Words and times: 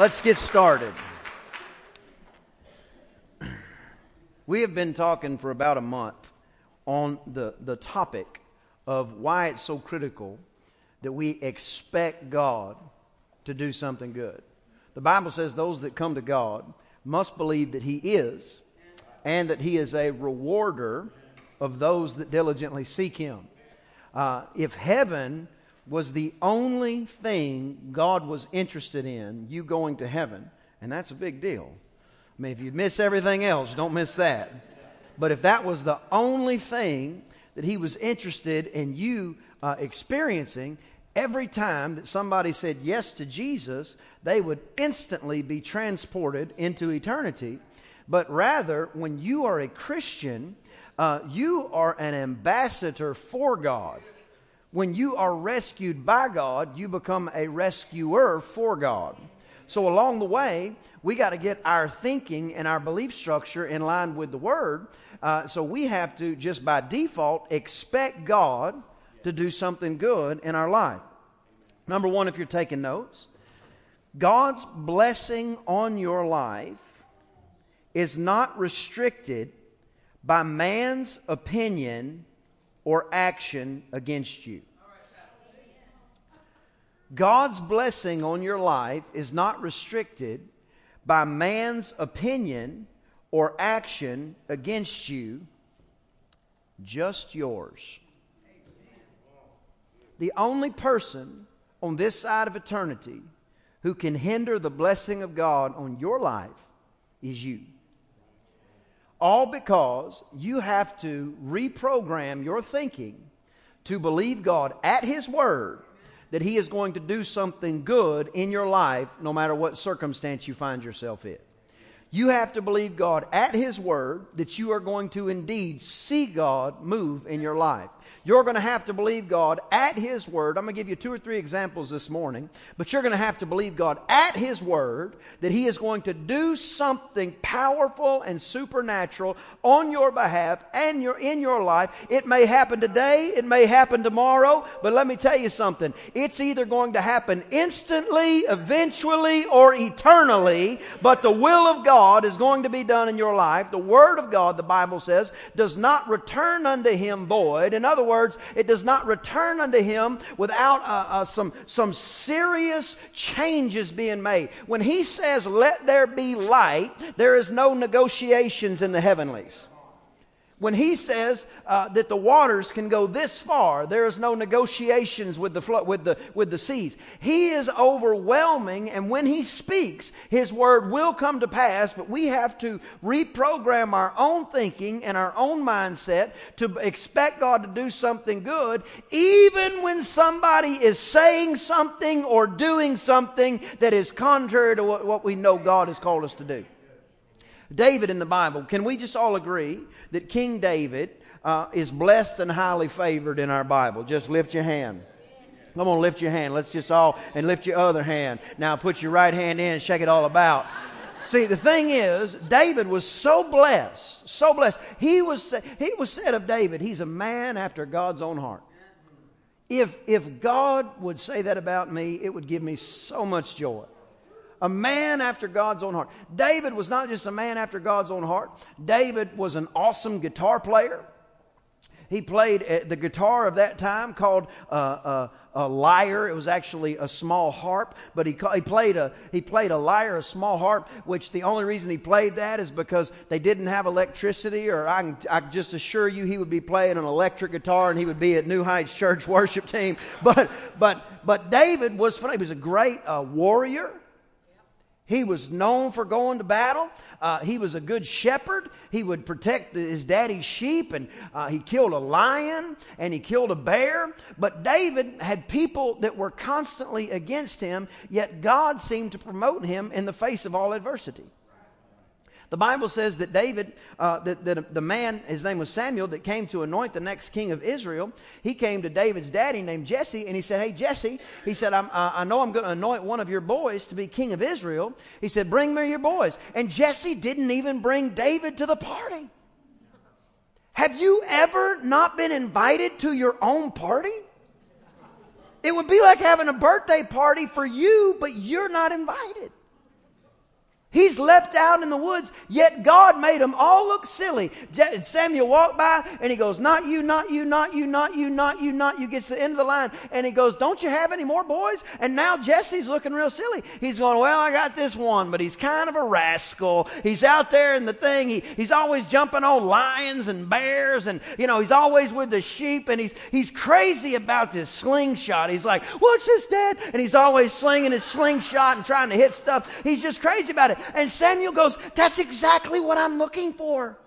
Let's 0.00 0.22
get 0.22 0.38
started. 0.38 0.94
We 4.46 4.62
have 4.62 4.74
been 4.74 4.94
talking 4.94 5.36
for 5.36 5.50
about 5.50 5.76
a 5.76 5.82
month 5.82 6.32
on 6.86 7.18
the, 7.26 7.52
the 7.60 7.76
topic 7.76 8.40
of 8.86 9.18
why 9.18 9.48
it's 9.48 9.60
so 9.60 9.76
critical 9.76 10.38
that 11.02 11.12
we 11.12 11.32
expect 11.42 12.30
God 12.30 12.78
to 13.44 13.52
do 13.52 13.72
something 13.72 14.14
good. 14.14 14.40
The 14.94 15.02
Bible 15.02 15.30
says 15.30 15.54
those 15.54 15.82
that 15.82 15.94
come 15.94 16.14
to 16.14 16.22
God 16.22 16.64
must 17.04 17.36
believe 17.36 17.72
that 17.72 17.82
He 17.82 17.96
is 17.96 18.62
and 19.22 19.50
that 19.50 19.60
He 19.60 19.76
is 19.76 19.94
a 19.94 20.12
rewarder 20.12 21.10
of 21.60 21.78
those 21.78 22.14
that 22.14 22.30
diligently 22.30 22.84
seek 22.84 23.18
Him. 23.18 23.48
Uh, 24.14 24.44
if 24.56 24.76
heaven 24.76 25.46
was 25.90 26.12
the 26.12 26.32
only 26.40 27.04
thing 27.04 27.90
God 27.90 28.24
was 28.24 28.46
interested 28.52 29.04
in, 29.04 29.48
you 29.50 29.64
going 29.64 29.96
to 29.96 30.06
heaven. 30.06 30.48
And 30.80 30.90
that's 30.90 31.10
a 31.10 31.14
big 31.14 31.40
deal. 31.40 31.72
I 32.38 32.42
mean, 32.42 32.52
if 32.52 32.60
you 32.60 32.70
miss 32.70 33.00
everything 33.00 33.44
else, 33.44 33.74
don't 33.74 33.92
miss 33.92 34.14
that. 34.16 34.54
But 35.18 35.32
if 35.32 35.42
that 35.42 35.64
was 35.64 35.82
the 35.82 35.98
only 36.12 36.58
thing 36.58 37.22
that 37.56 37.64
He 37.64 37.76
was 37.76 37.96
interested 37.96 38.68
in 38.68 38.96
you 38.96 39.36
uh, 39.64 39.74
experiencing, 39.80 40.78
every 41.16 41.48
time 41.48 41.96
that 41.96 42.06
somebody 42.06 42.52
said 42.52 42.78
yes 42.82 43.12
to 43.14 43.26
Jesus, 43.26 43.96
they 44.22 44.40
would 44.40 44.60
instantly 44.78 45.42
be 45.42 45.60
transported 45.60 46.54
into 46.56 46.90
eternity. 46.90 47.58
But 48.08 48.30
rather, 48.30 48.90
when 48.92 49.20
you 49.20 49.44
are 49.44 49.58
a 49.58 49.68
Christian, 49.68 50.54
uh, 50.98 51.18
you 51.28 51.68
are 51.72 51.96
an 51.98 52.14
ambassador 52.14 53.12
for 53.12 53.56
God. 53.56 54.00
When 54.72 54.94
you 54.94 55.16
are 55.16 55.34
rescued 55.34 56.06
by 56.06 56.28
God, 56.28 56.78
you 56.78 56.88
become 56.88 57.30
a 57.34 57.48
rescuer 57.48 58.40
for 58.40 58.76
God. 58.76 59.16
So 59.66 59.88
along 59.88 60.18
the 60.20 60.26
way, 60.26 60.76
we 61.02 61.14
got 61.14 61.30
to 61.30 61.36
get 61.36 61.60
our 61.64 61.88
thinking 61.88 62.54
and 62.54 62.68
our 62.68 62.78
belief 62.78 63.14
structure 63.14 63.66
in 63.66 63.82
line 63.82 64.14
with 64.14 64.30
the 64.30 64.38
Word. 64.38 64.86
Uh, 65.22 65.46
so 65.46 65.62
we 65.62 65.84
have 65.86 66.16
to 66.16 66.36
just 66.36 66.64
by 66.64 66.80
default 66.80 67.50
expect 67.52 68.24
God 68.24 68.80
to 69.24 69.32
do 69.32 69.50
something 69.50 69.98
good 69.98 70.40
in 70.40 70.54
our 70.54 70.68
life. 70.68 71.00
Number 71.86 72.08
one, 72.08 72.28
if 72.28 72.38
you're 72.38 72.46
taking 72.46 72.80
notes, 72.80 73.26
God's 74.16 74.64
blessing 74.74 75.58
on 75.66 75.98
your 75.98 76.26
life 76.26 77.04
is 77.92 78.16
not 78.16 78.58
restricted 78.58 79.52
by 80.22 80.42
man's 80.42 81.20
opinion 81.28 82.24
or 82.84 83.06
action 83.12 83.82
against 83.92 84.46
you. 84.46 84.62
God's 87.14 87.58
blessing 87.58 88.22
on 88.22 88.42
your 88.42 88.58
life 88.58 89.04
is 89.12 89.32
not 89.32 89.60
restricted 89.62 90.48
by 91.04 91.24
man's 91.24 91.92
opinion 91.98 92.86
or 93.32 93.54
action 93.58 94.36
against 94.48 95.08
you, 95.08 95.46
just 96.84 97.34
yours. 97.34 97.98
The 100.18 100.32
only 100.36 100.70
person 100.70 101.46
on 101.82 101.96
this 101.96 102.18
side 102.20 102.46
of 102.46 102.54
eternity 102.54 103.22
who 103.82 103.94
can 103.94 104.14
hinder 104.14 104.58
the 104.58 104.70
blessing 104.70 105.22
of 105.22 105.34
God 105.34 105.74
on 105.74 105.98
your 105.98 106.20
life 106.20 106.50
is 107.22 107.44
you. 107.44 107.60
All 109.20 109.46
because 109.46 110.22
you 110.34 110.60
have 110.60 110.98
to 111.02 111.36
reprogram 111.44 112.44
your 112.44 112.62
thinking 112.62 113.30
to 113.84 113.98
believe 113.98 114.42
God 114.42 114.72
at 114.82 115.04
His 115.04 115.28
Word 115.28 115.82
that 116.30 116.42
He 116.42 116.56
is 116.56 116.68
going 116.68 116.94
to 116.94 117.00
do 117.00 117.24
something 117.24 117.84
good 117.84 118.30
in 118.34 118.50
your 118.50 118.66
life 118.66 119.08
no 119.20 119.32
matter 119.32 119.54
what 119.54 119.76
circumstance 119.76 120.46
you 120.48 120.54
find 120.54 120.82
yourself 120.82 121.24
in. 121.26 121.38
You 122.12 122.28
have 122.28 122.52
to 122.54 122.62
believe 122.62 122.96
God 122.96 123.26
at 123.32 123.54
His 123.54 123.78
Word 123.78 124.26
that 124.34 124.58
you 124.58 124.70
are 124.72 124.80
going 124.80 125.10
to 125.10 125.28
indeed 125.28 125.80
see 125.80 126.26
God 126.26 126.82
move 126.82 127.26
in 127.26 127.40
your 127.40 127.56
life. 127.56 127.90
You're 128.22 128.44
going 128.44 128.56
to 128.56 128.60
have 128.60 128.84
to 128.84 128.92
believe 128.92 129.28
God 129.28 129.60
at 129.72 129.96
His 129.96 130.28
Word. 130.28 130.58
I'm 130.58 130.64
going 130.64 130.74
to 130.74 130.78
give 130.78 130.90
you 130.90 130.96
two 130.96 131.12
or 131.12 131.18
three 131.18 131.38
examples 131.38 131.88
this 131.88 132.10
morning, 132.10 132.50
but 132.76 132.92
you're 132.92 133.00
going 133.00 133.12
to 133.12 133.18
have 133.18 133.38
to 133.38 133.46
believe 133.46 133.76
God 133.76 133.98
at 134.08 134.36
His 134.36 134.62
Word 134.62 135.14
that 135.40 135.52
He 135.52 135.64
is 135.64 135.78
going 135.78 136.02
to 136.02 136.12
do 136.12 136.54
something 136.54 137.34
powerful 137.40 138.20
and 138.20 138.40
supernatural 138.40 139.38
on 139.62 139.90
your 139.90 140.12
behalf 140.12 140.62
and 140.74 141.02
your, 141.02 141.18
in 141.18 141.40
your 141.40 141.62
life. 141.62 141.90
It 142.10 142.26
may 142.26 142.44
happen 142.44 142.80
today, 142.80 143.32
it 143.34 143.46
may 143.46 143.64
happen 143.64 144.02
tomorrow, 144.02 144.66
but 144.82 144.92
let 144.92 145.06
me 145.06 145.16
tell 145.16 145.38
you 145.38 145.48
something. 145.48 145.94
It's 146.14 146.40
either 146.40 146.66
going 146.66 146.92
to 146.92 147.00
happen 147.00 147.42
instantly, 147.50 148.40
eventually, 148.40 149.46
or 149.46 149.74
eternally, 149.74 150.80
but 151.00 151.22
the 151.22 151.30
will 151.30 151.66
of 151.66 151.86
God 151.86 152.26
is 152.26 152.36
going 152.36 152.64
to 152.64 152.68
be 152.68 152.84
done 152.84 153.08
in 153.08 153.16
your 153.16 153.34
life. 153.34 153.70
The 153.70 153.78
Word 153.78 154.18
of 154.18 154.30
God, 154.30 154.58
the 154.58 154.62
Bible 154.62 155.00
says, 155.00 155.32
does 155.56 155.78
not 155.78 156.06
return 156.08 156.66
unto 156.66 156.90
Him 156.90 157.24
void. 157.24 157.72
In 157.72 157.86
other 157.86 157.99
words, 158.02 158.36
it 158.54 158.66
does 158.66 158.84
not 158.84 159.06
return 159.06 159.60
unto 159.60 159.80
him 159.80 160.18
without 160.36 160.82
uh, 160.82 161.06
uh, 161.08 161.24
some, 161.24 161.52
some 161.66 161.92
serious 161.92 162.96
changes 163.12 163.90
being 163.90 164.22
made. 164.22 164.48
When 164.66 164.80
he 164.80 165.04
says, 165.04 165.46
let 165.46 165.86
there 165.86 166.06
be 166.06 166.34
light, 166.34 166.90
there 167.16 167.36
is 167.36 167.50
no 167.50 167.74
negotiations 167.74 168.82
in 168.82 168.92
the 168.92 169.00
heavenlies. 169.00 169.66
When 170.60 170.74
he 170.74 170.94
says 170.94 171.46
uh, 171.66 171.88
that 171.88 172.10
the 172.10 172.18
waters 172.18 172.70
can 172.70 172.90
go 172.90 173.06
this 173.06 173.40
far, 173.40 173.86
there 173.86 174.04
is 174.04 174.18
no 174.18 174.34
negotiations 174.34 175.38
with 175.38 175.54
the, 175.54 175.62
flo- 175.62 175.84
with, 175.84 176.04
the, 176.04 176.18
with 176.34 176.50
the 176.50 176.58
seas. 176.58 176.98
He 177.18 177.48
is 177.48 177.70
overwhelming, 177.70 178.90
and 178.90 179.08
when 179.08 179.24
he 179.24 179.42
speaks, 179.42 180.12
his 180.28 180.52
word 180.52 180.90
will 180.90 181.14
come 181.14 181.40
to 181.40 181.48
pass, 181.48 181.94
but 181.94 182.10
we 182.10 182.26
have 182.26 182.58
to 182.58 182.78
reprogram 183.02 183.94
our 183.94 184.12
own 184.18 184.44
thinking 184.44 185.02
and 185.02 185.16
our 185.16 185.32
own 185.34 185.64
mindset 185.64 186.32
to 186.56 186.76
expect 186.76 187.40
God 187.40 187.62
to 187.62 187.68
do 187.68 187.88
something 187.88 188.42
good, 188.42 188.82
even 189.10 189.82
when 189.82 190.02
somebody 190.02 190.72
is 190.72 190.98
saying 190.98 191.56
something 191.56 192.22
or 192.22 192.46
doing 192.46 192.98
something 192.98 193.60
that 193.78 193.94
is 193.94 194.12
contrary 194.12 194.76
to 194.76 194.84
what, 194.84 195.06
what 195.06 195.24
we 195.24 195.36
know 195.36 195.56
God 195.56 195.88
has 195.88 195.98
called 195.98 196.24
us 196.24 196.34
to 196.34 196.44
do. 196.44 196.66
David 197.74 198.10
in 198.10 198.18
the 198.18 198.26
Bible, 198.26 198.64
can 198.64 198.84
we 198.84 198.96
just 198.96 199.16
all 199.16 199.36
agree 199.36 199.80
that 200.10 200.28
King 200.28 200.58
David 200.58 201.10
uh, 201.44 201.66
is 201.72 201.90
blessed 201.90 202.40
and 202.40 202.50
highly 202.50 202.88
favored 202.88 203.38
in 203.38 203.50
our 203.50 203.64
Bible? 203.64 204.02
Just 204.02 204.28
lift 204.28 204.54
your 204.54 204.64
hand. 204.64 205.02
Come 205.74 205.86
on, 205.86 206.00
lift 206.00 206.20
your 206.20 206.32
hand. 206.32 206.52
Let's 206.52 206.70
just 206.70 206.90
all, 206.90 207.18
and 207.34 207.46
lift 207.46 207.66
your 207.66 207.78
other 207.78 208.02
hand. 208.02 208.40
Now 208.58 208.74
put 208.76 209.02
your 209.02 209.12
right 209.12 209.32
hand 209.32 209.60
in 209.60 209.78
shake 209.78 210.02
it 210.02 210.08
all 210.08 210.24
about. 210.24 210.66
See, 211.24 211.46
the 211.46 211.56
thing 211.56 211.90
is, 211.90 212.34
David 212.34 212.88
was 212.88 213.08
so 213.08 213.48
blessed, 213.48 214.28
so 214.28 214.52
blessed. 214.52 214.80
He 214.98 215.22
was, 215.22 215.54
he 215.78 215.92
was 215.98 216.10
said 216.10 216.34
of 216.34 216.46
David, 216.46 216.80
he's 216.80 217.00
a 217.00 217.06
man 217.06 217.56
after 217.56 217.86
God's 217.86 218.22
own 218.22 218.36
heart. 218.36 218.62
If, 219.68 219.96
if 220.08 220.40
God 220.40 220.88
would 221.00 221.20
say 221.20 221.42
that 221.42 221.56
about 221.56 221.92
me, 221.92 222.18
it 222.20 222.34
would 222.34 222.48
give 222.48 222.62
me 222.62 222.74
so 222.74 223.24
much 223.24 223.54
joy 223.54 223.84
a 224.60 224.68
man 224.68 225.20
after 225.20 225.48
God's 225.48 225.82
own 225.82 225.94
heart. 225.94 226.10
David 226.34 226.74
was 226.74 226.88
not 226.88 227.08
just 227.08 227.26
a 227.26 227.30
man 227.30 227.58
after 227.58 227.80
God's 227.80 228.10
own 228.10 228.22
heart, 228.22 228.50
David 228.82 229.36
was 229.36 229.56
an 229.56 229.68
awesome 229.74 230.20
guitar 230.20 230.60
player. 230.60 231.04
He 232.10 232.22
played 232.22 232.88
the 232.88 232.96
guitar 232.96 233.46
of 233.46 233.54
that 233.54 233.78
time 233.78 234.14
called 234.14 234.48
uh, 234.68 234.74
uh, 234.74 235.28
a 235.54 235.68
lyre. 235.68 236.26
It 236.28 236.34
was 236.34 236.48
actually 236.48 236.96
a 236.96 237.06
small 237.06 237.52
harp, 237.52 237.94
but 238.16 238.26
he, 238.26 238.36
he, 238.52 238.60
played 238.60 238.96
a, 238.96 239.12
he 239.30 239.40
played 239.40 239.70
a 239.70 239.78
lyre, 239.78 240.16
a 240.16 240.22
small 240.22 240.58
harp, 240.58 240.88
which 241.04 241.30
the 241.30 241.44
only 241.44 241.62
reason 241.62 241.88
he 241.88 241.98
played 241.98 242.34
that 242.34 242.58
is 242.58 242.72
because 242.72 243.12
they 243.28 243.38
didn't 243.38 243.68
have 243.68 243.86
electricity, 243.86 244.70
or 244.70 244.88
I 244.88 245.02
can, 245.02 245.18
I 245.30 245.38
just 245.38 245.72
assure 245.72 246.08
you 246.08 246.24
he 246.24 246.36
would 246.36 246.50
be 246.50 246.60
playing 246.60 246.98
an 246.98 247.04
electric 247.04 247.52
guitar 247.52 247.90
and 247.90 247.98
he 247.98 248.06
would 248.06 248.18
be 248.18 248.34
at 248.34 248.44
New 248.44 248.64
Heights 248.64 248.92
Church 248.92 249.28
worship 249.28 249.66
team. 249.66 249.96
But, 250.20 250.50
but, 250.80 251.24
but 251.24 251.48
David 251.48 251.96
was, 251.96 252.18
funny. 252.18 252.32
he 252.32 252.38
was 252.38 252.50
a 252.50 252.56
great 252.56 252.98
uh, 253.06 253.22
warrior. 253.22 253.99
He 255.10 255.24
was 255.24 255.50
known 255.50 255.90
for 255.90 256.04
going 256.04 256.38
to 256.38 256.44
battle. 256.44 256.88
Uh, 257.20 257.40
he 257.40 257.58
was 257.58 257.74
a 257.74 257.80
good 257.80 258.06
shepherd. 258.06 258.70
He 258.92 259.02
would 259.02 259.26
protect 259.26 259.74
his 259.74 260.04
daddy's 260.04 260.44
sheep, 260.44 260.92
and 260.92 261.08
uh, 261.34 261.48
he 261.48 261.58
killed 261.58 261.92
a 261.92 261.98
lion 261.98 262.76
and 262.96 263.12
he 263.12 263.18
killed 263.18 263.50
a 263.50 263.56
bear. 263.56 264.14
But 264.38 264.62
David 264.62 265.20
had 265.20 265.48
people 265.48 265.96
that 265.96 266.16
were 266.16 266.30
constantly 266.30 267.10
against 267.10 267.60
him, 267.60 267.88
yet 268.08 268.40
God 268.40 268.80
seemed 268.80 269.10
to 269.10 269.18
promote 269.18 269.64
him 269.64 269.90
in 269.90 270.04
the 270.04 270.12
face 270.12 270.46
of 270.46 270.54
all 270.54 270.72
adversity. 270.72 271.24
The 272.50 272.56
Bible 272.56 272.88
says 272.88 273.18
that 273.18 273.32
David, 273.32 273.72
uh, 273.96 274.18
that, 274.20 274.44
that 274.44 274.74
the 274.74 274.80
man, 274.80 275.20
his 275.28 275.44
name 275.44 275.58
was 275.58 275.70
Samuel, 275.70 276.08
that 276.08 276.24
came 276.24 276.48
to 276.48 276.64
anoint 276.64 276.92
the 276.92 277.00
next 277.00 277.30
king 277.30 277.52
of 277.52 277.62
Israel, 277.62 278.12
he 278.42 278.54
came 278.54 278.82
to 278.82 278.88
David's 278.88 279.30
daddy 279.30 279.62
named 279.62 279.86
Jesse, 279.86 280.26
and 280.26 280.34
he 280.34 280.42
said, 280.42 280.60
Hey, 280.60 280.72
Jesse, 280.72 281.20
he 281.44 281.54
said, 281.54 281.72
uh, 281.72 281.88
i 281.92 282.24
know 282.24 282.40
I'm 282.40 282.50
going 282.50 282.64
to 282.64 282.72
anoint 282.72 283.04
one 283.04 283.20
of 283.20 283.28
your 283.28 283.40
boys 283.40 283.86
to 283.86 283.94
be 283.94 284.08
king 284.08 284.32
of 284.32 284.42
Israel. 284.42 284.92
He 285.20 285.28
said, 285.28 285.48
Bring 285.48 285.74
me 285.74 285.88
your 285.90 286.00
boys. 286.00 286.40
And 286.56 286.68
Jesse 286.68 287.14
didn't 287.14 287.52
even 287.52 287.82
bring 287.82 288.10
David 288.10 288.58
to 288.58 288.66
the 288.66 288.76
party. 288.76 289.30
Have 290.72 291.00
you 291.00 291.22
ever 291.28 291.80
not 291.84 292.16
been 292.16 292.32
invited 292.32 292.98
to 293.00 293.12
your 293.12 293.36
own 293.40 293.70
party? 293.70 294.10
It 295.62 295.72
would 295.72 295.88
be 295.88 296.00
like 296.00 296.18
having 296.18 296.48
a 296.48 296.52
birthday 296.52 297.02
party 297.08 297.46
for 297.46 297.64
you, 297.64 298.16
but 298.18 298.32
you're 298.34 298.70
not 298.70 298.90
invited. 298.90 299.52
He's 300.92 301.20
left 301.20 301.54
out 301.54 301.84
in 301.84 301.90
the 301.90 301.96
woods, 301.96 302.32
yet 302.48 302.82
God 302.82 303.20
made 303.20 303.40
them 303.40 303.54
all 303.54 303.86
look 303.86 304.06
silly. 304.06 304.50
Samuel 305.04 305.46
walked 305.46 305.78
by 305.78 306.04
and 306.20 306.32
he 306.32 306.36
goes, 306.36 306.58
Not 306.58 306.84
you, 306.84 307.00
not 307.00 307.30
you, 307.30 307.44
not 307.44 307.74
you, 307.74 307.86
not 307.86 308.16
you, 308.16 308.28
not 308.28 308.60
you, 308.60 308.72
not 308.72 308.98
you. 308.98 309.06
Gets 309.06 309.28
to 309.28 309.34
the 309.34 309.42
end 309.42 309.52
of 309.52 309.58
the 309.58 309.64
line 309.64 309.92
and 310.10 310.26
he 310.26 310.32
goes, 310.32 310.56
Don't 310.56 310.82
you 310.82 310.88
have 310.88 311.12
any 311.12 311.22
more 311.22 311.44
boys? 311.44 311.84
And 312.00 312.16
now 312.16 312.36
Jesse's 312.38 312.88
looking 312.88 313.12
real 313.12 313.30
silly. 313.30 313.62
He's 313.78 314.00
going, 314.00 314.18
Well, 314.18 314.40
I 314.40 314.50
got 314.50 314.74
this 314.74 314.96
one, 314.96 315.30
but 315.30 315.40
he's 315.40 315.54
kind 315.54 315.88
of 315.88 315.94
a 315.94 316.02
rascal. 316.02 316.88
He's 317.04 317.22
out 317.22 317.52
there 317.52 317.76
in 317.76 317.86
the 317.86 317.92
thing. 317.92 318.28
He, 318.28 318.40
he's 318.56 318.72
always 318.72 319.06
jumping 319.06 319.44
on 319.44 319.62
lions 319.62 320.26
and 320.26 320.50
bears 320.50 321.06
and, 321.06 321.20
you 321.38 321.46
know, 321.46 321.60
he's 321.60 321.70
always 321.70 322.12
with 322.12 322.30
the 322.30 322.42
sheep 322.42 322.88
and 322.88 323.00
he's, 323.00 323.14
he's 323.30 323.52
crazy 323.52 324.16
about 324.16 324.50
this 324.50 324.68
slingshot. 324.68 325.50
He's 325.50 325.64
like, 325.64 325.84
What's 325.84 326.26
this, 326.26 326.48
Dad? 326.48 326.78
And 326.86 327.00
he's 327.00 327.14
always 327.14 327.52
slinging 327.52 327.92
his 327.92 328.02
slingshot 328.02 328.76
and 328.76 328.84
trying 328.84 329.10
to 329.10 329.14
hit 329.14 329.34
stuff. 329.34 329.84
He's 329.84 330.02
just 330.02 330.20
crazy 330.20 330.50
about 330.50 330.72
it. 330.72 330.78
And 330.94 331.10
Samuel 331.10 331.52
goes, 331.52 331.78
That's 331.94 332.18
exactly 332.18 332.80
what 332.80 332.98
I'm 332.98 333.18
looking 333.18 333.52
for. 333.52 333.98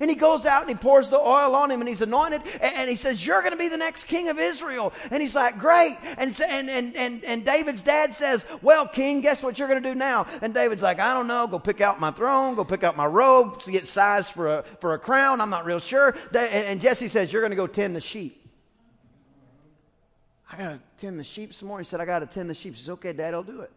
And 0.00 0.10
he 0.10 0.16
goes 0.16 0.46
out 0.46 0.62
and 0.62 0.70
he 0.70 0.76
pours 0.76 1.10
the 1.10 1.18
oil 1.18 1.54
on 1.54 1.70
him 1.70 1.80
and 1.80 1.88
he's 1.88 2.00
anointed. 2.00 2.42
And, 2.60 2.88
he 2.90 2.96
says, 2.96 3.24
You're 3.24 3.40
going 3.40 3.52
to 3.52 3.58
be 3.58 3.68
the 3.68 3.76
next 3.76 4.04
king 4.04 4.28
of 4.28 4.38
Israel. 4.38 4.92
And 5.10 5.22
he's 5.22 5.34
like, 5.34 5.58
Great. 5.58 5.96
And, 6.18 6.38
and, 6.48 6.96
and, 6.96 7.24
and 7.24 7.44
David's 7.44 7.82
dad 7.82 8.14
says, 8.14 8.46
Well, 8.62 8.88
king, 8.88 9.20
guess 9.20 9.42
what 9.42 9.58
you're 9.58 9.68
going 9.68 9.82
to 9.82 9.88
do 9.88 9.94
now? 9.94 10.26
And 10.42 10.54
David's 10.54 10.82
like, 10.82 10.98
I 10.98 11.14
don't 11.14 11.26
know. 11.26 11.46
Go 11.46 11.58
pick 11.58 11.80
out 11.80 12.00
my 12.00 12.10
throne. 12.10 12.54
Go 12.54 12.64
pick 12.64 12.82
out 12.82 12.96
my 12.96 13.06
robe 13.06 13.60
to 13.60 13.72
get 13.72 13.86
sized 13.86 14.30
for 14.30 14.48
a, 14.48 14.62
for 14.80 14.94
a 14.94 14.98
crown. 14.98 15.40
I'm 15.40 15.50
not 15.50 15.64
real 15.64 15.80
sure. 15.80 16.16
And 16.34 16.80
Jesse 16.80 17.08
says, 17.08 17.32
You're 17.32 17.42
going 17.42 17.50
to 17.50 17.56
go 17.56 17.66
tend 17.66 17.96
the 17.96 18.00
sheep. 18.00 18.40
I 20.50 20.56
got 20.56 20.68
to 20.68 20.80
tend 20.98 21.18
the 21.18 21.24
sheep 21.24 21.52
some 21.54 21.68
more. 21.68 21.78
He 21.78 21.84
said, 21.84 22.00
I 22.00 22.04
got 22.04 22.20
to 22.20 22.26
tend 22.26 22.48
the 22.48 22.54
sheep. 22.54 22.74
He 22.74 22.80
says, 22.80 22.90
Okay, 22.90 23.12
dad, 23.12 23.34
I'll 23.34 23.42
do 23.42 23.60
it. 23.62 23.72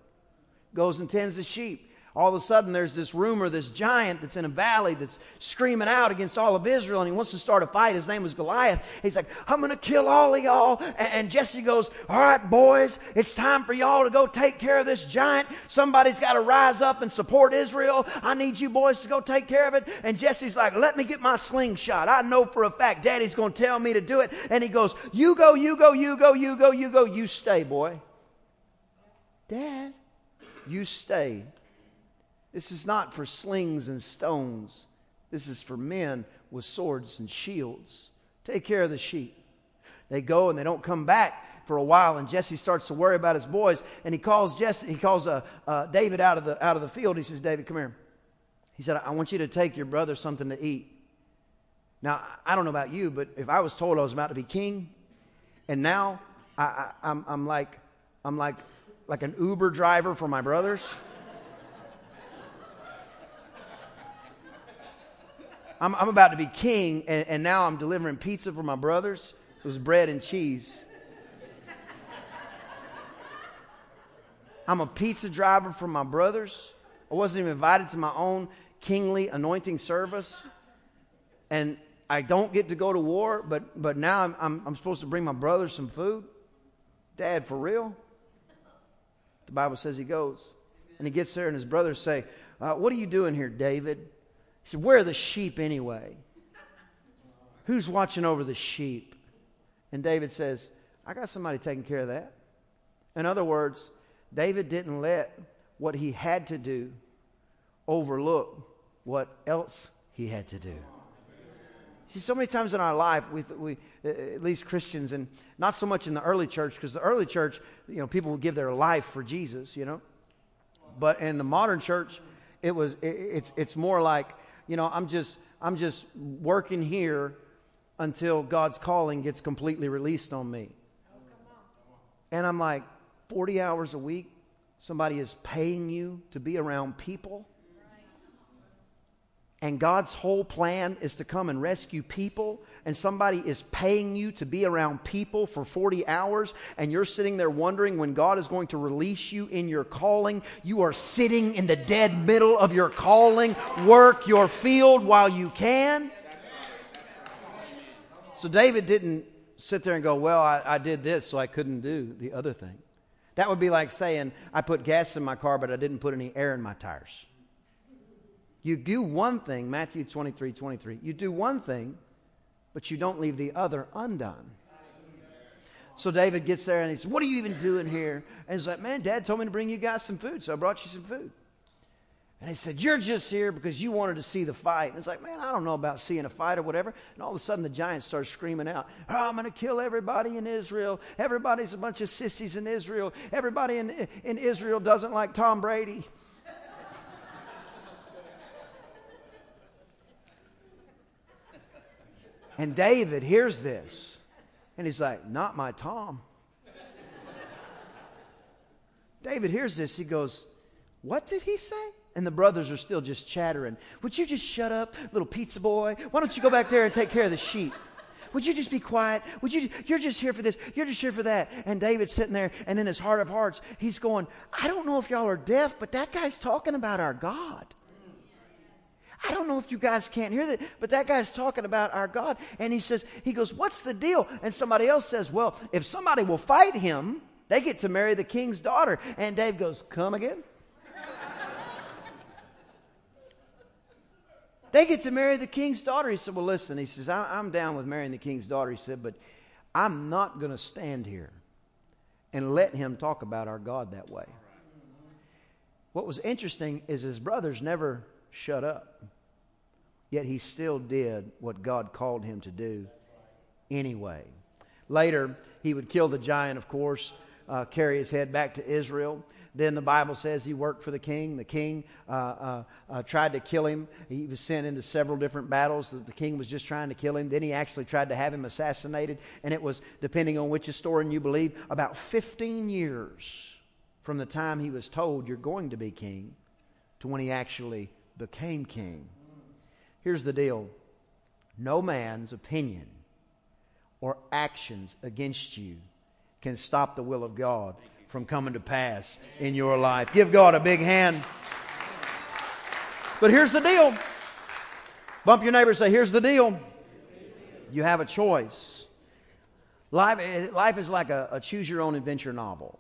Goes 0.73 0.99
and 0.99 1.09
tends 1.09 1.35
the 1.35 1.43
sheep 1.43 1.86
all 2.17 2.29
of 2.29 2.33
a 2.33 2.43
sudden 2.43 2.73
there's 2.73 2.95
this 2.95 3.13
rumor, 3.13 3.47
this 3.47 3.69
giant 3.69 4.21
that's 4.21 4.37
in 4.37 4.43
a 4.43 4.47
valley 4.49 4.95
that's 4.95 5.19
screaming 5.37 5.87
out 5.87 6.09
against 6.09 6.35
all 6.35 6.55
of 6.55 6.65
Israel, 6.65 7.01
and 7.01 7.07
he 7.07 7.15
wants 7.15 7.29
to 7.29 7.37
start 7.37 7.61
a 7.61 7.67
fight. 7.67 7.93
His 7.93 8.07
name 8.07 8.23
was 8.23 8.33
Goliath. 8.33 8.83
He's 9.03 9.15
like, 9.15 9.27
I'm 9.47 9.59
going 9.59 9.69
to 9.69 9.77
kill 9.77 10.07
all 10.07 10.33
of 10.33 10.43
y'all. 10.43 10.81
And, 10.97 11.29
Jesse 11.29 11.61
goes, 11.61 11.91
All 12.09 12.19
right, 12.19 12.49
boys, 12.49 12.99
it's 13.13 13.35
time 13.35 13.65
for 13.65 13.73
y'all 13.73 14.03
to 14.03 14.09
go 14.09 14.25
take 14.25 14.57
care 14.57 14.79
of 14.79 14.87
this 14.87 15.05
giant. 15.05 15.47
Somebody's 15.67 16.19
got 16.19 16.33
to 16.33 16.41
rise 16.41 16.81
up 16.81 17.03
and 17.03 17.11
support 17.11 17.53
Israel. 17.53 18.07
I 18.23 18.33
need 18.33 18.59
you 18.59 18.71
boys 18.71 19.01
to 19.01 19.07
go 19.07 19.21
take 19.21 19.47
care 19.47 19.67
of 19.67 19.75
it. 19.75 19.87
And 20.03 20.17
Jesse's 20.17 20.55
like, 20.55 20.75
Let 20.75 20.97
me 20.97 21.03
get 21.03 21.21
my 21.21 21.35
slingshot. 21.35 22.09
I 22.09 22.21
know 22.23 22.45
for 22.45 22.63
a 22.63 22.71
fact 22.71 23.03
daddy's 23.03 23.35
going 23.35 23.53
to 23.53 23.63
tell 23.63 23.77
me 23.77 23.93
to 23.93 24.01
do 24.01 24.21
it. 24.21 24.31
And 24.49 24.63
he 24.63 24.69
goes, 24.69 24.95
You 25.13 25.35
go, 25.35 25.53
you 25.53 25.77
go, 25.77 25.93
you 25.93 26.17
go, 26.17 26.33
you 26.33 26.57
go, 26.57 26.71
you 26.71 26.89
go, 26.89 27.05
you 27.05 27.27
stay, 27.27 27.61
boy. 27.61 28.01
Dad, 29.47 29.93
you 30.67 30.83
stay. 30.83 31.43
This 32.57 32.71
is 32.71 32.87
not 32.87 33.13
for 33.13 33.23
slings 33.23 33.87
and 33.87 34.01
stones. 34.01 34.87
This 35.29 35.47
is 35.47 35.61
for 35.61 35.77
men 35.77 36.25
with 36.49 36.65
swords 36.65 37.19
and 37.19 37.29
shields. 37.29 38.09
Take 38.43 38.65
care 38.65 38.81
of 38.81 38.89
the 38.89 38.97
sheep. 38.97 39.37
They 40.09 40.21
go 40.21 40.49
and 40.49 40.57
they 40.57 40.63
don't 40.63 40.81
come 40.81 41.05
back 41.05 41.67
for 41.67 41.77
a 41.77 41.83
while, 41.83 42.17
and 42.17 42.27
Jesse 42.27 42.55
starts 42.55 42.87
to 42.87 42.95
worry 42.95 43.15
about 43.15 43.35
his 43.35 43.45
boys, 43.45 43.83
and 44.03 44.11
he 44.11 44.17
calls 44.17 44.57
Jesse. 44.57 44.87
He 44.87 44.95
calls 44.95 45.27
uh, 45.27 45.41
uh, 45.67 45.85
David 45.85 46.19
out 46.19 46.39
of 46.39 46.45
the 46.45 46.65
out 46.65 46.75
of 46.75 46.81
the 46.81 46.89
field. 46.89 47.15
He 47.15 47.21
says, 47.21 47.41
"David, 47.41 47.67
come 47.67 47.77
here." 47.77 47.95
He 48.75 48.81
said, 48.81 48.99
"I 49.05 49.11
want 49.11 49.31
you 49.31 49.37
to 49.37 49.47
take 49.47 49.77
your 49.77 49.85
brother 49.85 50.15
something 50.15 50.49
to 50.49 50.59
eat." 50.59 50.91
Now, 52.01 52.23
I 52.43 52.55
don't 52.55 52.63
know 52.63 52.71
about 52.71 52.91
you, 52.91 53.11
but 53.11 53.27
if 53.37 53.49
I 53.49 53.59
was 53.59 53.75
told 53.75 53.99
I 53.99 54.01
was 54.01 54.13
about 54.13 54.29
to 54.29 54.33
be 54.33 54.41
king, 54.41 54.89
and 55.67 55.83
now 55.83 56.19
I, 56.57 56.63
I, 56.63 56.91
I'm, 57.03 57.23
I'm 57.27 57.45
like 57.45 57.77
I'm 58.25 58.35
like 58.35 58.55
like 59.05 59.21
an 59.21 59.35
Uber 59.39 59.69
driver 59.69 60.15
for 60.15 60.27
my 60.27 60.41
brothers. 60.41 60.81
I'm, 65.79 65.93
I'm 65.95 66.09
about 66.09 66.31
to 66.31 66.37
be 66.37 66.47
king, 66.47 67.03
and, 67.07 67.27
and 67.27 67.43
now 67.43 67.67
I'm 67.67 67.77
delivering 67.77 68.17
pizza 68.17 68.51
for 68.51 68.63
my 68.63 68.75
brothers. 68.75 69.33
It 69.59 69.65
was 69.65 69.77
bread 69.77 70.09
and 70.09 70.21
cheese. 70.21 70.83
I'm 74.67 74.81
a 74.81 74.87
pizza 74.87 75.29
driver 75.29 75.71
for 75.71 75.87
my 75.87 76.03
brothers. 76.03 76.71
I 77.09 77.15
wasn't 77.15 77.41
even 77.41 77.53
invited 77.53 77.89
to 77.89 77.97
my 77.97 78.11
own 78.13 78.49
kingly 78.81 79.29
anointing 79.29 79.77
service. 79.77 80.43
And 81.49 81.77
I 82.09 82.21
don't 82.21 82.51
get 82.51 82.69
to 82.69 82.75
go 82.75 82.91
to 82.91 82.99
war, 82.99 83.43
but, 83.47 83.81
but 83.81 83.95
now 83.95 84.23
I'm, 84.23 84.35
I'm, 84.39 84.61
I'm 84.65 84.75
supposed 84.75 85.01
to 85.01 85.07
bring 85.07 85.23
my 85.23 85.31
brothers 85.31 85.73
some 85.73 85.87
food. 85.87 86.25
Dad, 87.15 87.45
for 87.45 87.57
real? 87.57 87.95
The 89.45 89.51
Bible 89.53 89.77
says 89.77 89.95
he 89.95 90.03
goes. 90.03 90.53
And 90.97 91.07
he 91.07 91.11
gets 91.11 91.33
there, 91.33 91.47
and 91.47 91.55
his 91.55 91.65
brothers 91.65 91.99
say, 91.99 92.25
uh, 92.59 92.73
What 92.73 92.91
are 92.91 92.97
you 92.97 93.05
doing 93.05 93.35
here, 93.35 93.49
David? 93.49 94.09
He 94.67 94.71
said, 94.71 94.83
Where 94.83 94.97
are 94.97 95.03
the 95.05 95.13
sheep 95.13 95.59
anyway? 95.59 96.17
Who's 97.67 97.87
watching 97.87 98.25
over 98.25 98.43
the 98.43 98.53
sheep? 98.53 99.15
And 99.93 100.03
David 100.03 100.29
says, 100.29 100.69
I 101.05 101.13
got 101.13 101.29
somebody 101.29 101.57
taking 101.57 101.85
care 101.85 101.99
of 101.99 102.09
that. 102.09 102.33
In 103.15 103.25
other 103.25 103.45
words, 103.45 103.81
David 104.33 104.67
didn't 104.67 104.99
let 104.99 105.39
what 105.77 105.95
he 105.95 106.11
had 106.11 106.47
to 106.47 106.57
do 106.57 106.91
overlook 107.87 108.67
what 109.05 109.29
else 109.47 109.89
he 110.11 110.27
had 110.27 110.49
to 110.49 110.59
do. 110.59 110.75
See, 112.09 112.19
so 112.19 112.35
many 112.35 112.47
times 112.47 112.73
in 112.73 112.81
our 112.81 112.93
life, 112.93 113.23
we, 113.31 113.43
we, 113.57 113.77
uh, 114.03 114.09
uh, 114.09 114.35
at 114.35 114.43
least 114.43 114.65
Christians, 114.65 115.13
and 115.13 115.27
not 115.57 115.75
so 115.75 115.85
much 115.85 116.07
in 116.07 116.13
the 116.13 116.21
early 116.21 116.45
church, 116.45 116.75
because 116.75 116.93
the 116.93 116.99
early 116.99 117.25
church, 117.25 117.61
you 117.87 117.99
know, 117.99 118.07
people 118.07 118.31
would 118.31 118.41
give 118.41 118.55
their 118.55 118.73
life 118.73 119.05
for 119.05 119.23
Jesus, 119.23 119.77
you 119.77 119.85
know. 119.85 120.01
But 120.99 121.21
in 121.21 121.37
the 121.37 121.45
modern 121.45 121.79
church, 121.79 122.19
it 122.61 122.71
was, 122.71 122.97
it, 123.01 123.07
it's, 123.07 123.51
it's 123.55 123.77
more 123.77 124.01
like, 124.01 124.33
you 124.67 124.77
know, 124.77 124.89
I'm 124.91 125.07
just, 125.07 125.37
I'm 125.61 125.75
just 125.75 126.05
working 126.15 126.81
here 126.81 127.35
until 127.99 128.43
God's 128.43 128.77
calling 128.77 129.21
gets 129.21 129.41
completely 129.41 129.89
released 129.89 130.33
on 130.33 130.49
me. 130.49 130.69
And 132.31 132.45
I'm 132.45 132.59
like, 132.59 132.83
40 133.29 133.61
hours 133.61 133.93
a 133.93 133.97
week, 133.97 134.31
somebody 134.79 135.19
is 135.19 135.35
paying 135.43 135.89
you 135.89 136.21
to 136.31 136.39
be 136.39 136.57
around 136.57 136.97
people 136.97 137.47
and 139.61 139.79
God's 139.79 140.13
whole 140.13 140.43
plan 140.43 140.97
is 141.01 141.15
to 141.15 141.25
come 141.25 141.49
and 141.49 141.61
rescue 141.61 142.03
people, 142.03 142.61
and 142.85 142.95
somebody 142.95 143.39
is 143.39 143.63
paying 143.63 144.15
you 144.15 144.31
to 144.33 144.45
be 144.45 144.65
around 144.65 145.03
people 145.03 145.47
for 145.47 145.65
40 145.65 146.07
hours, 146.07 146.53
and 146.77 146.91
you're 146.91 147.05
sitting 147.05 147.37
there 147.37 147.49
wondering 147.49 147.97
when 147.97 148.13
God 148.13 148.37
is 148.37 148.47
going 148.47 148.67
to 148.67 148.77
release 148.77 149.31
you 149.31 149.47
in 149.47 149.67
your 149.67 149.83
calling, 149.83 150.43
you 150.63 150.81
are 150.81 150.93
sitting 150.93 151.55
in 151.55 151.65
the 151.65 151.75
dead 151.75 152.25
middle 152.25 152.57
of 152.57 152.73
your 152.73 152.89
calling. 152.89 153.55
Work 153.85 154.27
your 154.27 154.47
field 154.47 155.03
while 155.03 155.27
you 155.27 155.49
can. 155.49 156.11
So 158.35 158.47
David 158.47 158.85
didn't 158.85 159.25
sit 159.57 159.81
there 159.81 159.95
and 159.95 160.03
go, 160.03 160.15
Well, 160.15 160.39
I, 160.39 160.61
I 160.63 160.77
did 160.77 161.03
this, 161.03 161.25
so 161.25 161.39
I 161.39 161.47
couldn't 161.47 161.81
do 161.81 162.15
the 162.19 162.33
other 162.33 162.53
thing. 162.53 162.77
That 163.33 163.49
would 163.49 163.59
be 163.59 163.69
like 163.69 163.91
saying, 163.91 164.31
I 164.53 164.61
put 164.61 164.83
gas 164.83 165.17
in 165.17 165.23
my 165.23 165.35
car, 165.35 165.57
but 165.57 165.71
I 165.71 165.75
didn't 165.75 165.99
put 165.99 166.13
any 166.13 166.31
air 166.35 166.53
in 166.53 166.61
my 166.61 166.73
tires. 166.73 167.26
You 168.67 168.75
do 168.75 169.01
one 169.01 169.39
thing, 169.39 169.71
Matthew 169.71 170.03
23 170.03 170.51
23. 170.51 170.99
You 171.01 171.13
do 171.13 171.31
one 171.31 171.61
thing, 171.61 171.97
but 172.73 172.91
you 172.91 172.97
don't 172.97 173.17
leave 173.17 173.37
the 173.37 173.53
other 173.55 173.87
undone. 173.95 174.51
So 175.95 176.11
David 176.11 176.45
gets 176.45 176.65
there 176.65 176.81
and 176.81 176.89
he 176.89 176.97
says, 176.97 177.07
What 177.07 177.23
are 177.23 177.27
you 177.27 177.37
even 177.37 177.57
doing 177.61 177.87
here? 177.87 178.25
And 178.45 178.59
he's 178.59 178.67
like, 178.67 178.81
Man, 178.81 178.99
dad 178.99 179.23
told 179.23 179.39
me 179.39 179.45
to 179.45 179.51
bring 179.51 179.69
you 179.69 179.77
guys 179.77 180.03
some 180.03 180.17
food, 180.17 180.43
so 180.43 180.51
I 180.51 180.57
brought 180.57 180.83
you 180.83 180.91
some 180.91 181.03
food. 181.03 181.31
And 182.41 182.49
he 182.49 182.55
said, 182.55 182.81
You're 182.81 182.97
just 182.97 183.31
here 183.31 183.53
because 183.53 183.81
you 183.81 183.93
wanted 183.93 184.17
to 184.17 184.23
see 184.23 184.43
the 184.43 184.53
fight. 184.53 184.89
And 184.89 184.97
it's 184.97 185.07
like, 185.07 185.23
Man, 185.23 185.39
I 185.39 185.53
don't 185.53 185.63
know 185.63 185.73
about 185.73 186.01
seeing 186.01 186.25
a 186.25 186.29
fight 186.29 186.57
or 186.57 186.63
whatever. 186.63 186.93
And 187.13 187.23
all 187.23 187.29
of 187.29 187.37
a 187.37 187.39
sudden, 187.39 187.63
the 187.63 187.69
giant 187.69 188.03
starts 188.03 188.29
screaming 188.29 188.67
out, 188.67 188.89
oh, 189.09 189.15
I'm 189.15 189.37
going 189.37 189.45
to 189.45 189.57
kill 189.57 189.79
everybody 189.79 190.35
in 190.35 190.45
Israel. 190.45 190.99
Everybody's 191.17 191.71
a 191.71 191.77
bunch 191.77 192.01
of 192.01 192.09
sissies 192.09 192.57
in 192.57 192.67
Israel. 192.67 193.13
Everybody 193.31 193.77
in, 193.77 194.09
in 194.25 194.37
Israel 194.37 194.81
doesn't 194.81 195.13
like 195.13 195.33
Tom 195.33 195.61
Brady. 195.61 196.03
And 202.57 202.75
David 202.75 203.23
hears 203.23 203.61
this. 203.61 204.17
And 204.77 204.85
he's 204.85 204.99
like, 204.99 205.27
Not 205.27 205.55
my 205.55 205.71
Tom. 205.71 206.21
David 209.23 209.51
hears 209.51 209.75
this. 209.75 209.97
He 209.97 210.03
goes, 210.03 210.45
What 211.01 211.27
did 211.27 211.41
he 211.41 211.57
say? 211.57 211.75
And 212.15 212.25
the 212.25 212.31
brothers 212.31 212.71
are 212.71 212.77
still 212.77 213.01
just 213.01 213.27
chattering. 213.27 213.77
Would 214.01 214.17
you 214.17 214.25
just 214.25 214.43
shut 214.43 214.71
up, 214.71 214.95
little 215.11 215.27
pizza 215.27 215.59
boy? 215.59 215.95
Why 216.09 216.19
don't 216.19 216.35
you 216.35 216.41
go 216.41 216.49
back 216.49 216.69
there 216.69 216.85
and 216.85 216.93
take 216.93 217.09
care 217.09 217.23
of 217.23 217.31
the 217.31 217.37
sheep? 217.37 217.73
Would 218.33 218.45
you 218.45 218.53
just 218.53 218.71
be 218.71 218.79
quiet? 218.79 219.21
Would 219.41 219.53
you? 219.53 219.69
You're 219.85 219.99
just 219.99 220.19
here 220.19 220.33
for 220.33 220.41
this. 220.41 220.57
You're 220.75 220.85
just 220.85 221.01
here 221.01 221.11
for 221.11 221.23
that. 221.23 221.49
And 221.65 221.79
David's 221.79 222.11
sitting 222.11 222.33
there, 222.33 222.51
and 222.65 222.79
in 222.79 222.87
his 222.87 222.99
heart 222.99 223.19
of 223.19 223.29
hearts, 223.29 223.61
he's 223.77 223.99
going, 223.99 224.27
I 224.61 224.67
don't 224.67 224.85
know 224.85 224.99
if 224.99 225.09
y'all 225.09 225.27
are 225.27 225.37
deaf, 225.37 225.77
but 225.79 225.91
that 225.93 226.11
guy's 226.11 226.39
talking 226.39 226.75
about 226.75 226.99
our 226.99 227.13
God. 227.13 227.65
I 229.27 229.31
don't 229.33 229.47
know 229.47 229.59
if 229.59 229.71
you 229.71 229.77
guys 229.77 230.07
can't 230.07 230.31
hear 230.33 230.45
that, 230.47 230.61
but 230.79 230.89
that 230.91 231.07
guy's 231.07 231.33
talking 231.33 231.65
about 231.65 231.93
our 231.93 232.07
God. 232.07 232.37
And 232.59 232.71
he 232.71 232.79
says, 232.79 233.05
he 233.23 233.33
goes, 233.33 233.53
What's 233.53 233.81
the 233.81 233.93
deal? 233.93 234.27
And 234.41 234.53
somebody 234.53 234.87
else 234.87 235.05
says, 235.05 235.31
Well, 235.31 235.59
if 235.71 235.85
somebody 235.85 236.23
will 236.23 236.37
fight 236.37 236.75
him, 236.75 237.21
they 237.49 237.61
get 237.61 237.79
to 237.79 237.89
marry 237.89 238.13
the 238.13 238.23
king's 238.23 238.61
daughter. 238.61 238.99
And 239.17 239.35
Dave 239.35 239.57
goes, 239.57 239.81
Come 239.89 240.13
again? 240.13 240.43
they 244.71 244.85
get 244.85 245.01
to 245.01 245.11
marry 245.11 245.37
the 245.37 245.47
king's 245.47 245.83
daughter. 245.83 246.09
He 246.09 246.17
said, 246.17 246.35
Well, 246.35 246.45
listen, 246.45 246.77
he 246.77 246.85
says, 246.85 247.09
I'm 247.09 247.51
down 247.51 247.75
with 247.75 247.85
marrying 247.85 248.11
the 248.11 248.17
king's 248.17 248.47
daughter. 248.47 248.71
He 248.71 248.77
said, 248.77 249.03
But 249.03 249.15
I'm 249.75 250.09
not 250.09 250.39
going 250.39 250.51
to 250.51 250.57
stand 250.57 251.05
here 251.05 251.31
and 252.33 252.53
let 252.53 252.73
him 252.73 252.97
talk 252.97 253.21
about 253.21 253.47
our 253.47 253.59
God 253.59 253.91
that 253.91 254.09
way. 254.09 254.25
What 255.93 256.05
was 256.05 256.19
interesting 256.19 256.83
is 256.87 257.01
his 257.01 257.19
brothers 257.19 257.61
never 257.61 258.03
shut 258.29 258.63
up. 258.63 259.03
Yet 260.09 260.25
he 260.25 260.37
still 260.37 260.79
did 260.79 261.31
what 261.39 261.61
God 261.61 261.91
called 261.93 262.23
him 262.23 262.39
to 262.41 262.49
do 262.49 262.87
anyway. 263.69 264.23
Later, 264.89 265.37
he 265.63 265.73
would 265.73 265.89
kill 265.89 266.07
the 266.07 266.17
giant, 266.17 266.57
of 266.57 266.67
course, 266.67 267.11
uh, 267.49 267.65
carry 267.65 267.97
his 267.97 268.09
head 268.09 268.31
back 268.31 268.53
to 268.55 268.65
Israel. 268.65 269.23
Then 269.53 269.73
the 269.73 269.81
Bible 269.81 270.13
says 270.13 270.45
he 270.45 270.53
worked 270.53 270.83
for 270.83 270.91
the 270.91 270.99
king. 270.99 271.35
The 271.35 271.43
king 271.43 271.83
uh, 272.07 272.11
uh, 272.11 272.63
uh, 272.89 273.03
tried 273.03 273.33
to 273.33 273.39
kill 273.39 273.65
him. 273.65 273.87
He 274.07 274.27
was 274.27 274.39
sent 274.39 274.67
into 274.67 274.83
several 274.83 275.17
different 275.17 275.49
battles. 275.49 275.89
The, 275.89 275.97
the 275.97 276.11
king 276.11 276.37
was 276.37 276.47
just 276.47 276.67
trying 276.67 276.89
to 276.89 276.95
kill 276.95 277.17
him. 277.17 277.27
Then 277.27 277.41
he 277.41 277.53
actually 277.53 277.85
tried 277.85 278.09
to 278.09 278.15
have 278.15 278.33
him 278.33 278.45
assassinated. 278.45 279.17
And 279.43 279.53
it 279.53 279.61
was, 279.61 279.81
depending 279.99 280.37
on 280.37 280.49
which 280.49 280.67
historian 280.67 281.11
you 281.11 281.19
believe, 281.19 281.57
about 281.71 281.97
15 281.97 282.69
years 282.69 283.55
from 284.03 284.19
the 284.19 284.27
time 284.27 284.59
he 284.59 284.69
was 284.69 284.87
told, 284.87 285.27
You're 285.27 285.37
going 285.37 285.71
to 285.71 285.77
be 285.77 285.89
king, 285.89 286.35
to 286.99 287.07
when 287.07 287.19
he 287.19 287.31
actually 287.31 287.89
became 288.17 288.63
king. 288.63 289.09
Here's 290.07 290.23
the 290.23 290.31
deal 290.31 290.69
no 291.57 291.81
man's 291.81 292.31
opinion 292.31 292.85
or 293.99 294.15
actions 294.31 294.95
against 295.03 295.57
you 295.57 295.75
can 296.39 296.55
stop 296.55 296.95
the 296.95 297.03
will 297.03 297.25
of 297.25 297.35
God 297.35 297.75
from 298.07 298.23
coming 298.23 298.53
to 298.53 298.61
pass 298.61 299.19
in 299.41 299.53
your 299.53 299.77
life. 299.77 300.13
Give 300.13 300.31
God 300.31 300.55
a 300.55 300.61
big 300.61 300.79
hand. 300.79 301.17
But 303.19 303.31
here's 303.31 303.51
the 303.51 303.59
deal. 303.59 303.93
Bump 305.25 305.43
your 305.43 305.51
neighbor 305.51 305.73
say, 305.73 305.91
Here's 305.91 306.13
the 306.13 306.21
deal. 306.21 306.57
You 307.73 307.83
have 307.83 307.99
a 307.99 308.05
choice. 308.05 308.85
Life, 309.91 310.19
eh, 310.21 310.47
life 310.53 310.77
is 310.77 310.89
like 310.89 311.09
a, 311.09 311.27
a 311.33 311.41
choose 311.41 311.69
your 311.69 311.81
own 311.81 311.95
adventure 311.95 312.31
novel. 312.31 312.79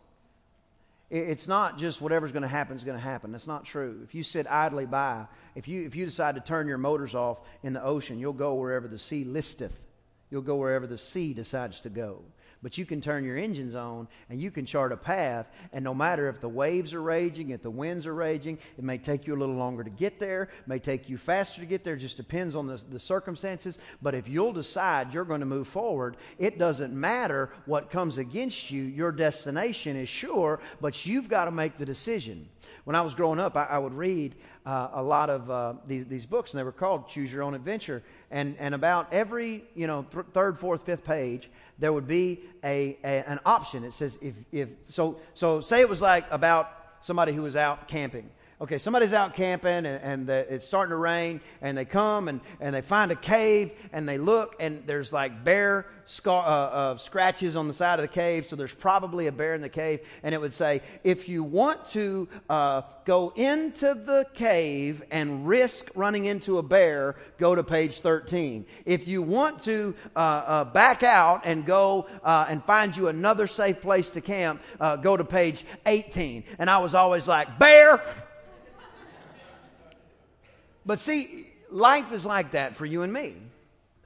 It's 1.09 1.47
not 1.47 1.77
just 1.77 2.01
whatever's 2.01 2.33
going 2.33 2.43
to 2.43 2.49
happen 2.49 2.75
is 2.75 2.83
going 2.83 2.97
to 2.97 3.03
happen. 3.03 3.31
That's 3.31 3.47
not 3.47 3.63
true. 3.63 4.01
If 4.03 4.13
you 4.13 4.23
sit 4.23 4.45
idly 4.45 4.85
by, 4.85 5.27
if 5.55 5.67
you, 5.67 5.85
if 5.85 5.95
you 5.95 6.03
decide 6.03 6.35
to 6.35 6.41
turn 6.41 6.67
your 6.67 6.77
motors 6.77 7.15
off 7.15 7.39
in 7.63 7.71
the 7.71 7.81
ocean, 7.81 8.19
you'll 8.19 8.33
go 8.33 8.55
wherever 8.55 8.89
the 8.89 8.99
sea 8.99 9.23
listeth. 9.23 9.79
You'll 10.29 10.41
go 10.41 10.57
wherever 10.57 10.85
the 10.85 10.97
sea 10.97 11.33
decides 11.33 11.79
to 11.81 11.89
go. 11.89 12.23
But 12.67 12.77
you 12.77 12.85
can 12.85 12.99
turn 12.99 13.23
your 13.23 13.37
engines 13.37 13.75
on 13.75 14.09
and 14.29 14.41
you 14.41 14.51
can 14.51 14.65
chart 14.65 14.91
a 14.91 14.97
path. 14.97 15.49
And 15.71 15.85
no 15.85 15.93
matter 15.93 16.27
if 16.27 16.41
the 16.41 16.49
waves 16.49 16.93
are 16.93 17.01
raging, 17.01 17.51
if 17.51 17.61
the 17.61 17.71
winds 17.71 18.05
are 18.05 18.13
raging, 18.13 18.57
it 18.77 18.83
may 18.83 18.97
take 18.97 19.25
you 19.25 19.33
a 19.33 19.39
little 19.39 19.55
longer 19.55 19.85
to 19.85 19.89
get 19.89 20.19
there, 20.19 20.49
may 20.65 20.77
take 20.77 21.07
you 21.07 21.17
faster 21.17 21.61
to 21.61 21.65
get 21.65 21.85
there, 21.85 21.93
it 21.93 21.99
just 21.99 22.17
depends 22.17 22.57
on 22.57 22.67
the, 22.67 22.75
the 22.91 22.99
circumstances. 22.99 23.79
But 24.01 24.15
if 24.15 24.27
you'll 24.27 24.51
decide 24.51 25.13
you're 25.13 25.23
going 25.23 25.39
to 25.39 25.45
move 25.45 25.69
forward, 25.69 26.17
it 26.39 26.59
doesn't 26.59 26.93
matter 26.93 27.51
what 27.65 27.89
comes 27.89 28.17
against 28.17 28.69
you. 28.69 28.83
Your 28.83 29.13
destination 29.13 29.95
is 29.95 30.09
sure, 30.09 30.59
but 30.81 31.05
you've 31.05 31.29
got 31.29 31.45
to 31.45 31.51
make 31.51 31.77
the 31.77 31.85
decision. 31.85 32.49
When 32.83 32.97
I 32.97 33.01
was 33.01 33.15
growing 33.15 33.39
up, 33.39 33.55
I, 33.55 33.63
I 33.63 33.77
would 33.77 33.93
read 33.93 34.35
uh, 34.65 34.89
a 34.95 35.01
lot 35.01 35.29
of 35.29 35.49
uh, 35.49 35.73
these, 35.87 36.05
these 36.07 36.25
books, 36.25 36.51
and 36.51 36.59
they 36.59 36.63
were 36.65 36.73
called 36.73 37.07
Choose 37.07 37.31
Your 37.31 37.43
Own 37.43 37.53
Adventure. 37.53 38.03
And, 38.29 38.57
and 38.59 38.75
about 38.75 39.13
every, 39.13 39.63
you 39.73 39.87
know, 39.87 40.05
th- 40.11 40.25
third, 40.33 40.59
fourth, 40.59 40.85
fifth 40.85 41.05
page, 41.05 41.49
there 41.79 41.93
would 41.93 42.07
be 42.07 42.41
a, 42.63 42.97
a, 43.03 43.29
an 43.29 43.39
option. 43.45 43.83
It 43.83 43.93
says 43.93 44.17
if, 44.21 44.35
if 44.51 44.69
so, 44.87 45.19
so 45.33 45.61
say 45.61 45.81
it 45.81 45.89
was 45.89 46.01
like 46.01 46.25
about 46.31 46.71
somebody 47.01 47.33
who 47.33 47.43
was 47.43 47.55
out 47.55 47.87
camping 47.87 48.29
okay, 48.59 48.77
somebody's 48.77 49.13
out 49.13 49.35
camping 49.35 49.85
and, 49.85 49.87
and 49.87 50.27
the, 50.27 50.53
it's 50.53 50.65
starting 50.65 50.89
to 50.91 50.97
rain, 50.97 51.41
and 51.61 51.77
they 51.77 51.85
come 51.85 52.27
and, 52.27 52.41
and 52.59 52.73
they 52.73 52.81
find 52.81 53.11
a 53.11 53.15
cave 53.15 53.71
and 53.93 54.07
they 54.07 54.17
look, 54.17 54.55
and 54.59 54.85
there's 54.87 55.13
like 55.13 55.43
bear 55.43 55.85
scar, 56.05 56.45
uh, 56.45 56.49
uh, 56.49 56.97
scratches 56.97 57.55
on 57.55 57.67
the 57.67 57.73
side 57.73 57.99
of 57.99 58.01
the 58.01 58.07
cave, 58.07 58.45
so 58.45 58.55
there's 58.55 58.73
probably 58.73 59.27
a 59.27 59.31
bear 59.31 59.53
in 59.53 59.61
the 59.61 59.69
cave. 59.69 59.99
And 60.23 60.33
it 60.33 60.41
would 60.41 60.53
say, 60.53 60.81
if 61.03 61.29
you 61.29 61.43
want 61.43 61.85
to 61.87 62.27
uh, 62.49 62.81
go 63.05 63.31
into 63.35 63.93
the 63.93 64.25
cave 64.33 65.03
and 65.11 65.47
risk 65.47 65.91
running 65.93 66.25
into 66.25 66.57
a 66.57 66.63
bear, 66.63 67.15
go 67.37 67.53
to 67.53 67.63
page 67.63 67.99
13. 67.99 68.65
If 68.85 69.07
you 69.07 69.21
want 69.21 69.63
to 69.63 69.93
uh, 70.15 70.19
uh, 70.19 70.63
back 70.65 71.03
out 71.03 71.41
and 71.43 71.65
go 71.65 72.07
uh, 72.23 72.47
and 72.49 72.63
find 72.63 72.95
you 72.95 73.09
another 73.09 73.45
safe 73.45 73.81
place 73.81 74.09
to 74.11 74.21
camp, 74.21 74.61
go 75.01 75.17
to 75.17 75.25
page 75.25 75.65
18. 75.85 76.43
And 76.57 76.69
I 76.69 76.79
was 76.79 76.95
always 76.95 77.27
like, 77.27 77.59
bear! 77.59 78.01
But 80.87 80.99
see, 80.99 81.45
life 81.69 82.13
is 82.13 82.25
like 82.25 82.51
that 82.51 82.77
for 82.77 82.85
you 82.85 83.03
and 83.03 83.11
me. 83.11 83.35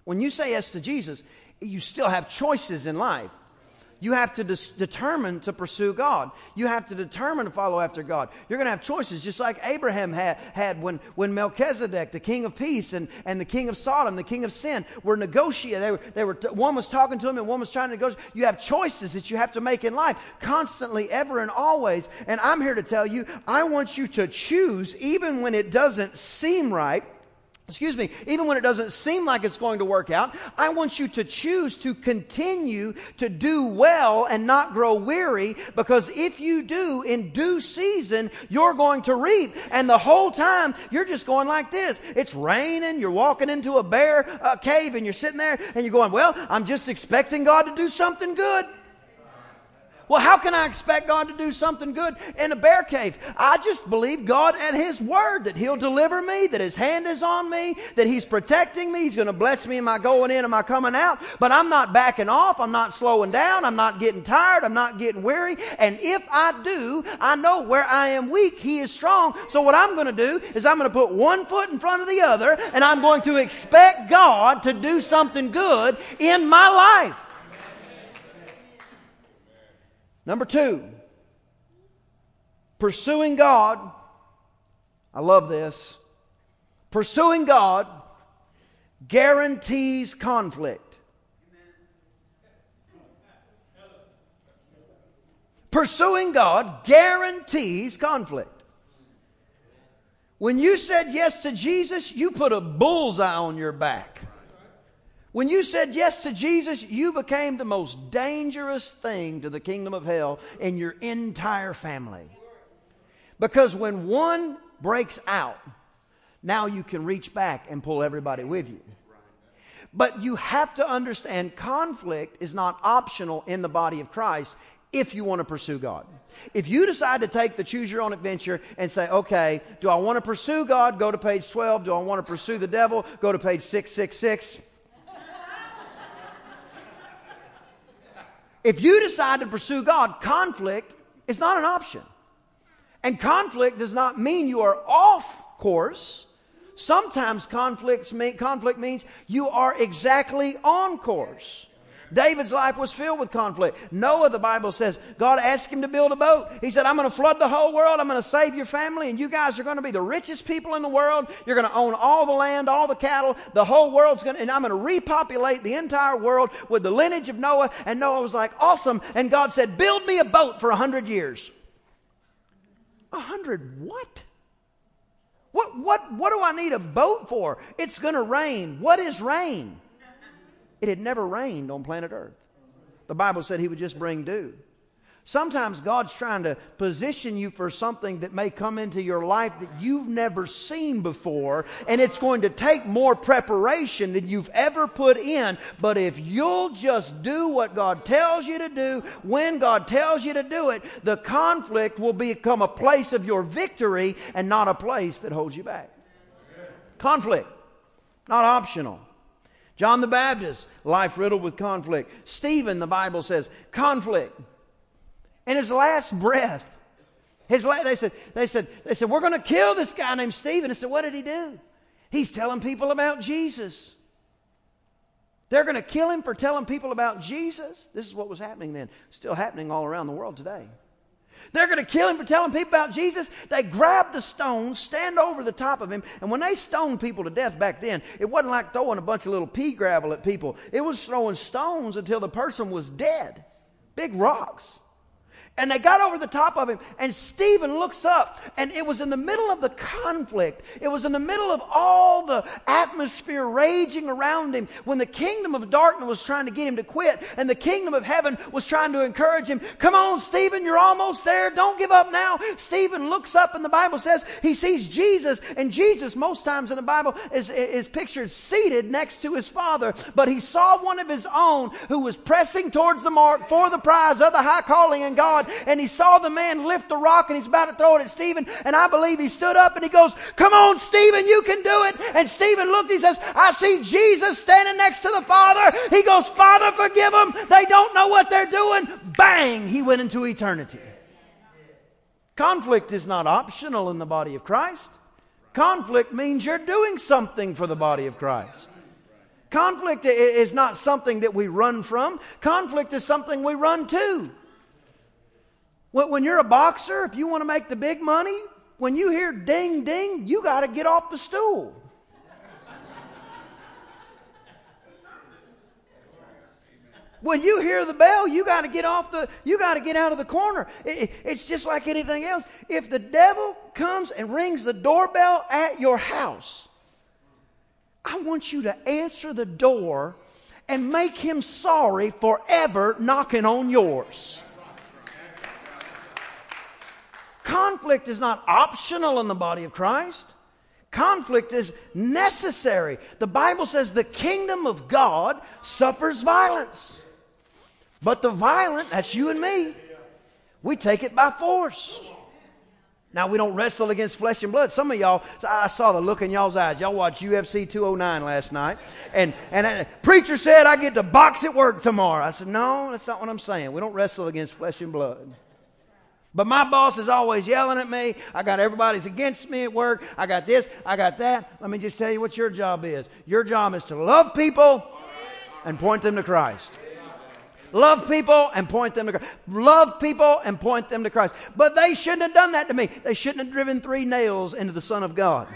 When 0.04 0.20
you 0.20 0.32
say 0.32 0.50
yes 0.50 0.72
to 0.72 0.82
Jesus, 0.82 1.24
you 1.62 1.80
still 1.80 2.10
have 2.10 2.28
choices 2.28 2.88
in 2.88 2.98
life. 2.98 3.32
You 4.02 4.14
have 4.14 4.34
to 4.36 4.44
dis- 4.44 4.72
determine 4.72 5.42
to 5.42 5.54
pursue 5.54 5.94
God. 5.94 6.32
You 6.56 6.66
have 6.66 6.88
to 6.88 6.96
determine 6.96 7.46
to 7.46 7.52
follow 7.52 7.80
after 7.80 8.02
God. 8.02 8.30
You're 8.50 8.58
going 8.58 8.66
to 8.66 8.72
have 8.72 8.82
choices, 8.82 9.22
just 9.22 9.40
like 9.40 9.60
Abraham 9.64 10.12
had, 10.12 10.38
had 10.54 10.82
when, 10.82 11.00
when 11.14 11.36
Melchizedek, 11.36 12.12
the 12.12 12.20
king 12.20 12.44
of 12.44 12.56
peace, 12.56 12.94
and, 12.94 13.08
and 13.26 13.40
the 13.40 13.46
king 13.46 13.70
of 13.70 13.78
Sodom, 13.78 14.16
the 14.16 14.24
king 14.24 14.44
of 14.44 14.52
sin, 14.52 14.86
were 15.04 15.16
negotiating. 15.16 15.82
They 15.82 15.92
were, 15.92 16.00
they 16.16 16.24
were 16.24 16.34
t- 16.34 16.48
one 16.48 16.74
was 16.74 16.90
talking 16.90 17.20
to 17.20 17.30
him 17.30 17.38
and 17.38 17.48
one 17.48 17.60
was 17.60 17.70
trying 17.70 17.90
to 17.90 17.96
negotiate. 17.96 18.20
You 18.34 18.46
have 18.46 18.60
choices 18.60 19.14
that 19.14 19.30
you 19.30 19.38
have 19.38 19.52
to 19.52 19.62
make 19.62 19.84
in 19.84 19.94
life, 19.94 20.18
constantly, 20.40 21.10
ever, 21.12 21.40
and 21.40 21.52
always. 21.52 22.10
And 22.26 22.42
I'm 22.42 22.60
here 22.60 22.74
to 22.74 22.84
tell 22.84 23.06
you, 23.06 23.28
I 23.48 23.66
want 23.66 24.00
you 24.00 24.08
to 24.08 24.28
choose, 24.28 24.98
even 24.98 25.42
when 25.42 25.54
it 25.54 25.70
doesn't 25.70 26.18
seem 26.18 26.74
right 26.74 27.04
excuse 27.72 27.96
me, 27.96 28.10
even 28.28 28.48
when 28.48 28.58
it 28.58 28.62
doesn't 28.62 28.92
seem 28.92 29.26
like 29.26 29.46
it's 29.46 29.58
going 29.58 29.80
to 29.80 29.86
work 29.86 30.10
out, 30.10 30.36
I 30.58 30.70
want 30.70 31.00
you 31.00 31.08
to 31.08 31.24
choose 31.24 31.78
to 31.78 31.94
continue 31.94 32.94
to 33.18 33.30
do 33.30 33.66
well 33.68 34.28
and 34.30 34.46
not 34.46 34.74
grow 34.74 34.96
weary 34.96 35.56
because 35.74 36.10
if 36.10 36.42
you 36.42 36.64
do 36.64 37.04
in 37.08 37.30
due 37.30 37.62
season, 37.62 38.30
you're 38.50 38.74
going 38.74 39.04
to 39.04 39.16
reap. 39.16 39.56
And 39.72 39.88
the 39.88 39.98
whole 39.98 40.32
time, 40.32 40.76
you're 40.90 41.06
just 41.06 41.26
going 41.26 41.48
like 41.48 41.72
this. 41.72 42.02
It's 42.18 42.36
raining, 42.36 43.00
you're 43.00 43.10
walking 43.10 43.50
into 43.50 43.78
a 43.78 43.84
bear 43.84 44.24
cave 44.62 44.96
and 44.96 45.06
you're 45.06 45.14
sitting 45.14 45.38
there 45.38 45.58
and 45.74 45.86
you're 45.86 45.94
going, 45.94 46.12
well, 46.12 46.36
I'm 46.50 46.66
just 46.66 46.90
expecting 46.90 47.46
God 47.46 47.64
to 47.64 47.76
do 47.76 47.88
something 47.88 48.36
good. 48.36 48.66
Well, 50.12 50.20
how 50.20 50.38
can 50.38 50.54
I 50.54 50.66
expect 50.66 51.08
God 51.08 51.30
to 51.30 51.38
do 51.38 51.54
something 51.54 51.94
good 51.94 52.18
in 52.38 52.52
a 52.52 52.56
bear 52.58 52.84
cave? 52.84 53.18
I 53.38 53.60
just 53.64 53.90
believe 53.90 54.26
God 54.26 54.56
and 54.60 54.76
His 54.76 55.00
Word 55.00 55.46
that 55.46 55.56
He'll 55.56 55.78
deliver 55.78 56.22
me, 56.22 56.48
that 56.48 56.60
His 56.60 56.76
hand 56.76 57.06
is 57.06 57.24
on 57.24 57.50
me, 57.50 57.78
that 57.96 58.08
He's 58.08 58.26
protecting 58.26 58.92
me, 58.92 59.04
He's 59.04 59.16
going 59.16 59.28
to 59.28 59.34
bless 59.34 59.66
me 59.66 59.78
Am 59.78 59.88
I 59.88 60.00
going 60.00 60.30
in 60.30 60.44
Am 60.44 60.54
I 60.54 60.64
coming 60.64 60.96
out. 60.96 61.20
But 61.40 61.54
I'm 61.54 61.70
not 61.70 61.94
backing 61.94 62.28
off. 62.28 62.60
I'm 62.60 62.74
not 62.74 62.94
slowing 62.94 63.32
down. 63.32 63.64
I'm 63.64 63.78
not 63.78 64.02
getting 64.02 64.22
tired. 64.22 64.66
I'm 64.66 64.74
not 64.74 65.00
getting 65.00 65.24
weary. 65.24 65.56
And 65.80 65.98
if 66.02 66.28
I 66.30 66.62
do, 66.62 67.06
I 67.22 67.38
know 67.38 67.64
where 67.64 67.86
I 67.86 68.10
am 68.10 68.30
weak, 68.30 68.60
He 68.60 68.80
is 68.80 68.92
strong. 68.92 69.34
So 69.48 69.62
what 69.62 69.76
I'm 69.76 69.96
going 69.96 70.08
to 70.08 70.12
do 70.12 70.42
is 70.54 70.66
I'm 70.66 70.78
going 70.78 70.90
to 70.90 70.94
put 70.94 71.14
one 71.14 71.46
foot 71.46 71.70
in 71.70 71.80
front 71.80 72.02
of 72.02 72.10
the 72.10 72.20
other 72.20 72.58
and 72.74 72.84
I'm 72.84 73.00
going 73.00 73.22
to 73.22 73.38
expect 73.38 74.10
God 74.10 74.64
to 74.64 74.74
do 74.74 75.00
something 75.00 75.52
good 75.52 75.96
in 76.20 76.50
my 76.50 76.68
life. 76.68 77.31
Number 80.26 80.46
two, 80.46 80.84
pursuing 82.80 83.36
God. 83.36 83.92
I 85.14 85.20
love 85.20 85.50
this. 85.50 85.98
Pursuing 86.90 87.46
God 87.46 87.88
guarantees 89.08 90.14
conflict. 90.14 90.98
Pursuing 95.72 96.34
God 96.34 96.84
guarantees 96.84 97.96
conflict. 97.96 98.64
When 100.38 100.60
you 100.60 100.78
said 100.78 101.06
yes 101.12 101.44
to 101.44 101.52
Jesus, 101.52 102.12
you 102.12 102.32
put 102.32 102.52
a 102.52 102.60
bullseye 102.60 103.36
on 103.36 103.58
your 103.58 103.72
back. 103.72 104.22
When 105.32 105.48
you 105.48 105.64
said 105.64 105.96
yes 105.96 106.24
to 106.24 106.34
Jesus, 106.34 106.84
you 106.84 107.14
became 107.14 107.58
the 107.58 107.66
most 107.66 108.12
dangerous 108.12 108.92
thing 108.92 109.42
to 109.42 109.50
the 109.50 109.62
kingdom 109.62 109.94
of 109.94 110.06
hell 110.06 110.40
in 110.60 110.78
your 110.78 110.96
entire 111.00 111.74
family. 111.74 112.26
Because 113.40 113.74
when 113.74 114.08
one 114.08 114.58
breaks 114.82 115.20
out, 115.28 115.60
now 116.44 116.66
you 116.66 116.84
can 116.84 117.06
reach 117.06 117.34
back 117.34 117.68
and 117.70 117.82
pull 117.82 118.04
everybody 118.04 118.44
with 118.44 118.70
you. 118.70 118.82
But 119.94 120.22
you 120.22 120.36
have 120.36 120.74
to 120.76 120.90
understand 120.90 121.56
conflict 121.56 122.38
is 122.40 122.54
not 122.54 122.80
optional 122.84 123.44
in 123.48 123.62
the 123.62 123.70
body 123.70 124.00
of 124.00 124.12
Christ 124.12 124.56
if 124.92 125.16
you 125.16 125.24
want 125.24 125.40
to 125.40 125.46
pursue 125.46 125.80
God. 125.80 126.08
If 126.54 126.68
you 126.68 126.86
decide 126.86 127.22
to 127.22 127.28
take 127.28 127.56
the 127.56 127.64
choose 127.64 127.92
your 127.92 128.02
own 128.02 128.14
adventure 128.14 128.62
and 128.78 128.92
say, 128.92 129.10
okay, 129.10 129.62
do 129.80 129.90
I 129.90 129.96
want 129.96 130.18
to 130.18 130.22
pursue 130.22 130.66
God? 130.66 131.00
Go 131.00 131.12
to 131.12 131.18
page 131.18 131.50
12. 131.50 131.86
Do 131.86 131.94
I 131.94 132.02
want 132.02 132.20
to 132.20 132.30
pursue 132.30 132.58
the 132.58 132.68
devil? 132.68 133.06
Go 133.20 133.32
to 133.32 133.40
page 133.40 133.62
666. 133.62 134.62
If 138.64 138.82
you 138.82 139.02
decide 139.02 139.40
to 139.40 139.48
pursue 139.48 139.84
God, 139.84 140.22
conflict 140.22 140.96
is 141.28 141.40
not 141.40 141.58
an 141.58 141.66
option. 141.66 142.02
And 143.04 143.20
conflict 143.20 143.80
does 143.80 143.94
not 143.94 144.20
mean 144.20 144.48
you 144.48 144.62
are 144.62 144.78
off 144.88 145.58
course. 145.58 146.28
Sometimes 146.76 147.46
conflicts 147.46 148.14
mean, 148.14 148.38
conflict 148.38 148.80
means 148.80 149.06
you 149.28 149.50
are 149.50 149.76
exactly 149.80 150.56
on 150.64 150.98
course. 150.98 151.68
David's 152.14 152.52
life 152.52 152.78
was 152.78 152.92
filled 152.92 153.20
with 153.20 153.32
conflict. 153.32 153.92
Noah, 153.92 154.30
the 154.30 154.40
Bible 154.40 154.72
says, 154.72 155.00
God 155.18 155.40
asked 155.40 155.70
him 155.70 155.82
to 155.82 155.88
build 155.88 156.12
a 156.12 156.16
boat. 156.16 156.50
He 156.62 156.72
said, 156.72 156.86
I'm 156.86 156.96
going 156.98 157.10
to 157.10 157.16
flood 157.16 157.40
the 157.40 157.48
whole 157.48 157.74
world. 157.74 158.00
I'm 158.00 158.08
going 158.08 158.22
to 158.22 158.28
save 158.28 158.54
your 158.56 158.66
family, 158.66 159.10
and 159.10 159.20
you 159.20 159.30
guys 159.30 159.60
are 159.60 159.64
going 159.64 159.78
to 159.78 159.82
be 159.82 159.92
the 159.92 160.02
richest 160.02 160.46
people 160.46 160.76
in 160.76 160.82
the 160.82 160.90
world. 160.90 161.28
You're 161.46 161.56
going 161.56 161.68
to 161.68 161.76
own 161.76 161.94
all 161.94 162.26
the 162.26 162.32
land, 162.32 162.70
all 162.70 162.88
the 162.88 162.96
cattle. 162.96 163.36
The 163.54 163.66
whole 163.66 163.92
world's 163.92 164.24
going 164.24 164.36
to, 164.36 164.42
and 164.42 164.52
I'm 164.52 164.62
going 164.62 164.72
to 164.72 164.76
repopulate 164.76 165.64
the 165.64 165.74
entire 165.74 166.18
world 166.18 166.50
with 166.70 166.84
the 166.84 166.92
lineage 166.92 167.30
of 167.30 167.38
Noah. 167.38 167.72
And 167.86 168.00
Noah 168.00 168.22
was 168.22 168.34
like, 168.34 168.52
awesome. 168.60 169.02
And 169.16 169.32
God 169.32 169.52
said, 169.52 169.78
build 169.78 170.06
me 170.06 170.20
a 170.20 170.26
boat 170.26 170.60
for 170.60 170.70
a 170.70 170.76
hundred 170.76 171.08
years. 171.08 171.50
A 173.14 173.20
hundred 173.20 173.82
what? 173.82 174.24
What, 175.52 175.78
what, 175.78 176.14
what 176.14 176.30
do 176.30 176.42
I 176.42 176.54
need 176.54 176.72
a 176.72 176.80
boat 176.80 177.28
for? 177.28 177.58
It's 177.78 178.00
going 178.00 178.14
to 178.14 178.24
rain. 178.24 178.78
What 178.80 179.00
is 179.00 179.20
rain? 179.20 179.81
It 180.82 180.90
had 180.90 181.00
never 181.00 181.26
rained 181.26 181.72
on 181.72 181.84
planet 181.84 182.12
Earth. 182.12 182.34
The 183.08 183.16
Bible 183.16 183.44
said 183.44 183.60
He 183.60 183.68
would 183.68 183.80
just 183.80 183.98
bring 183.98 184.24
dew. 184.24 184.54
Sometimes 185.24 185.82
God's 185.82 186.14
trying 186.14 186.44
to 186.44 186.58
position 186.80 187.38
you 187.38 187.52
for 187.52 187.70
something 187.70 188.22
that 188.22 188.34
may 188.34 188.50
come 188.50 188.80
into 188.80 189.02
your 189.02 189.24
life 189.24 189.54
that 189.60 189.70
you've 189.80 190.08
never 190.08 190.48
seen 190.48 191.02
before, 191.02 191.66
and 191.88 192.02
it's 192.02 192.18
going 192.18 192.42
to 192.42 192.50
take 192.50 192.88
more 192.88 193.16
preparation 193.16 194.14
than 194.14 194.28
you've 194.28 194.50
ever 194.50 194.88
put 194.88 195.18
in. 195.18 195.60
But 195.80 195.98
if 195.98 196.20
you'll 196.20 196.70
just 196.70 197.22
do 197.22 197.50
what 197.50 197.76
God 197.76 198.04
tells 198.04 198.48
you 198.48 198.58
to 198.58 198.70
do, 198.70 199.04
when 199.22 199.60
God 199.60 199.88
tells 199.88 200.26
you 200.26 200.34
to 200.34 200.44
do 200.44 200.72
it, 200.72 200.82
the 201.04 201.18
conflict 201.18 202.00
will 202.00 202.14
become 202.14 202.64
a 202.64 202.68
place 202.68 203.14
of 203.14 203.26
your 203.26 203.44
victory 203.44 204.16
and 204.34 204.50
not 204.50 204.68
a 204.68 204.74
place 204.74 205.20
that 205.20 205.32
holds 205.32 205.56
you 205.56 205.64
back. 205.64 205.92
Conflict, 206.98 207.48
not 208.28 208.44
optional. 208.44 209.00
John 209.82 210.00
the 210.00 210.06
Baptist, 210.06 210.68
life 210.84 211.18
riddled 211.18 211.42
with 211.42 211.58
conflict. 211.58 212.30
Stephen, 212.30 212.78
the 212.78 212.86
Bible 212.86 213.24
says, 213.24 213.50
conflict. 213.72 214.40
In 215.48 215.58
his 215.58 215.72
last 215.72 216.20
breath, 216.20 216.78
his 217.48 217.66
la- 217.66 217.82
they 217.82 217.96
said, 217.96 218.12
they 218.36 218.46
said, 218.46 218.68
they 218.86 218.94
said, 218.94 219.10
we're 219.10 219.22
going 219.22 219.34
to 219.34 219.40
kill 219.40 219.74
this 219.74 219.96
guy 219.96 220.14
named 220.14 220.36
Stephen. 220.36 220.70
I 220.70 220.76
said, 220.76 220.92
what 220.92 221.02
did 221.02 221.16
he 221.16 221.24
do? 221.24 221.60
He's 222.12 222.32
telling 222.32 222.60
people 222.60 222.92
about 222.92 223.22
Jesus. 223.22 223.90
They're 225.50 225.64
going 225.64 225.74
to 225.74 225.82
kill 225.82 226.12
him 226.12 226.22
for 226.22 226.36
telling 226.36 226.66
people 226.66 226.92
about 226.92 227.20
Jesus. 227.20 227.90
This 227.92 228.06
is 228.06 228.14
what 228.14 228.30
was 228.30 228.38
happening 228.38 228.74
then. 228.74 228.88
Still 229.10 229.34
happening 229.34 229.72
all 229.72 229.84
around 229.84 230.06
the 230.06 230.14
world 230.14 230.38
today. 230.38 230.68
They're 231.54 231.68
going 231.68 231.84
to 231.84 231.92
kill 231.92 232.10
him 232.10 232.18
for 232.18 232.24
telling 232.24 232.52
people 232.52 232.70
about 232.70 232.94
Jesus. 232.94 233.30
They 233.50 233.64
grab 233.64 234.14
the 234.14 234.22
stones, 234.22 234.80
stand 234.80 235.20
over 235.20 235.44
the 235.44 235.52
top 235.52 235.82
of 235.82 235.92
him, 235.92 236.04
and 236.22 236.32
when 236.32 236.40
they 236.40 236.56
stoned 236.56 237.02
people 237.02 237.26
to 237.26 237.30
death 237.30 237.60
back 237.60 237.82
then, 237.82 238.02
it 238.20 238.26
wasn't 238.26 238.52
like 238.52 238.72
throwing 238.72 238.98
a 238.98 239.02
bunch 239.02 239.26
of 239.26 239.32
little 239.32 239.48
pea 239.48 239.74
gravel 239.74 240.14
at 240.14 240.24
people. 240.24 240.56
It 240.72 240.82
was 240.82 241.04
throwing 241.04 241.36
stones 241.36 241.98
until 241.98 242.20
the 242.20 242.30
person 242.30 242.72
was 242.72 242.90
dead. 242.90 243.46
Big 243.96 244.16
rocks. 244.16 244.80
And 245.58 245.70
they 245.70 245.80
got 245.80 246.00
over 246.00 246.18
the 246.18 246.28
top 246.28 246.56
of 246.56 246.70
him, 246.70 246.80
and 246.98 247.14
Stephen 247.14 247.78
looks 247.78 248.06
up, 248.06 248.40
and 248.56 248.72
it 248.72 248.86
was 248.86 249.02
in 249.02 249.10
the 249.10 249.18
middle 249.18 249.52
of 249.52 249.60
the 249.60 249.70
conflict. 249.70 250.62
It 250.80 250.88
was 250.88 251.04
in 251.04 251.12
the 251.12 251.20
middle 251.20 251.52
of 251.52 251.62
all 251.70 252.26
the 252.26 252.46
atmosphere 252.66 253.46
raging 253.46 254.10
around 254.10 254.56
him 254.56 254.70
when 254.86 254.98
the 254.98 255.06
kingdom 255.06 255.54
of 255.54 255.70
darkness 255.70 256.08
was 256.08 256.24
trying 256.24 256.46
to 256.46 256.54
get 256.54 256.68
him 256.68 256.78
to 256.78 256.84
quit, 256.84 257.22
and 257.36 257.50
the 257.50 257.54
kingdom 257.54 257.94
of 257.94 258.06
heaven 258.06 258.38
was 258.54 258.66
trying 258.66 258.94
to 258.94 259.04
encourage 259.04 259.48
him. 259.48 259.60
Come 259.78 259.94
on, 259.94 260.22
Stephen, 260.22 260.64
you're 260.64 260.80
almost 260.80 261.26
there. 261.26 261.52
Don't 261.52 261.78
give 261.78 261.92
up 261.92 262.12
now. 262.14 262.40
Stephen 262.56 263.10
looks 263.10 263.36
up, 263.36 263.54
and 263.54 263.64
the 263.64 263.70
Bible 263.70 264.00
says 264.00 264.26
he 264.42 264.54
sees 264.54 264.88
Jesus, 264.88 265.42
and 265.58 265.72
Jesus, 265.72 266.16
most 266.16 266.46
times 266.46 266.72
in 266.72 266.78
the 266.78 266.82
Bible, 266.82 267.14
is, 267.34 267.50
is 267.50 267.90
pictured 267.90 268.32
seated 268.32 268.90
next 268.90 269.22
to 269.24 269.36
his 269.36 269.50
father, 269.50 269.94
but 270.16 270.30
he 270.30 270.40
saw 270.40 270.82
one 270.82 270.98
of 270.98 271.10
his 271.10 271.28
own 271.36 271.72
who 271.90 272.00
was 272.00 272.16
pressing 272.16 272.72
towards 272.72 273.04
the 273.04 273.12
mark 273.12 273.50
for 273.50 273.70
the 273.70 273.78
prize 273.78 274.22
of 274.22 274.32
the 274.32 274.42
high 274.42 274.62
calling 274.62 275.02
in 275.02 275.14
God 275.14 275.41
God 275.42 275.52
and 275.68 275.80
he 275.80 275.88
saw 275.88 276.20
the 276.20 276.30
man 276.30 276.66
lift 276.66 276.90
the 276.90 276.98
rock 276.98 277.30
and 277.30 277.38
he's 277.38 277.48
about 277.48 277.70
to 277.70 277.76
throw 277.76 277.98
it 277.98 278.02
at 278.02 278.10
Stephen. 278.10 278.46
And 278.66 278.76
I 278.76 278.88
believe 278.88 279.20
he 279.20 279.28
stood 279.28 279.56
up 279.56 279.76
and 279.76 279.84
he 279.84 279.90
goes, 279.90 280.16
Come 280.36 280.54
on, 280.54 280.78
Stephen, 280.80 281.26
you 281.26 281.42
can 281.44 281.62
do 281.64 281.84
it. 281.86 282.16
And 282.16 282.28
Stephen 282.28 282.68
looked, 282.68 282.92
he 282.92 282.98
says, 282.98 283.20
I 283.36 283.52
see 283.52 283.82
Jesus 283.84 284.38
standing 284.38 284.78
next 284.78 285.02
to 285.02 285.12
the 285.16 285.22
Father. 285.24 285.78
He 285.90 286.04
goes, 286.04 286.28
Father, 286.28 286.72
forgive 286.76 287.12
them. 287.12 287.34
They 287.50 287.66
don't 287.66 287.94
know 287.94 288.08
what 288.08 288.30
they're 288.30 288.46
doing. 288.46 288.88
Bang, 289.18 289.68
he 289.68 289.82
went 289.82 290.02
into 290.02 290.26
eternity. 290.26 290.80
Conflict 292.36 292.92
is 292.92 293.06
not 293.06 293.28
optional 293.28 293.90
in 293.92 294.00
the 294.00 294.06
body 294.06 294.36
of 294.36 294.44
Christ. 294.44 294.90
Conflict 295.54 296.14
means 296.14 296.46
you're 296.46 296.58
doing 296.58 296.98
something 296.98 297.56
for 297.56 297.68
the 297.68 297.76
body 297.76 298.06
of 298.06 298.18
Christ. 298.18 298.70
Conflict 299.50 300.06
is 300.06 300.54
not 300.54 300.78
something 300.78 301.20
that 301.20 301.34
we 301.34 301.48
run 301.48 301.84
from. 301.84 302.22
Conflict 302.40 302.94
is 302.94 303.04
something 303.04 303.44
we 303.44 303.54
run 303.54 303.86
to. 303.88 304.32
When 305.92 306.24
you're 306.24 306.40
a 306.40 306.44
boxer, 306.44 307.04
if 307.04 307.16
you 307.16 307.28
want 307.28 307.42
to 307.42 307.46
make 307.46 307.68
the 307.68 307.76
big 307.76 308.02
money, 308.02 308.40
when 308.78 308.96
you 308.96 309.12
hear 309.12 309.32
ding 309.32 309.84
ding, 309.84 310.28
you 310.28 310.42
got 310.42 310.62
to 310.62 310.68
get 310.68 310.86
off 310.86 311.10
the 311.12 311.18
stool. 311.18 311.76
when 317.22 317.42
you 317.42 317.62
hear 317.62 317.86
the 317.86 317.94
bell, 317.94 318.28
you 318.28 318.46
got 318.46 318.62
to 318.62 318.70
get 318.70 318.86
off 318.86 319.12
the, 319.12 319.28
you 319.44 319.60
got 319.60 319.74
to 319.74 319.82
get 319.82 319.96
out 319.96 320.12
of 320.14 320.18
the 320.18 320.26
corner. 320.26 320.68
It, 320.86 321.12
it's 321.26 321.48
just 321.48 321.66
like 321.66 321.88
anything 321.88 322.24
else. 322.24 322.44
If 322.70 322.90
the 322.90 323.00
devil 323.00 323.56
comes 323.74 324.12
and 324.12 324.34
rings 324.34 324.64
the 324.64 324.74
doorbell 324.74 325.46
at 325.52 325.80
your 325.80 325.98
house, 325.98 326.70
I 328.04 328.20
want 328.20 328.52
you 328.52 328.64
to 328.64 328.90
answer 328.90 329.34
the 329.34 329.46
door 329.46 330.16
and 330.68 330.90
make 330.90 331.18
him 331.18 331.42
sorry 331.42 332.12
for 332.12 332.42
ever 332.48 332.96
knocking 332.98 333.46
on 333.46 333.70
yours. 333.70 334.42
Conflict 337.52 338.08
is 338.08 338.18
not 338.18 338.46
optional 338.48 339.20
in 339.20 339.28
the 339.28 339.36
body 339.36 339.66
of 339.66 339.74
Christ. 339.74 340.26
Conflict 340.90 341.52
is 341.52 341.74
necessary. 341.94 342.98
The 343.20 343.28
Bible 343.28 343.66
says 343.66 343.92
the 343.92 344.06
kingdom 344.06 344.66
of 344.66 344.88
God 344.88 345.42
suffers 345.62 346.22
violence. 346.22 347.02
But 348.02 348.22
the 348.22 348.30
violent, 348.30 348.90
that's 348.90 349.14
you 349.14 349.32
and 349.32 349.42
me, 349.42 349.74
we 350.64 350.78
take 350.78 351.04
it 351.04 351.14
by 351.14 351.30
force. 351.30 352.00
Now, 353.14 353.28
we 353.28 353.38
don't 353.38 353.54
wrestle 353.54 353.90
against 353.90 354.16
flesh 354.16 354.42
and 354.44 354.54
blood. 354.54 354.72
Some 354.72 354.90
of 354.90 354.98
y'all, 354.98 355.22
I 355.46 355.68
saw 355.68 355.92
the 355.92 356.00
look 356.00 356.22
in 356.22 356.32
y'all's 356.32 356.56
eyes. 356.56 356.80
Y'all 356.80 356.94
watched 356.94 357.22
UFC 357.22 357.70
209 357.70 358.24
last 358.24 358.54
night. 358.54 358.78
And, 359.14 359.34
and 359.52 359.86
preacher 360.02 360.38
said, 360.38 360.68
I 360.68 360.78
get 360.78 360.94
to 360.94 361.04
box 361.04 361.44
at 361.44 361.54
work 361.54 361.84
tomorrow. 361.84 362.24
I 362.24 362.32
said, 362.32 362.48
no, 362.48 362.92
that's 362.92 363.08
not 363.08 363.20
what 363.20 363.28
I'm 363.28 363.40
saying. 363.40 363.74
We 363.74 363.82
don't 363.82 363.92
wrestle 363.92 364.28
against 364.28 364.54
flesh 364.54 364.80
and 364.80 364.94
blood. 364.94 365.34
But 366.34 366.48
my 366.48 366.70
boss 366.70 366.98
is 366.98 367.10
always 367.10 367.46
yelling 367.46 367.78
at 367.78 367.90
me. 367.90 368.16
I 368.34 368.44
got 368.44 368.60
everybody's 368.60 369.06
against 369.06 369.50
me 369.50 369.64
at 369.64 369.74
work. 369.74 370.04
I 370.18 370.28
got 370.28 370.48
this, 370.48 370.68
I 370.86 370.96
got 370.96 371.18
that. 371.18 371.58
Let 371.60 371.70
me 371.70 371.78
just 371.78 371.98
tell 371.98 372.12
you 372.12 372.22
what 372.22 372.38
your 372.38 372.50
job 372.50 372.86
is. 372.86 373.10
Your 373.26 373.44
job 373.44 373.74
is 373.74 373.84
to 373.86 373.96
love 373.96 374.34
people 374.34 374.84
and 375.66 375.78
point 375.78 376.04
them 376.04 376.16
to 376.16 376.24
Christ. 376.24 376.72
Love 377.74 378.08
people 378.08 378.50
and 378.54 378.68
point 378.68 378.96
them 378.96 379.08
to 379.08 379.14
Christ. 379.14 379.32
Love 379.48 380.00
people 380.00 380.42
and 380.44 380.60
point 380.60 380.90
them 380.90 381.04
to 381.04 381.10
Christ. 381.10 381.36
But 381.56 381.76
they 381.76 381.96
shouldn't 381.96 382.22
have 382.22 382.34
done 382.34 382.54
that 382.54 382.68
to 382.70 382.74
me. 382.74 382.88
They 383.04 383.14
shouldn't 383.14 383.46
have 383.46 383.54
driven 383.54 383.82
three 383.82 384.06
nails 384.06 384.54
into 384.54 384.74
the 384.74 384.82
Son 384.82 385.04
of 385.04 385.16
God. 385.16 385.48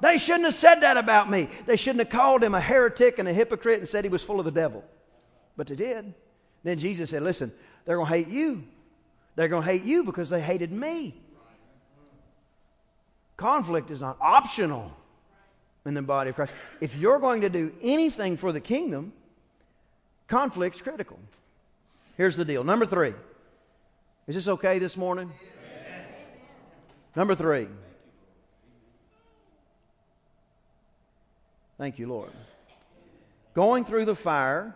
They 0.00 0.18
shouldn't 0.18 0.44
have 0.44 0.54
said 0.54 0.76
that 0.80 0.96
about 0.96 1.28
me. 1.28 1.48
They 1.66 1.76
shouldn't 1.76 2.00
have 2.00 2.10
called 2.10 2.42
him 2.42 2.54
a 2.54 2.60
heretic 2.60 3.18
and 3.18 3.28
a 3.28 3.32
hypocrite 3.32 3.80
and 3.80 3.88
said 3.88 4.04
he 4.04 4.10
was 4.10 4.22
full 4.22 4.38
of 4.38 4.44
the 4.44 4.52
devil. 4.52 4.84
But 5.56 5.66
they 5.68 5.76
did. 5.76 6.14
Then 6.62 6.78
Jesus 6.78 7.10
said, 7.10 7.22
Listen, 7.22 7.52
they're 7.84 7.96
going 7.96 8.06
to 8.06 8.14
hate 8.14 8.28
you 8.28 8.64
they're 9.38 9.46
going 9.46 9.62
to 9.62 9.70
hate 9.70 9.84
you 9.84 10.02
because 10.02 10.30
they 10.30 10.40
hated 10.40 10.72
me. 10.72 11.14
Conflict 13.36 13.88
is 13.88 14.00
not 14.00 14.16
optional 14.20 14.90
in 15.86 15.94
the 15.94 16.02
body 16.02 16.30
of 16.30 16.34
Christ. 16.34 16.56
If 16.80 16.96
you're 16.96 17.20
going 17.20 17.42
to 17.42 17.48
do 17.48 17.72
anything 17.80 18.36
for 18.36 18.50
the 18.50 18.60
kingdom, 18.60 19.12
conflict's 20.26 20.82
critical. 20.82 21.20
Here's 22.16 22.34
the 22.34 22.44
deal. 22.44 22.64
Number 22.64 22.84
three. 22.84 23.14
Is 24.26 24.34
this 24.34 24.48
okay 24.48 24.80
this 24.80 24.96
morning? 24.96 25.30
Number 27.14 27.36
three. 27.36 27.68
Thank 31.78 32.00
you, 32.00 32.08
Lord. 32.08 32.32
Going 33.54 33.84
through 33.84 34.06
the 34.06 34.16
fire 34.16 34.74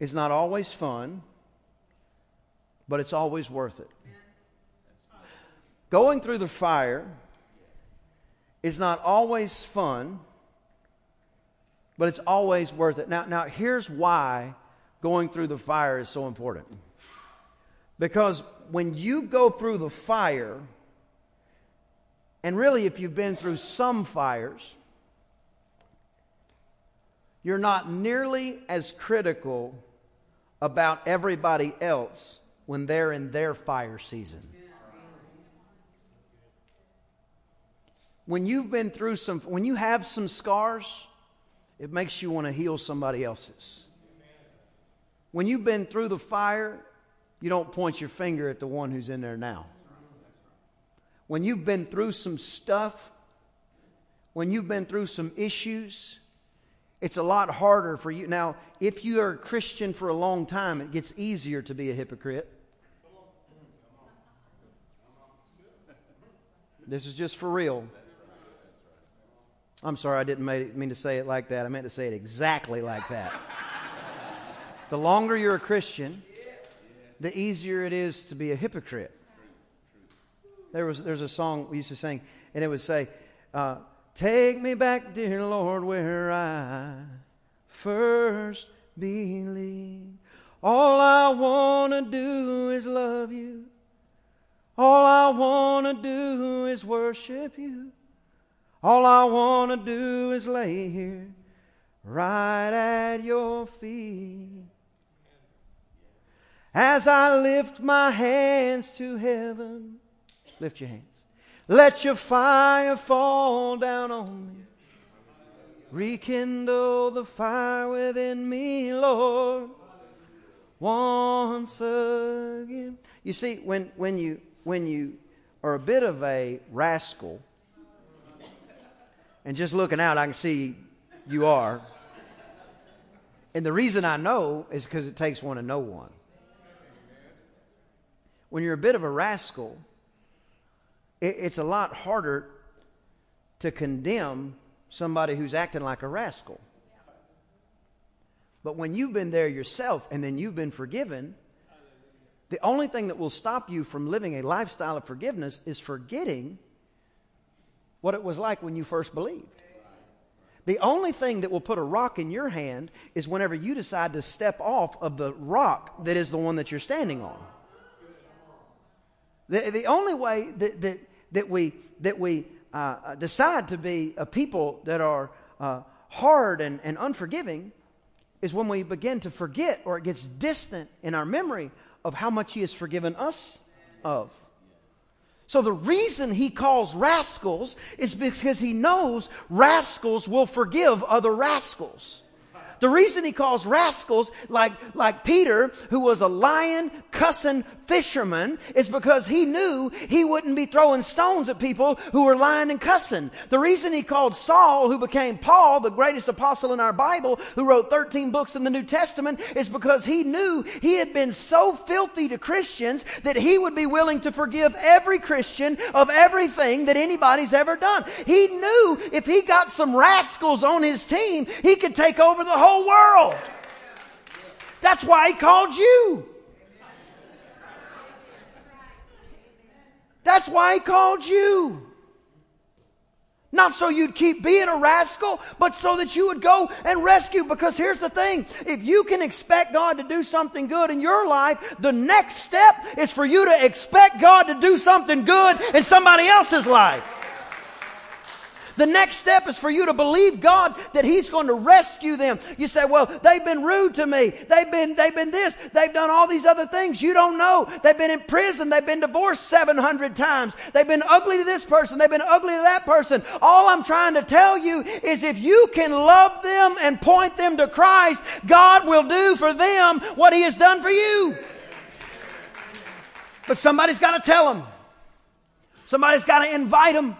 is 0.00 0.14
not 0.14 0.30
always 0.30 0.72
fun, 0.72 1.20
but 2.88 3.00
it's 3.00 3.12
always 3.12 3.50
worth 3.50 3.80
it. 3.80 3.88
Going 5.90 6.20
through 6.20 6.38
the 6.38 6.48
fire 6.48 7.06
is 8.62 8.78
not 8.78 9.02
always 9.02 9.62
fun, 9.62 10.20
but 11.96 12.08
it's 12.08 12.18
always 12.20 12.72
worth 12.72 12.98
it. 12.98 13.08
Now, 13.08 13.24
now 13.26 13.44
here's 13.44 13.88
why 13.88 14.54
going 15.00 15.28
through 15.28 15.46
the 15.46 15.58
fire 15.58 15.98
is 15.98 16.08
so 16.08 16.26
important. 16.26 16.66
Because 17.98 18.42
when 18.70 18.94
you 18.94 19.22
go 19.22 19.50
through 19.50 19.78
the 19.78 19.90
fire, 19.90 20.58
and 22.42 22.56
really 22.56 22.86
if 22.86 23.00
you've 23.00 23.14
been 23.14 23.36
through 23.36 23.56
some 23.56 24.04
fires, 24.04 24.74
you're 27.42 27.58
not 27.58 27.90
nearly 27.90 28.58
as 28.68 28.92
critical 28.92 29.74
about 30.60 31.06
everybody 31.06 31.72
else 31.80 32.40
when 32.68 32.84
they're 32.84 33.12
in 33.12 33.30
their 33.30 33.54
fire 33.54 33.98
season. 33.98 34.40
When 38.26 38.44
you've 38.44 38.70
been 38.70 38.90
through 38.90 39.16
some, 39.16 39.40
when 39.40 39.64
you 39.64 39.74
have 39.74 40.04
some 40.04 40.28
scars, 40.28 41.06
it 41.78 41.90
makes 41.90 42.20
you 42.20 42.30
want 42.30 42.46
to 42.46 42.52
heal 42.52 42.76
somebody 42.76 43.24
else's. 43.24 43.86
When 45.32 45.46
you've 45.46 45.64
been 45.64 45.86
through 45.86 46.08
the 46.08 46.18
fire, 46.18 46.78
you 47.40 47.48
don't 47.48 47.72
point 47.72 48.02
your 48.02 48.10
finger 48.10 48.50
at 48.50 48.60
the 48.60 48.66
one 48.66 48.90
who's 48.90 49.08
in 49.08 49.22
there 49.22 49.38
now. 49.38 49.64
When 51.26 51.44
you've 51.44 51.64
been 51.64 51.86
through 51.86 52.12
some 52.12 52.36
stuff, 52.36 53.10
when 54.34 54.52
you've 54.52 54.68
been 54.68 54.84
through 54.84 55.06
some 55.06 55.32
issues, 55.38 56.18
it's 57.00 57.16
a 57.16 57.22
lot 57.22 57.48
harder 57.48 57.96
for 57.96 58.10
you. 58.10 58.26
Now, 58.26 58.56
if 58.78 59.06
you 59.06 59.22
are 59.22 59.30
a 59.30 59.38
Christian 59.38 59.94
for 59.94 60.08
a 60.08 60.14
long 60.14 60.44
time, 60.44 60.82
it 60.82 60.92
gets 60.92 61.14
easier 61.16 61.62
to 61.62 61.74
be 61.74 61.90
a 61.90 61.94
hypocrite. 61.94 62.56
This 66.88 67.04
is 67.04 67.14
just 67.14 67.36
for 67.36 67.50
real. 67.50 67.86
I'm 69.82 69.98
sorry, 69.98 70.18
I 70.18 70.24
didn't 70.24 70.46
mean 70.46 70.88
to 70.88 70.94
say 70.94 71.18
it 71.18 71.26
like 71.26 71.48
that. 71.48 71.66
I 71.66 71.68
meant 71.68 71.84
to 71.84 71.90
say 71.90 72.06
it 72.06 72.14
exactly 72.14 72.80
like 72.80 73.06
that. 73.08 73.30
the 74.88 74.96
longer 74.96 75.36
you're 75.36 75.56
a 75.56 75.60
Christian, 75.60 76.22
the 77.20 77.36
easier 77.38 77.84
it 77.84 77.92
is 77.92 78.24
to 78.24 78.34
be 78.34 78.52
a 78.52 78.56
hypocrite. 78.56 79.14
There 80.72 80.86
was 80.86 81.04
there's 81.04 81.20
a 81.20 81.28
song 81.28 81.68
we 81.68 81.76
used 81.76 81.88
to 81.88 81.96
sing, 81.96 82.22
and 82.54 82.64
it 82.64 82.68
would 82.68 82.80
say, 82.80 83.08
uh, 83.52 83.76
"Take 84.14 84.62
me 84.62 84.72
back, 84.72 85.12
dear 85.12 85.44
Lord, 85.44 85.84
where 85.84 86.32
I 86.32 87.02
first 87.66 88.68
believed. 88.98 90.16
All 90.62 91.00
I 91.00 91.28
wanna 91.28 92.00
do 92.00 92.70
is 92.70 92.86
love 92.86 93.30
you. 93.30 93.66
All 94.78 95.04
I 95.04 95.36
wanna 95.36 95.94
do 95.94 96.66
is 96.66 96.84
worship 96.84 97.58
you. 97.58 97.90
All 98.80 99.04
I 99.04 99.24
wanna 99.24 99.76
do 99.76 100.30
is 100.30 100.46
lay 100.46 100.88
here, 100.88 101.26
right 102.04 102.72
at 102.72 103.24
your 103.24 103.66
feet." 103.66 104.68
As 106.72 107.08
I 107.08 107.36
lift 107.36 107.80
my 107.80 108.10
hands 108.12 108.92
to 108.98 109.16
heaven, 109.16 109.98
lift 110.60 110.80
your 110.80 110.90
hands. 110.90 111.24
Let 111.66 112.04
your 112.04 112.14
fire 112.14 112.96
fall 112.96 113.76
down 113.76 114.12
on 114.12 114.46
me. 114.46 114.64
Rekindle 115.90 117.10
the 117.10 117.24
fire 117.24 117.88
within 117.88 118.48
me, 118.48 118.94
Lord, 118.94 119.70
once 120.78 121.80
again. 121.80 122.98
You 123.24 123.32
see, 123.32 123.56
when, 123.56 123.90
when, 123.96 124.18
you, 124.18 124.40
when 124.64 124.86
you 124.86 125.14
are 125.62 125.74
a 125.74 125.78
bit 125.78 126.02
of 126.02 126.22
a 126.22 126.60
rascal, 126.70 127.40
and 129.44 129.56
just 129.56 129.74
looking 129.74 130.00
out, 130.00 130.18
I 130.18 130.26
can 130.26 130.34
see 130.34 130.76
you 131.26 131.46
are. 131.46 131.80
And 133.54 133.64
the 133.64 133.72
reason 133.72 134.04
I 134.04 134.16
know 134.18 134.66
is 134.70 134.84
because 134.84 135.08
it 135.08 135.16
takes 135.16 135.42
one 135.42 135.56
to 135.56 135.62
know 135.62 135.78
one 135.78 136.10
when 138.50 138.62
you're 138.62 138.74
a 138.74 138.78
bit 138.78 138.94
of 138.94 139.02
a 139.02 139.10
rascal, 139.10 139.76
it, 141.20 141.36
it's 141.38 141.58
a 141.58 141.64
lot 141.64 141.92
harder 141.94 142.48
to 143.60 143.70
condemn 143.70 144.54
somebody 144.90 145.34
who's 145.34 145.54
acting 145.54 145.82
like 145.82 146.02
a 146.02 146.08
rascal. 146.08 146.60
But 148.64 148.76
when 148.76 148.94
you've 148.94 149.12
been 149.12 149.30
there 149.30 149.48
yourself 149.48 150.08
and 150.10 150.22
then 150.22 150.38
you've 150.38 150.54
been 150.54 150.70
forgiven, 150.70 151.34
the 152.50 152.58
only 152.62 152.88
thing 152.88 153.08
that 153.08 153.18
will 153.18 153.30
stop 153.30 153.68
you 153.70 153.84
from 153.84 154.08
living 154.08 154.36
a 154.36 154.42
lifestyle 154.42 154.96
of 154.96 155.04
forgiveness 155.04 155.60
is 155.66 155.78
forgetting 155.78 156.58
what 158.00 158.14
it 158.14 158.22
was 158.22 158.38
like 158.38 158.62
when 158.62 158.74
you 158.74 158.84
first 158.84 159.14
believed. 159.14 159.44
The 160.64 160.78
only 160.80 161.12
thing 161.12 161.42
that 161.42 161.50
will 161.50 161.60
put 161.60 161.78
a 161.78 161.82
rock 161.82 162.18
in 162.18 162.30
your 162.30 162.48
hand 162.48 162.90
is 163.14 163.26
whenever 163.26 163.54
you 163.54 163.74
decide 163.74 164.12
to 164.12 164.22
step 164.22 164.60
off 164.60 165.00
of 165.02 165.16
the 165.16 165.32
rock 165.32 166.04
that 166.04 166.16
is 166.16 166.30
the 166.30 166.36
one 166.36 166.56
that 166.56 166.70
you're 166.70 166.80
standing 166.80 167.22
on. 167.22 167.38
The, 169.48 169.70
the 169.70 169.86
only 169.86 170.14
way 170.14 170.50
that, 170.58 170.80
that, 170.82 171.00
that 171.32 171.48
we, 171.48 171.72
that 172.00 172.18
we 172.18 172.44
uh, 172.72 173.14
decide 173.14 173.68
to 173.68 173.78
be 173.78 174.14
a 174.16 174.26
people 174.26 174.80
that 174.84 175.00
are 175.00 175.30
uh, 175.58 175.82
hard 176.10 176.60
and, 176.60 176.80
and 176.84 176.98
unforgiving 177.00 177.72
is 178.42 178.52
when 178.52 178.68
we 178.68 178.82
begin 178.82 179.20
to 179.20 179.30
forget 179.30 179.80
or 179.84 179.98
it 179.98 180.04
gets 180.04 180.28
distant 180.28 180.90
in 181.02 181.14
our 181.14 181.24
memory 181.24 181.70
of 182.08 182.14
how 182.14 182.30
much 182.30 182.54
He 182.54 182.62
has 182.62 182.72
forgiven 182.72 183.14
us 183.14 183.60
of. 184.02 184.32
So 185.46 185.62
the 185.62 185.72
reason 185.72 186.32
he 186.32 186.50
calls 186.50 186.94
rascals 186.94 187.74
is 187.96 188.14
because 188.14 188.60
he 188.60 188.74
knows 188.74 189.30
rascals 189.48 190.28
will 190.28 190.44
forgive 190.44 191.02
other 191.02 191.34
rascals. 191.34 192.22
The 192.80 192.88
reason 192.88 193.24
he 193.24 193.32
calls 193.32 193.66
rascals 193.66 194.30
like, 194.48 194.72
like 194.94 195.24
Peter, 195.24 195.72
who 195.90 196.00
was 196.00 196.20
a 196.20 196.28
lion 196.28 196.90
cussing 197.10 197.62
fisherman, 197.86 198.58
is 198.74 198.88
because 198.88 199.26
he 199.26 199.44
knew 199.44 199.90
he 200.08 200.24
wouldn't 200.24 200.56
be 200.56 200.66
throwing 200.66 201.02
stones 201.02 201.48
at 201.48 201.58
people 201.58 201.96
who 202.12 202.24
were 202.24 202.36
lying 202.36 202.70
and 202.70 202.80
cussing. 202.80 203.30
The 203.48 203.58
reason 203.58 203.92
he 203.92 204.02
called 204.02 204.36
Saul, 204.36 204.90
who 204.90 204.98
became 204.98 205.38
Paul, 205.38 205.80
the 205.80 205.90
greatest 205.90 206.28
apostle 206.28 206.72
in 206.72 206.80
our 206.80 206.92
Bible, 206.92 207.40
who 207.54 207.68
wrote 207.68 207.90
13 207.90 208.30
books 208.30 208.56
in 208.56 208.64
the 208.64 208.70
New 208.70 208.82
Testament, 208.82 209.40
is 209.56 209.68
because 209.68 210.04
he 210.04 210.22
knew 210.22 210.64
he 210.82 210.96
had 210.96 211.12
been 211.12 211.32
so 211.32 211.74
filthy 211.74 212.28
to 212.28 212.38
Christians 212.38 213.04
that 213.22 213.36
he 213.36 213.58
would 213.58 213.74
be 213.74 213.86
willing 213.86 214.20
to 214.20 214.32
forgive 214.32 214.74
every 214.78 215.18
Christian 215.18 215.78
of 215.94 216.10
everything 216.10 216.86
that 216.86 216.96
anybody's 216.96 217.52
ever 217.52 217.76
done. 217.76 218.04
He 218.26 218.46
knew 218.48 219.00
if 219.12 219.26
he 219.26 219.42
got 219.42 219.70
some 219.70 219.96
rascals 219.96 220.62
on 220.62 220.82
his 220.82 221.06
team, 221.06 221.46
he 221.62 221.76
could 221.76 221.94
take 221.94 222.20
over 222.20 222.44
the 222.44 222.50
whole 222.50 222.67
whole 222.68 222.86
world. 222.86 223.34
That's 224.80 225.04
why 225.04 225.28
he 225.28 225.34
called 225.34 225.74
you. 225.74 226.28
That's 230.24 230.48
why 230.48 230.74
he 230.74 230.80
called 230.80 231.24
you. 231.24 231.84
Not 233.50 233.72
so 233.72 233.88
you'd 233.88 234.14
keep 234.14 234.44
being 234.44 234.68
a 234.68 234.76
rascal, 234.76 235.40
but 235.58 235.74
so 235.74 235.96
that 235.96 236.14
you 236.14 236.26
would 236.28 236.42
go 236.42 236.70
and 236.84 237.02
rescue. 237.02 237.44
Because 237.44 237.78
here's 237.78 237.98
the 237.98 238.10
thing. 238.10 238.44
If 238.66 238.84
you 238.84 239.04
can 239.04 239.22
expect 239.22 239.72
God 239.72 239.96
to 239.96 240.04
do 240.04 240.22
something 240.22 240.68
good 240.68 240.90
in 240.90 241.00
your 241.00 241.26
life, 241.26 241.58
the 241.78 241.92
next 241.92 242.36
step 242.36 242.74
is 242.98 243.10
for 243.10 243.24
you 243.24 243.46
to 243.46 243.64
expect 243.64 244.20
God 244.20 244.42
to 244.44 244.60
do 244.60 244.76
something 244.76 245.24
good 245.24 245.56
in 245.74 245.82
somebody 245.82 246.28
else's 246.28 246.66
life. 246.66 247.17
The 248.78 248.86
next 248.86 249.16
step 249.16 249.48
is 249.48 249.58
for 249.58 249.68
you 249.68 249.86
to 249.86 249.92
believe 249.92 250.40
God 250.40 250.72
that 250.92 251.04
He's 251.04 251.28
going 251.28 251.48
to 251.48 251.54
rescue 251.54 252.16
them. 252.16 252.38
You 252.56 252.68
say, 252.68 252.84
well, 252.84 253.06
they've 253.06 253.44
been 253.44 253.64
rude 253.64 253.94
to 253.94 254.06
me. 254.06 254.28
They've 254.30 254.70
been, 254.70 254.94
they've 254.94 255.14
been 255.14 255.32
this. 255.32 255.56
They've 255.74 255.92
done 255.92 256.10
all 256.10 256.28
these 256.28 256.46
other 256.46 256.64
things. 256.64 257.02
You 257.02 257.12
don't 257.12 257.36
know. 257.36 257.68
They've 257.82 257.98
been 257.98 258.12
in 258.12 258.20
prison. 258.20 258.70
They've 258.70 258.86
been 258.86 259.00
divorced 259.00 259.48
700 259.48 260.14
times. 260.14 260.54
They've 260.72 260.86
been 260.86 261.02
ugly 261.08 261.38
to 261.38 261.44
this 261.44 261.64
person. 261.64 261.98
They've 261.98 262.08
been 262.08 262.22
ugly 262.22 262.54
to 262.54 262.62
that 262.62 262.84
person. 262.84 263.24
All 263.42 263.68
I'm 263.68 263.82
trying 263.82 264.14
to 264.14 264.22
tell 264.22 264.56
you 264.56 264.82
is 265.02 265.24
if 265.24 265.40
you 265.40 265.68
can 265.74 265.90
love 265.90 266.40
them 266.44 266.76
and 266.80 267.00
point 267.00 267.36
them 267.36 267.56
to 267.56 267.66
Christ, 267.66 268.24
God 268.46 268.86
will 268.86 269.02
do 269.02 269.34
for 269.34 269.52
them 269.52 269.98
what 270.14 270.32
He 270.32 270.42
has 270.42 270.56
done 270.56 270.82
for 270.82 270.90
you. 270.90 271.36
But 273.48 273.58
somebody's 273.58 273.98
got 273.98 274.22
to 274.22 274.30
tell 274.30 274.54
them. 274.54 274.64
Somebody's 275.86 276.24
got 276.24 276.44
to 276.44 276.54
invite 276.54 276.94
them 276.94 277.16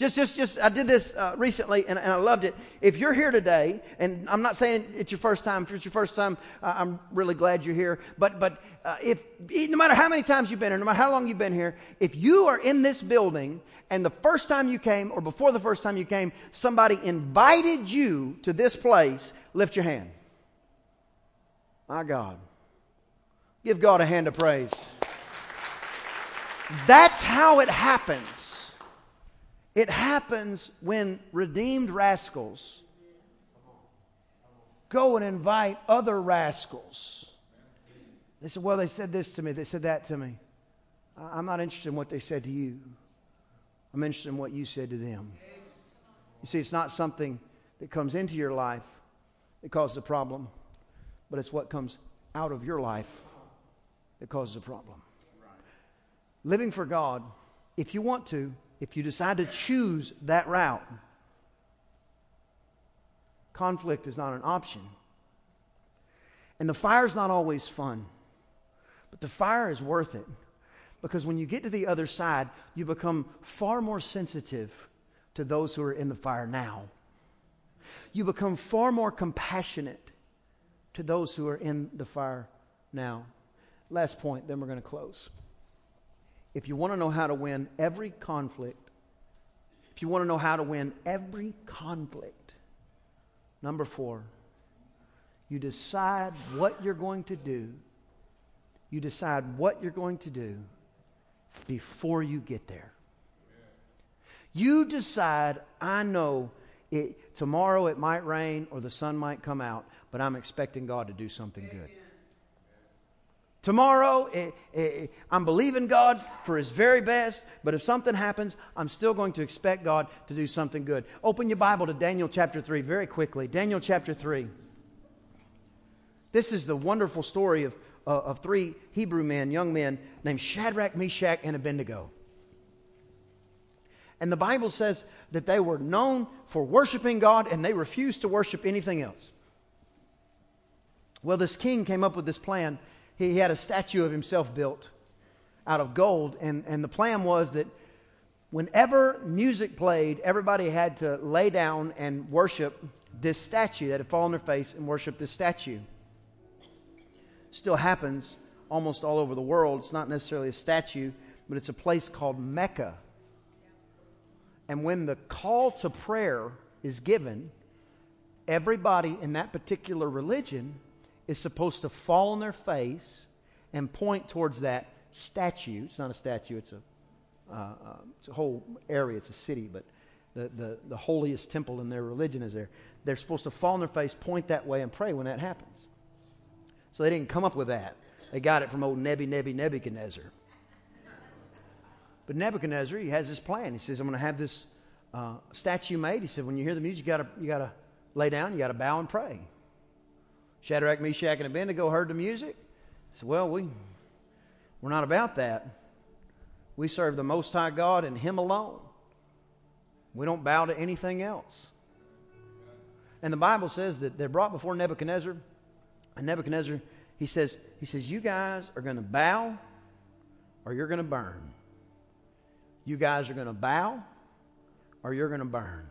Just, 0.00 0.16
just, 0.16 0.34
just, 0.34 0.58
I 0.58 0.70
did 0.70 0.86
this 0.86 1.14
uh, 1.14 1.34
recently 1.36 1.86
and, 1.86 1.98
and, 1.98 2.10
I 2.10 2.14
loved 2.14 2.44
it. 2.44 2.54
If 2.80 2.96
you're 2.96 3.12
here 3.12 3.30
today, 3.30 3.82
and 3.98 4.26
I'm 4.30 4.40
not 4.40 4.56
saying 4.56 4.86
it's 4.96 5.12
your 5.12 5.18
first 5.18 5.44
time, 5.44 5.64
if 5.64 5.74
it's 5.74 5.84
your 5.84 5.92
first 5.92 6.16
time, 6.16 6.38
uh, 6.62 6.72
I'm 6.74 6.98
really 7.12 7.34
glad 7.34 7.66
you're 7.66 7.74
here. 7.74 7.98
But, 8.16 8.40
but 8.40 8.62
uh, 8.82 8.96
if, 9.02 9.22
no 9.50 9.76
matter 9.76 9.92
how 9.92 10.08
many 10.08 10.22
times 10.22 10.50
you've 10.50 10.58
been 10.58 10.72
here, 10.72 10.78
no 10.78 10.86
matter 10.86 10.96
how 10.96 11.10
long 11.10 11.28
you've 11.28 11.36
been 11.36 11.52
here, 11.52 11.76
if 12.00 12.16
you 12.16 12.46
are 12.46 12.58
in 12.58 12.80
this 12.80 13.02
building 13.02 13.60
and 13.90 14.02
the 14.02 14.08
first 14.08 14.48
time 14.48 14.70
you 14.70 14.78
came 14.78 15.12
or 15.12 15.20
before 15.20 15.52
the 15.52 15.60
first 15.60 15.82
time 15.82 15.98
you 15.98 16.06
came, 16.06 16.32
somebody 16.50 16.98
invited 17.04 17.90
you 17.90 18.38
to 18.44 18.54
this 18.54 18.76
place, 18.76 19.34
lift 19.52 19.76
your 19.76 19.82
hand. 19.82 20.10
My 21.90 22.04
God. 22.04 22.38
Give 23.66 23.78
God 23.78 24.00
a 24.00 24.06
hand 24.06 24.28
of 24.28 24.32
praise. 24.38 24.72
That's 26.86 27.22
how 27.22 27.60
it 27.60 27.68
happens. 27.68 28.39
It 29.74 29.88
happens 29.88 30.70
when 30.80 31.20
redeemed 31.32 31.90
rascals 31.90 32.82
go 34.88 35.16
and 35.16 35.24
invite 35.24 35.78
other 35.88 36.20
rascals. 36.20 37.24
They 38.42 38.48
said, 38.48 38.62
Well, 38.62 38.76
they 38.76 38.86
said 38.86 39.12
this 39.12 39.34
to 39.34 39.42
me, 39.42 39.52
they 39.52 39.64
said 39.64 39.82
that 39.82 40.04
to 40.06 40.16
me. 40.16 40.36
I'm 41.16 41.46
not 41.46 41.60
interested 41.60 41.88
in 41.88 41.94
what 41.94 42.08
they 42.08 42.18
said 42.18 42.44
to 42.44 42.50
you. 42.50 42.78
I'm 43.92 44.02
interested 44.02 44.28
in 44.28 44.36
what 44.36 44.52
you 44.52 44.64
said 44.64 44.90
to 44.90 44.96
them. 44.96 45.32
You 46.42 46.46
see, 46.46 46.58
it's 46.58 46.72
not 46.72 46.90
something 46.90 47.38
that 47.80 47.90
comes 47.90 48.14
into 48.14 48.34
your 48.34 48.52
life 48.52 48.82
that 49.62 49.70
causes 49.70 49.96
a 49.96 50.02
problem, 50.02 50.48
but 51.30 51.38
it's 51.38 51.52
what 51.52 51.68
comes 51.68 51.98
out 52.34 52.52
of 52.52 52.64
your 52.64 52.80
life 52.80 53.20
that 54.20 54.28
causes 54.28 54.56
a 54.56 54.60
problem. 54.60 55.02
Living 56.44 56.70
for 56.70 56.86
God, 56.86 57.22
if 57.76 57.94
you 57.94 58.00
want 58.00 58.26
to, 58.28 58.54
if 58.80 58.96
you 58.96 59.02
decide 59.02 59.36
to 59.36 59.46
choose 59.46 60.12
that 60.22 60.48
route, 60.48 60.86
conflict 63.52 64.06
is 64.06 64.16
not 64.16 64.32
an 64.32 64.40
option. 64.42 64.80
And 66.58 66.68
the 66.68 66.74
fire 66.74 67.04
is 67.04 67.14
not 67.14 67.30
always 67.30 67.68
fun, 67.68 68.06
but 69.10 69.20
the 69.20 69.28
fire 69.28 69.70
is 69.70 69.82
worth 69.82 70.14
it 70.14 70.26
because 71.02 71.26
when 71.26 71.38
you 71.38 71.46
get 71.46 71.62
to 71.62 71.70
the 71.70 71.86
other 71.86 72.06
side, 72.06 72.48
you 72.74 72.84
become 72.84 73.26
far 73.42 73.80
more 73.80 74.00
sensitive 74.00 74.70
to 75.34 75.44
those 75.44 75.74
who 75.74 75.82
are 75.82 75.92
in 75.92 76.08
the 76.08 76.14
fire 76.14 76.46
now. 76.46 76.84
You 78.12 78.24
become 78.24 78.56
far 78.56 78.92
more 78.92 79.10
compassionate 79.10 80.10
to 80.94 81.02
those 81.02 81.34
who 81.34 81.48
are 81.48 81.56
in 81.56 81.90
the 81.94 82.04
fire 82.04 82.48
now. 82.92 83.24
Last 83.88 84.20
point, 84.20 84.48
then 84.48 84.60
we're 84.60 84.66
going 84.66 84.82
to 84.82 84.88
close 84.88 85.30
if 86.54 86.68
you 86.68 86.76
want 86.76 86.92
to 86.92 86.96
know 86.96 87.10
how 87.10 87.26
to 87.26 87.34
win 87.34 87.68
every 87.78 88.10
conflict, 88.10 88.90
if 89.94 90.02
you 90.02 90.08
want 90.08 90.22
to 90.22 90.26
know 90.26 90.38
how 90.38 90.56
to 90.56 90.62
win 90.62 90.92
every 91.04 91.54
conflict, 91.66 92.54
number 93.62 93.84
four, 93.84 94.24
you 95.48 95.58
decide 95.58 96.32
what 96.56 96.82
you're 96.82 96.94
going 96.94 97.24
to 97.24 97.36
do. 97.36 97.72
You 98.90 99.00
decide 99.00 99.58
what 99.58 99.82
you're 99.82 99.90
going 99.90 100.18
to 100.18 100.30
do 100.30 100.58
before 101.66 102.22
you 102.22 102.40
get 102.40 102.66
there. 102.66 102.92
You 104.52 104.84
decide, 104.84 105.60
I 105.80 106.02
know 106.02 106.50
it, 106.90 107.36
tomorrow 107.36 107.86
it 107.86 107.98
might 107.98 108.24
rain 108.26 108.66
or 108.70 108.80
the 108.80 108.90
sun 108.90 109.16
might 109.16 109.42
come 109.42 109.60
out, 109.60 109.84
but 110.10 110.20
I'm 110.20 110.34
expecting 110.34 110.86
God 110.86 111.06
to 111.06 111.12
do 111.12 111.28
something 111.28 111.68
good. 111.70 111.90
Tomorrow, 113.62 114.30
eh, 114.32 114.50
eh, 114.74 115.06
I'm 115.30 115.44
believing 115.44 115.86
God 115.86 116.22
for 116.44 116.56
His 116.56 116.70
very 116.70 117.02
best, 117.02 117.44
but 117.62 117.74
if 117.74 117.82
something 117.82 118.14
happens, 118.14 118.56
I'm 118.74 118.88
still 118.88 119.12
going 119.12 119.32
to 119.34 119.42
expect 119.42 119.84
God 119.84 120.06
to 120.28 120.34
do 120.34 120.46
something 120.46 120.84
good. 120.84 121.04
Open 121.22 121.48
your 121.50 121.56
Bible 121.56 121.86
to 121.86 121.92
Daniel 121.92 122.28
chapter 122.28 122.62
3 122.62 122.80
very 122.80 123.06
quickly. 123.06 123.46
Daniel 123.46 123.80
chapter 123.80 124.14
3. 124.14 124.46
This 126.32 126.52
is 126.52 126.64
the 126.64 126.76
wonderful 126.76 127.22
story 127.22 127.64
of, 127.64 127.76
uh, 128.06 128.18
of 128.20 128.38
three 128.38 128.74
Hebrew 128.92 129.24
men, 129.24 129.50
young 129.50 129.74
men, 129.74 129.98
named 130.24 130.40
Shadrach, 130.40 130.96
Meshach, 130.96 131.40
and 131.42 131.54
Abednego. 131.54 132.10
And 134.20 134.30
the 134.30 134.36
Bible 134.36 134.70
says 134.70 135.04
that 135.32 135.46
they 135.46 135.60
were 135.60 135.78
known 135.78 136.28
for 136.46 136.62
worshiping 136.62 137.18
God 137.18 137.46
and 137.50 137.64
they 137.64 137.72
refused 137.72 138.22
to 138.22 138.28
worship 138.28 138.64
anything 138.64 139.02
else. 139.02 139.32
Well, 141.22 141.36
this 141.36 141.56
king 141.56 141.84
came 141.84 142.04
up 142.04 142.16
with 142.16 142.26
this 142.26 142.38
plan 142.38 142.78
he 143.28 143.38
had 143.38 143.50
a 143.50 143.56
statue 143.56 144.04
of 144.04 144.12
himself 144.12 144.54
built 144.54 144.90
out 145.66 145.80
of 145.80 145.94
gold. 145.94 146.36
And, 146.40 146.64
and 146.66 146.82
the 146.82 146.88
plan 146.88 147.22
was 147.22 147.52
that 147.52 147.66
whenever 148.50 149.20
music 149.24 149.76
played, 149.76 150.20
everybody 150.20 150.70
had 150.70 150.96
to 150.98 151.16
lay 151.16 151.50
down 151.50 151.92
and 151.98 152.30
worship 152.30 152.82
this 153.20 153.38
statue, 153.38 153.88
that 153.88 154.00
had 154.00 154.06
fallen 154.06 154.26
on 154.26 154.30
their 154.30 154.40
face 154.40 154.74
and 154.74 154.86
worship 154.86 155.18
this 155.18 155.30
statue. 155.30 155.80
Still 157.50 157.76
happens 157.76 158.36
almost 158.70 159.04
all 159.04 159.18
over 159.18 159.34
the 159.34 159.40
world. 159.42 159.80
It's 159.80 159.92
not 159.92 160.08
necessarily 160.08 160.48
a 160.48 160.52
statue, 160.52 161.12
but 161.48 161.58
it's 161.58 161.68
a 161.68 161.74
place 161.74 162.08
called 162.08 162.38
Mecca. 162.38 162.94
And 164.68 164.84
when 164.84 165.04
the 165.04 165.16
call 165.16 165.72
to 165.72 165.90
prayer 165.90 166.52
is 166.82 167.00
given, 167.00 167.50
everybody 168.48 169.18
in 169.20 169.34
that 169.34 169.52
particular 169.52 170.08
religion 170.08 170.76
is 171.30 171.38
supposed 171.38 171.82
to 171.82 171.88
fall 171.88 172.32
on 172.32 172.40
their 172.40 172.52
face 172.52 173.24
and 173.72 173.90
point 173.92 174.28
towards 174.28 174.62
that 174.62 174.88
statue. 175.12 175.84
It's 175.84 175.96
not 175.96 176.10
a 176.10 176.14
statue, 176.14 176.58
it's 176.58 176.72
a, 176.72 176.80
uh, 177.48 177.54
uh, 177.54 177.96
it's 178.18 178.26
a 178.26 178.32
whole 178.32 178.64
area, 178.88 179.16
it's 179.16 179.30
a 179.30 179.32
city, 179.32 179.70
but 179.72 179.84
the, 180.34 180.50
the, 180.56 180.78
the 180.88 180.96
holiest 180.96 181.52
temple 181.52 181.80
in 181.80 181.88
their 181.88 182.02
religion 182.02 182.42
is 182.42 182.52
there. 182.52 182.68
They're 183.04 183.14
supposed 183.14 183.44
to 183.44 183.52
fall 183.52 183.74
on 183.74 183.78
their 183.80 183.88
face, 183.88 184.12
point 184.12 184.48
that 184.48 184.66
way, 184.66 184.82
and 184.82 184.90
pray 184.90 185.12
when 185.12 185.26
that 185.26 185.38
happens. 185.38 185.86
So 186.90 187.04
they 187.04 187.10
didn't 187.10 187.28
come 187.28 187.44
up 187.44 187.54
with 187.54 187.68
that. 187.68 187.94
They 188.32 188.40
got 188.40 188.64
it 188.64 188.70
from 188.70 188.82
old 188.82 188.98
Nebi, 188.98 189.26
Nebi, 189.26 189.52
Nebuchadnezzar. 189.52 190.24
But 192.26 192.34
Nebuchadnezzar, 192.34 192.98
he 192.98 193.10
has 193.10 193.28
this 193.28 193.38
plan. 193.38 193.72
He 193.72 193.78
says, 193.78 194.00
I'm 194.00 194.08
going 194.08 194.18
to 194.18 194.24
have 194.24 194.36
this 194.36 194.64
uh, 195.14 195.34
statue 195.52 195.96
made. 195.96 196.22
He 196.22 196.28
said, 196.28 196.44
when 196.44 196.58
you 196.58 196.64
hear 196.64 196.74
the 196.74 196.80
music, 196.80 197.06
you 197.06 197.16
got 197.16 197.26
you 197.40 197.46
got 197.46 197.58
to 197.58 197.70
lay 198.16 198.30
down, 198.30 198.50
you 198.52 198.58
got 198.58 198.68
to 198.68 198.74
bow 198.74 198.98
and 198.98 199.08
pray. 199.08 199.38
Shadrach, 200.60 201.00
Meshach, 201.00 201.38
and 201.38 201.46
Abednego 201.46 201.90
heard 201.90 202.08
the 202.08 202.14
music. 202.14 202.56
Said, 203.12 203.28
well, 203.28 203.48
we, 203.48 203.68
we're 204.80 204.90
not 204.90 205.04
about 205.04 205.36
that. 205.36 205.66
We 206.76 206.88
serve 206.88 207.16
the 207.16 207.24
Most 207.24 207.52
High 207.52 207.70
God 207.70 208.04
and 208.04 208.16
Him 208.16 208.38
alone. 208.38 208.80
We 210.14 210.26
don't 210.26 210.44
bow 210.44 210.66
to 210.66 210.78
anything 210.78 211.22
else. 211.22 211.66
And 213.22 213.32
the 213.32 213.36
Bible 213.36 213.68
says 213.68 213.98
that 214.00 214.16
they're 214.16 214.28
brought 214.28 214.52
before 214.52 214.74
Nebuchadnezzar. 214.74 215.36
And 216.16 216.26
Nebuchadnezzar, 216.26 216.80
he 217.18 217.26
says, 217.26 217.56
he 217.78 217.86
says, 217.86 218.10
you 218.10 218.20
guys 218.20 218.70
are 218.76 218.82
going 218.82 218.96
to 218.96 219.02
bow 219.02 219.58
or 220.64 220.72
you're 220.72 220.86
going 220.86 220.98
to 220.98 221.04
burn. 221.04 221.40
You 222.84 222.96
guys 222.96 223.30
are 223.30 223.34
going 223.34 223.46
to 223.46 223.52
bow 223.52 224.02
or 225.02 225.14
you're 225.14 225.28
going 225.28 225.40
to 225.40 225.46
burn. 225.46 225.86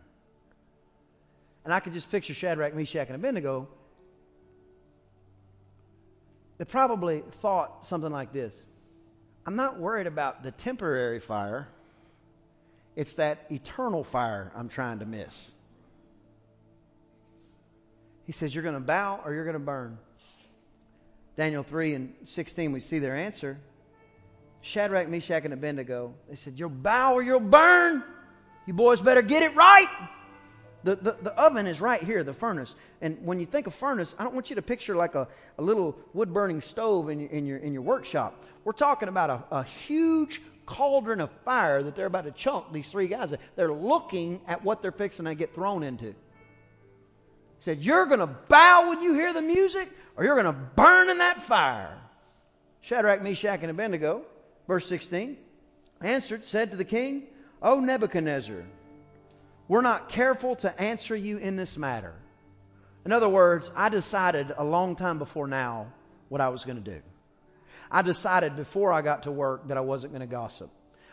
And 1.64 1.72
I 1.72 1.80
could 1.80 1.92
just 1.92 2.10
picture 2.10 2.34
Shadrach, 2.34 2.74
Meshach, 2.74 3.08
and 3.08 3.16
Abednego 3.16 3.68
they 6.60 6.66
probably 6.66 7.22
thought 7.40 7.86
something 7.86 8.12
like 8.12 8.34
this 8.34 8.66
I'm 9.46 9.56
not 9.56 9.78
worried 9.78 10.06
about 10.06 10.42
the 10.42 10.52
temporary 10.52 11.18
fire, 11.18 11.68
it's 12.94 13.14
that 13.14 13.46
eternal 13.50 14.04
fire 14.04 14.52
I'm 14.54 14.68
trying 14.68 14.98
to 14.98 15.06
miss. 15.06 15.54
He 18.26 18.32
says, 18.32 18.54
You're 18.54 18.62
going 18.62 18.74
to 18.74 18.80
bow 18.80 19.22
or 19.24 19.32
you're 19.32 19.44
going 19.44 19.54
to 19.54 19.58
burn. 19.58 19.96
Daniel 21.34 21.62
3 21.62 21.94
and 21.94 22.14
16, 22.24 22.72
we 22.72 22.80
see 22.80 22.98
their 22.98 23.16
answer. 23.16 23.58
Shadrach, 24.60 25.08
Meshach, 25.08 25.46
and 25.46 25.54
Abednego, 25.54 26.12
they 26.28 26.36
said, 26.36 26.58
You'll 26.58 26.68
bow 26.68 27.14
or 27.14 27.22
you'll 27.22 27.40
burn. 27.40 28.04
You 28.66 28.74
boys 28.74 29.00
better 29.00 29.22
get 29.22 29.42
it 29.42 29.56
right. 29.56 29.88
The, 30.82 30.96
the, 30.96 31.12
the, 31.22 31.40
oven 31.40 31.66
is 31.66 31.80
right 31.80 32.02
here, 32.02 32.24
the 32.24 32.32
furnace. 32.32 32.74
And 33.02 33.18
when 33.22 33.38
you 33.38 33.46
think 33.46 33.66
of 33.66 33.74
furnace, 33.74 34.14
I 34.18 34.24
don't 34.24 34.34
want 34.34 34.48
you 34.48 34.56
to 34.56 34.62
picture 34.62 34.96
like 34.96 35.14
a, 35.14 35.28
a 35.58 35.62
little 35.62 35.98
wood 36.14 36.32
burning 36.32 36.62
stove 36.62 37.10
in 37.10 37.20
your, 37.20 37.28
in, 37.30 37.46
your, 37.46 37.58
in 37.58 37.72
your 37.72 37.82
workshop. 37.82 38.44
We're 38.64 38.72
talking 38.72 39.08
about 39.08 39.30
a, 39.30 39.56
a 39.56 39.64
huge 39.64 40.40
cauldron 40.64 41.20
of 41.20 41.30
fire 41.44 41.82
that 41.82 41.96
they're 41.96 42.06
about 42.06 42.24
to 42.24 42.30
chunk 42.30 42.72
these 42.72 42.88
three 42.88 43.08
guys. 43.08 43.34
They're 43.56 43.72
looking 43.72 44.40
at 44.46 44.64
what 44.64 44.80
they're 44.80 44.92
fixing 44.92 45.26
to 45.26 45.34
get 45.34 45.54
thrown 45.54 45.82
into. 45.82 46.06
He 46.06 46.14
said, 47.58 47.84
You're 47.84 48.06
going 48.06 48.20
to 48.20 48.26
bow 48.26 48.88
when 48.88 49.02
you 49.02 49.14
hear 49.14 49.32
the 49.32 49.42
music, 49.42 49.90
or 50.16 50.24
you're 50.24 50.40
going 50.40 50.54
to 50.54 50.60
burn 50.76 51.10
in 51.10 51.18
that 51.18 51.42
fire. 51.42 51.98
Shadrach, 52.80 53.22
Meshach, 53.22 53.60
and 53.60 53.70
Abednego, 53.70 54.22
verse 54.66 54.86
16, 54.86 55.36
answered, 56.00 56.44
said 56.44 56.70
to 56.70 56.76
the 56.76 56.84
king, 56.84 57.24
O 57.62 57.80
Nebuchadnezzar, 57.80 58.64
we're 59.70 59.82
not 59.82 60.08
careful 60.08 60.56
to 60.56 60.82
answer 60.82 61.14
you 61.14 61.36
in 61.36 61.54
this 61.54 61.78
matter. 61.78 62.12
In 63.04 63.12
other 63.12 63.28
words, 63.28 63.70
I 63.76 63.88
decided 63.88 64.52
a 64.58 64.64
long 64.64 64.96
time 64.96 65.20
before 65.20 65.46
now 65.46 65.92
what 66.28 66.40
I 66.40 66.48
was 66.48 66.64
going 66.64 66.82
to 66.82 66.90
do. 66.90 67.00
I 67.88 68.02
decided 68.02 68.56
before 68.56 68.92
I 68.92 69.00
got 69.00 69.22
to 69.22 69.30
work 69.30 69.68
that 69.68 69.76
I 69.76 69.80
wasn't 69.80 70.12
going 70.12 70.22
to 70.22 70.26
gossip. 70.26 70.72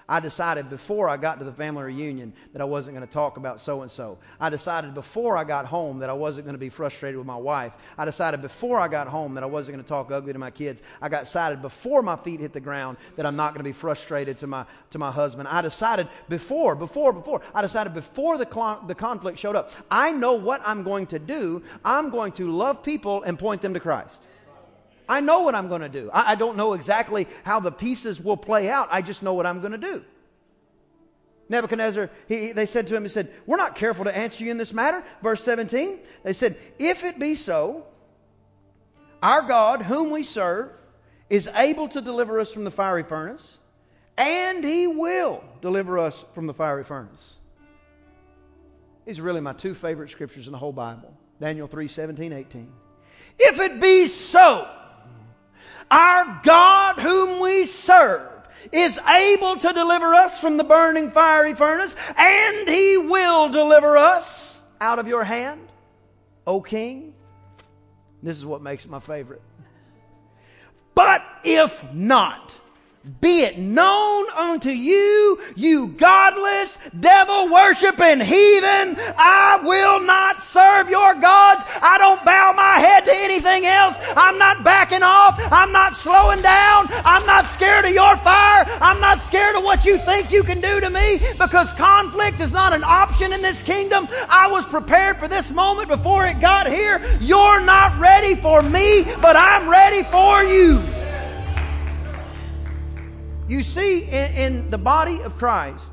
I 0.10 0.22
decided 0.22 0.70
before 0.70 1.10
I 1.10 1.18
got 1.18 1.40
to 1.40 1.44
the 1.44 1.52
family 1.52 1.84
reunion 1.84 2.32
that 2.54 2.62
I 2.62 2.66
wasn't 2.66 2.96
going 2.96 3.06
to 3.06 3.14
talk 3.14 3.36
about 3.36 3.60
so 3.60 3.82
and 3.82 3.92
so. 3.92 4.18
I 4.40 4.50
decided 4.50 4.94
before 4.94 5.36
I 5.36 5.44
got 5.44 5.66
home 5.66 6.00
that 6.00 6.10
I 6.10 6.14
wasn't 6.14 6.46
going 6.46 6.56
to 6.56 6.60
be 6.60 6.70
frustrated 6.70 7.18
with 7.18 7.28
my 7.28 7.36
wife. 7.36 7.76
I 7.98 8.06
decided 8.06 8.42
before 8.42 8.80
I 8.80 8.88
got 8.88 9.08
home 9.08 9.34
that 9.34 9.44
I 9.44 9.48
wasn't 9.48 9.76
going 9.76 9.84
to 9.84 9.90
talk 9.90 10.10
ugly 10.10 10.32
to 10.32 10.40
my 10.40 10.50
kids. 10.50 10.82
I 11.02 11.10
got 11.10 11.26
decided 11.26 11.62
before 11.62 12.02
my 12.02 12.16
feet 12.16 12.40
hit 12.40 12.54
the 12.54 12.62
ground 12.62 12.96
that 13.18 13.26
I'm 13.26 13.36
not 13.36 13.54
going 13.54 13.60
to 13.60 13.70
be 13.70 13.74
frustrated 13.74 14.38
to 14.38 14.48
my, 14.48 14.66
to 14.92 14.98
my 14.98 15.12
husband. 15.12 15.50
I 15.50 15.62
decided 15.62 16.08
before, 16.30 16.74
before, 16.76 17.12
before. 17.12 17.42
I 17.54 17.62
decided 17.62 17.94
before 17.94 18.38
the, 18.38 18.48
cl- 18.50 18.86
the 18.88 18.96
conflict 18.96 19.40
showed 19.40 19.58
up. 19.58 19.72
I 19.92 20.14
know 20.14 20.34
what 20.34 20.62
I'm 20.66 20.84
going 20.84 21.08
to 21.08 21.20
do. 21.20 21.64
I'm 21.84 22.12
going 22.12 22.32
to 22.34 22.50
love 22.50 22.82
people 22.82 23.24
and 23.24 23.38
point 23.38 23.62
them 23.62 23.74
to 23.74 23.82
Christ. 23.82 24.22
I 25.10 25.22
know 25.22 25.42
what 25.42 25.56
I'm 25.56 25.70
going 25.70 25.82
to 25.82 25.90
do. 25.90 26.10
I, 26.14 26.34
I 26.34 26.36
don't 26.36 26.58
know 26.58 26.74
exactly 26.74 27.28
how 27.44 27.60
the 27.60 27.72
pieces 27.72 28.22
will 28.22 28.38
play 28.38 28.70
out. 28.70 28.90
I 28.92 29.02
just 29.02 29.24
know 29.24 29.34
what 29.34 29.46
I'm 29.46 29.60
going 29.60 29.72
to 29.72 29.78
do. 29.78 30.04
Nebuchadnezzar, 31.50 32.10
he, 32.28 32.52
they 32.52 32.66
said 32.66 32.88
to 32.88 32.96
him, 32.96 33.04
he 33.04 33.10
said, 33.10 33.32
We're 33.46 33.58
not 33.58 33.76
careful 33.76 34.06
to 34.06 34.16
answer 34.16 34.44
you 34.44 34.52
in 34.52 34.58
this 34.58 34.74
matter. 34.74 35.04
Verse 35.22 35.44
17, 35.44 36.00
they 36.24 36.34
said, 36.34 36.58
If 36.78 37.04
it 37.04 37.20
be 37.20 37.36
so, 37.36 37.86
our 39.24 39.42
God, 39.42 39.82
whom 39.82 40.12
we 40.12 40.24
serve, 40.24 40.72
is 41.30 41.50
able 41.56 41.88
to 41.90 42.02
deliver 42.02 42.40
us 42.40 42.52
from 42.52 42.64
the 42.64 42.72
fiery 42.72 43.04
furnace, 43.04 43.58
and 44.18 44.64
he 44.64 44.88
will 44.88 45.44
deliver 45.62 46.00
us 46.00 46.24
from 46.34 46.48
the 46.48 46.54
fiery 46.54 46.84
furnace. 46.84 47.38
These 49.06 49.20
are 49.20 49.24
really 49.24 49.42
my 49.42 49.54
two 49.54 49.74
favorite 49.74 50.10
scriptures 50.10 50.48
in 50.48 50.52
the 50.52 50.58
whole 50.58 50.74
Bible 50.74 51.14
Daniel 51.40 51.68
3 51.68 51.88
17, 51.88 52.34
18. 52.34 52.72
If 53.40 53.60
it 53.60 53.80
be 53.80 54.08
so, 54.08 54.70
our 55.90 56.42
God 56.44 57.00
whom 57.00 57.40
we 57.40 57.66
serve 57.66 58.32
is 58.72 59.00
able 59.00 59.58
to 59.58 59.74
deliver 59.74 60.14
us 60.14 60.40
from 60.40 60.58
the 60.58 60.64
burning 60.64 61.12
fiery 61.12 61.54
furnace, 61.54 61.96
and 62.18 62.68
he 62.68 62.98
will 62.98 63.50
deliver 63.50 63.98
us 63.98 64.62
out 64.82 65.00
of 65.00 65.08
your 65.08 65.24
hand, 65.24 65.68
O 66.46 66.62
king. 66.62 67.14
This 68.22 68.38
is 68.38 68.46
what 68.46 68.62
makes 68.62 68.86
it 68.86 68.92
my 68.92 69.00
favorite. 69.00 69.42
But 70.96 71.24
if 71.44 71.94
not, 71.94 72.60
be 73.22 73.44
it 73.44 73.58
known 73.58 74.30
unto 74.36 74.70
you, 74.70 75.40
you 75.56 75.88
godless, 75.98 76.78
devil 77.00 77.52
worshiping 77.52 78.20
heathen, 78.20 78.96
I 79.18 79.60
will 79.64 80.02
not 80.02 80.44
serve 80.44 80.90
your 80.90 81.14
gods. 81.16 81.64
I 81.82 81.98
don't 81.98 82.24
bow 82.26 82.54
my 82.56 82.80
head 82.80 83.06
to 83.06 83.12
anything 83.14 83.66
else. 83.66 84.00
I'm 84.16 84.38
not 84.38 84.64
backing 84.64 85.04
off. 85.04 85.40
I'm 85.52 85.72
not 85.72 85.96
slowing 85.96 86.42
down. 86.42 86.88
I'm 87.06 87.26
not 87.26 87.46
scared 87.46 87.86
of 87.86 87.92
your 87.92 88.18
fire. 88.18 88.66
I'm 88.82 89.00
not 89.00 89.20
scared 89.20 89.56
of 89.56 89.64
what 89.64 89.86
you 89.86 89.98
think 89.98 90.32
you 90.32 90.44
can 90.44 90.62
do 90.62 90.80
to 90.80 90.90
me 90.90 91.20
because 91.40 91.74
conflict 91.74 92.42
is 92.42 92.52
not 92.52 92.74
an 92.74 92.84
option 92.84 93.34
in 93.34 93.42
this 93.42 93.62
kingdom. 93.62 94.08
I 94.30 94.48
was 94.52 94.66
prepared 94.66 95.18
for 95.18 95.28
this 95.28 95.52
moment 95.52 95.88
before 95.88 96.26
it 96.28 96.40
got 96.40 96.68
here. 96.68 97.02
You're 97.20 97.62
not 97.62 98.00
ready 98.00 98.36
for 98.36 98.62
me, 98.62 99.04
but 99.22 99.36
I'm 99.36 99.70
ready 99.70 100.04
for 100.04 100.44
you. 100.44 100.97
You 103.48 103.64
see, 103.64 104.04
in, 104.04 104.32
in 104.36 104.70
the 104.70 104.78
body 104.78 105.22
of 105.22 105.38
Christ, 105.38 105.92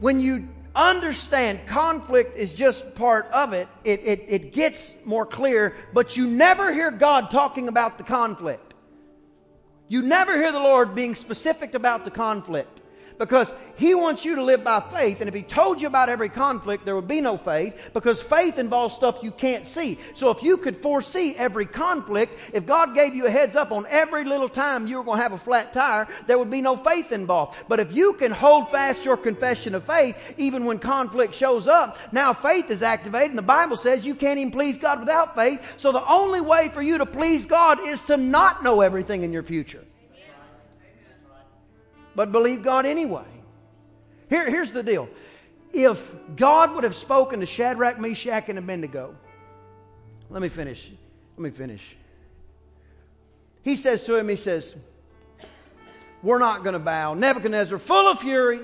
when 0.00 0.18
you 0.18 0.48
understand 0.74 1.60
conflict 1.66 2.36
is 2.36 2.52
just 2.52 2.94
part 2.94 3.26
of 3.26 3.52
it, 3.52 3.68
it, 3.84 4.00
it, 4.04 4.24
it 4.28 4.52
gets 4.52 4.96
more 5.04 5.26
clear, 5.26 5.76
but 5.92 6.16
you 6.16 6.26
never 6.26 6.72
hear 6.72 6.90
God 6.90 7.30
talking 7.30 7.68
about 7.68 7.98
the 7.98 8.04
conflict. 8.04 8.74
You 9.88 10.02
never 10.02 10.34
hear 10.36 10.52
the 10.52 10.58
Lord 10.58 10.94
being 10.94 11.14
specific 11.14 11.74
about 11.74 12.04
the 12.04 12.10
conflict 12.10 12.73
because 13.18 13.52
he 13.76 13.94
wants 13.94 14.24
you 14.24 14.36
to 14.36 14.42
live 14.42 14.64
by 14.64 14.80
faith. 14.80 15.20
And 15.20 15.28
if 15.28 15.34
he 15.34 15.42
told 15.42 15.80
you 15.80 15.88
about 15.88 16.08
every 16.08 16.28
conflict, 16.28 16.84
there 16.84 16.94
would 16.94 17.08
be 17.08 17.20
no 17.20 17.36
faith 17.36 17.90
because 17.92 18.22
faith 18.22 18.58
involves 18.58 18.94
stuff 18.94 19.22
you 19.22 19.30
can't 19.30 19.66
see. 19.66 19.98
So 20.14 20.30
if 20.30 20.42
you 20.42 20.56
could 20.56 20.76
foresee 20.76 21.34
every 21.36 21.66
conflict, 21.66 22.38
if 22.52 22.66
God 22.66 22.94
gave 22.94 23.14
you 23.14 23.26
a 23.26 23.30
heads 23.30 23.56
up 23.56 23.72
on 23.72 23.86
every 23.88 24.24
little 24.24 24.48
time 24.48 24.86
you 24.86 24.96
were 24.96 25.04
going 25.04 25.18
to 25.18 25.22
have 25.22 25.32
a 25.32 25.38
flat 25.38 25.72
tire, 25.72 26.08
there 26.26 26.38
would 26.38 26.50
be 26.50 26.60
no 26.60 26.76
faith 26.76 27.12
involved. 27.12 27.56
But 27.68 27.80
if 27.80 27.94
you 27.94 28.14
can 28.14 28.32
hold 28.32 28.70
fast 28.70 29.04
your 29.04 29.16
confession 29.16 29.74
of 29.74 29.84
faith, 29.84 30.16
even 30.36 30.64
when 30.64 30.78
conflict 30.78 31.34
shows 31.34 31.68
up, 31.68 31.98
now 32.12 32.32
faith 32.32 32.70
is 32.70 32.82
activated. 32.82 33.30
And 33.30 33.38
the 33.38 33.42
Bible 33.42 33.76
says 33.76 34.06
you 34.06 34.14
can't 34.14 34.38
even 34.38 34.52
please 34.52 34.78
God 34.78 35.00
without 35.00 35.34
faith. 35.34 35.74
So 35.76 35.92
the 35.92 36.06
only 36.08 36.40
way 36.40 36.68
for 36.68 36.82
you 36.82 36.98
to 36.98 37.06
please 37.06 37.44
God 37.44 37.78
is 37.84 38.02
to 38.02 38.16
not 38.16 38.62
know 38.62 38.80
everything 38.80 39.22
in 39.22 39.32
your 39.32 39.42
future 39.42 39.84
but 42.14 42.32
believe 42.32 42.62
God 42.62 42.86
anyway. 42.86 43.24
Here, 44.28 44.48
here's 44.48 44.72
the 44.72 44.82
deal. 44.82 45.08
If 45.72 46.14
God 46.36 46.74
would 46.74 46.84
have 46.84 46.94
spoken 46.94 47.40
to 47.40 47.46
Shadrach, 47.46 47.98
Meshach, 47.98 48.48
and 48.48 48.58
Abednego, 48.58 49.14
let 50.30 50.40
me 50.40 50.48
finish. 50.48 50.90
Let 51.36 51.44
me 51.44 51.50
finish. 51.50 51.96
He 53.62 53.76
says 53.76 54.04
to 54.04 54.16
him, 54.16 54.28
He 54.28 54.36
says, 54.36 54.76
We're 56.22 56.38
not 56.38 56.62
going 56.62 56.74
to 56.74 56.78
bow. 56.78 57.14
Nebuchadnezzar, 57.14 57.78
full 57.78 58.10
of 58.10 58.20
fury, 58.20 58.60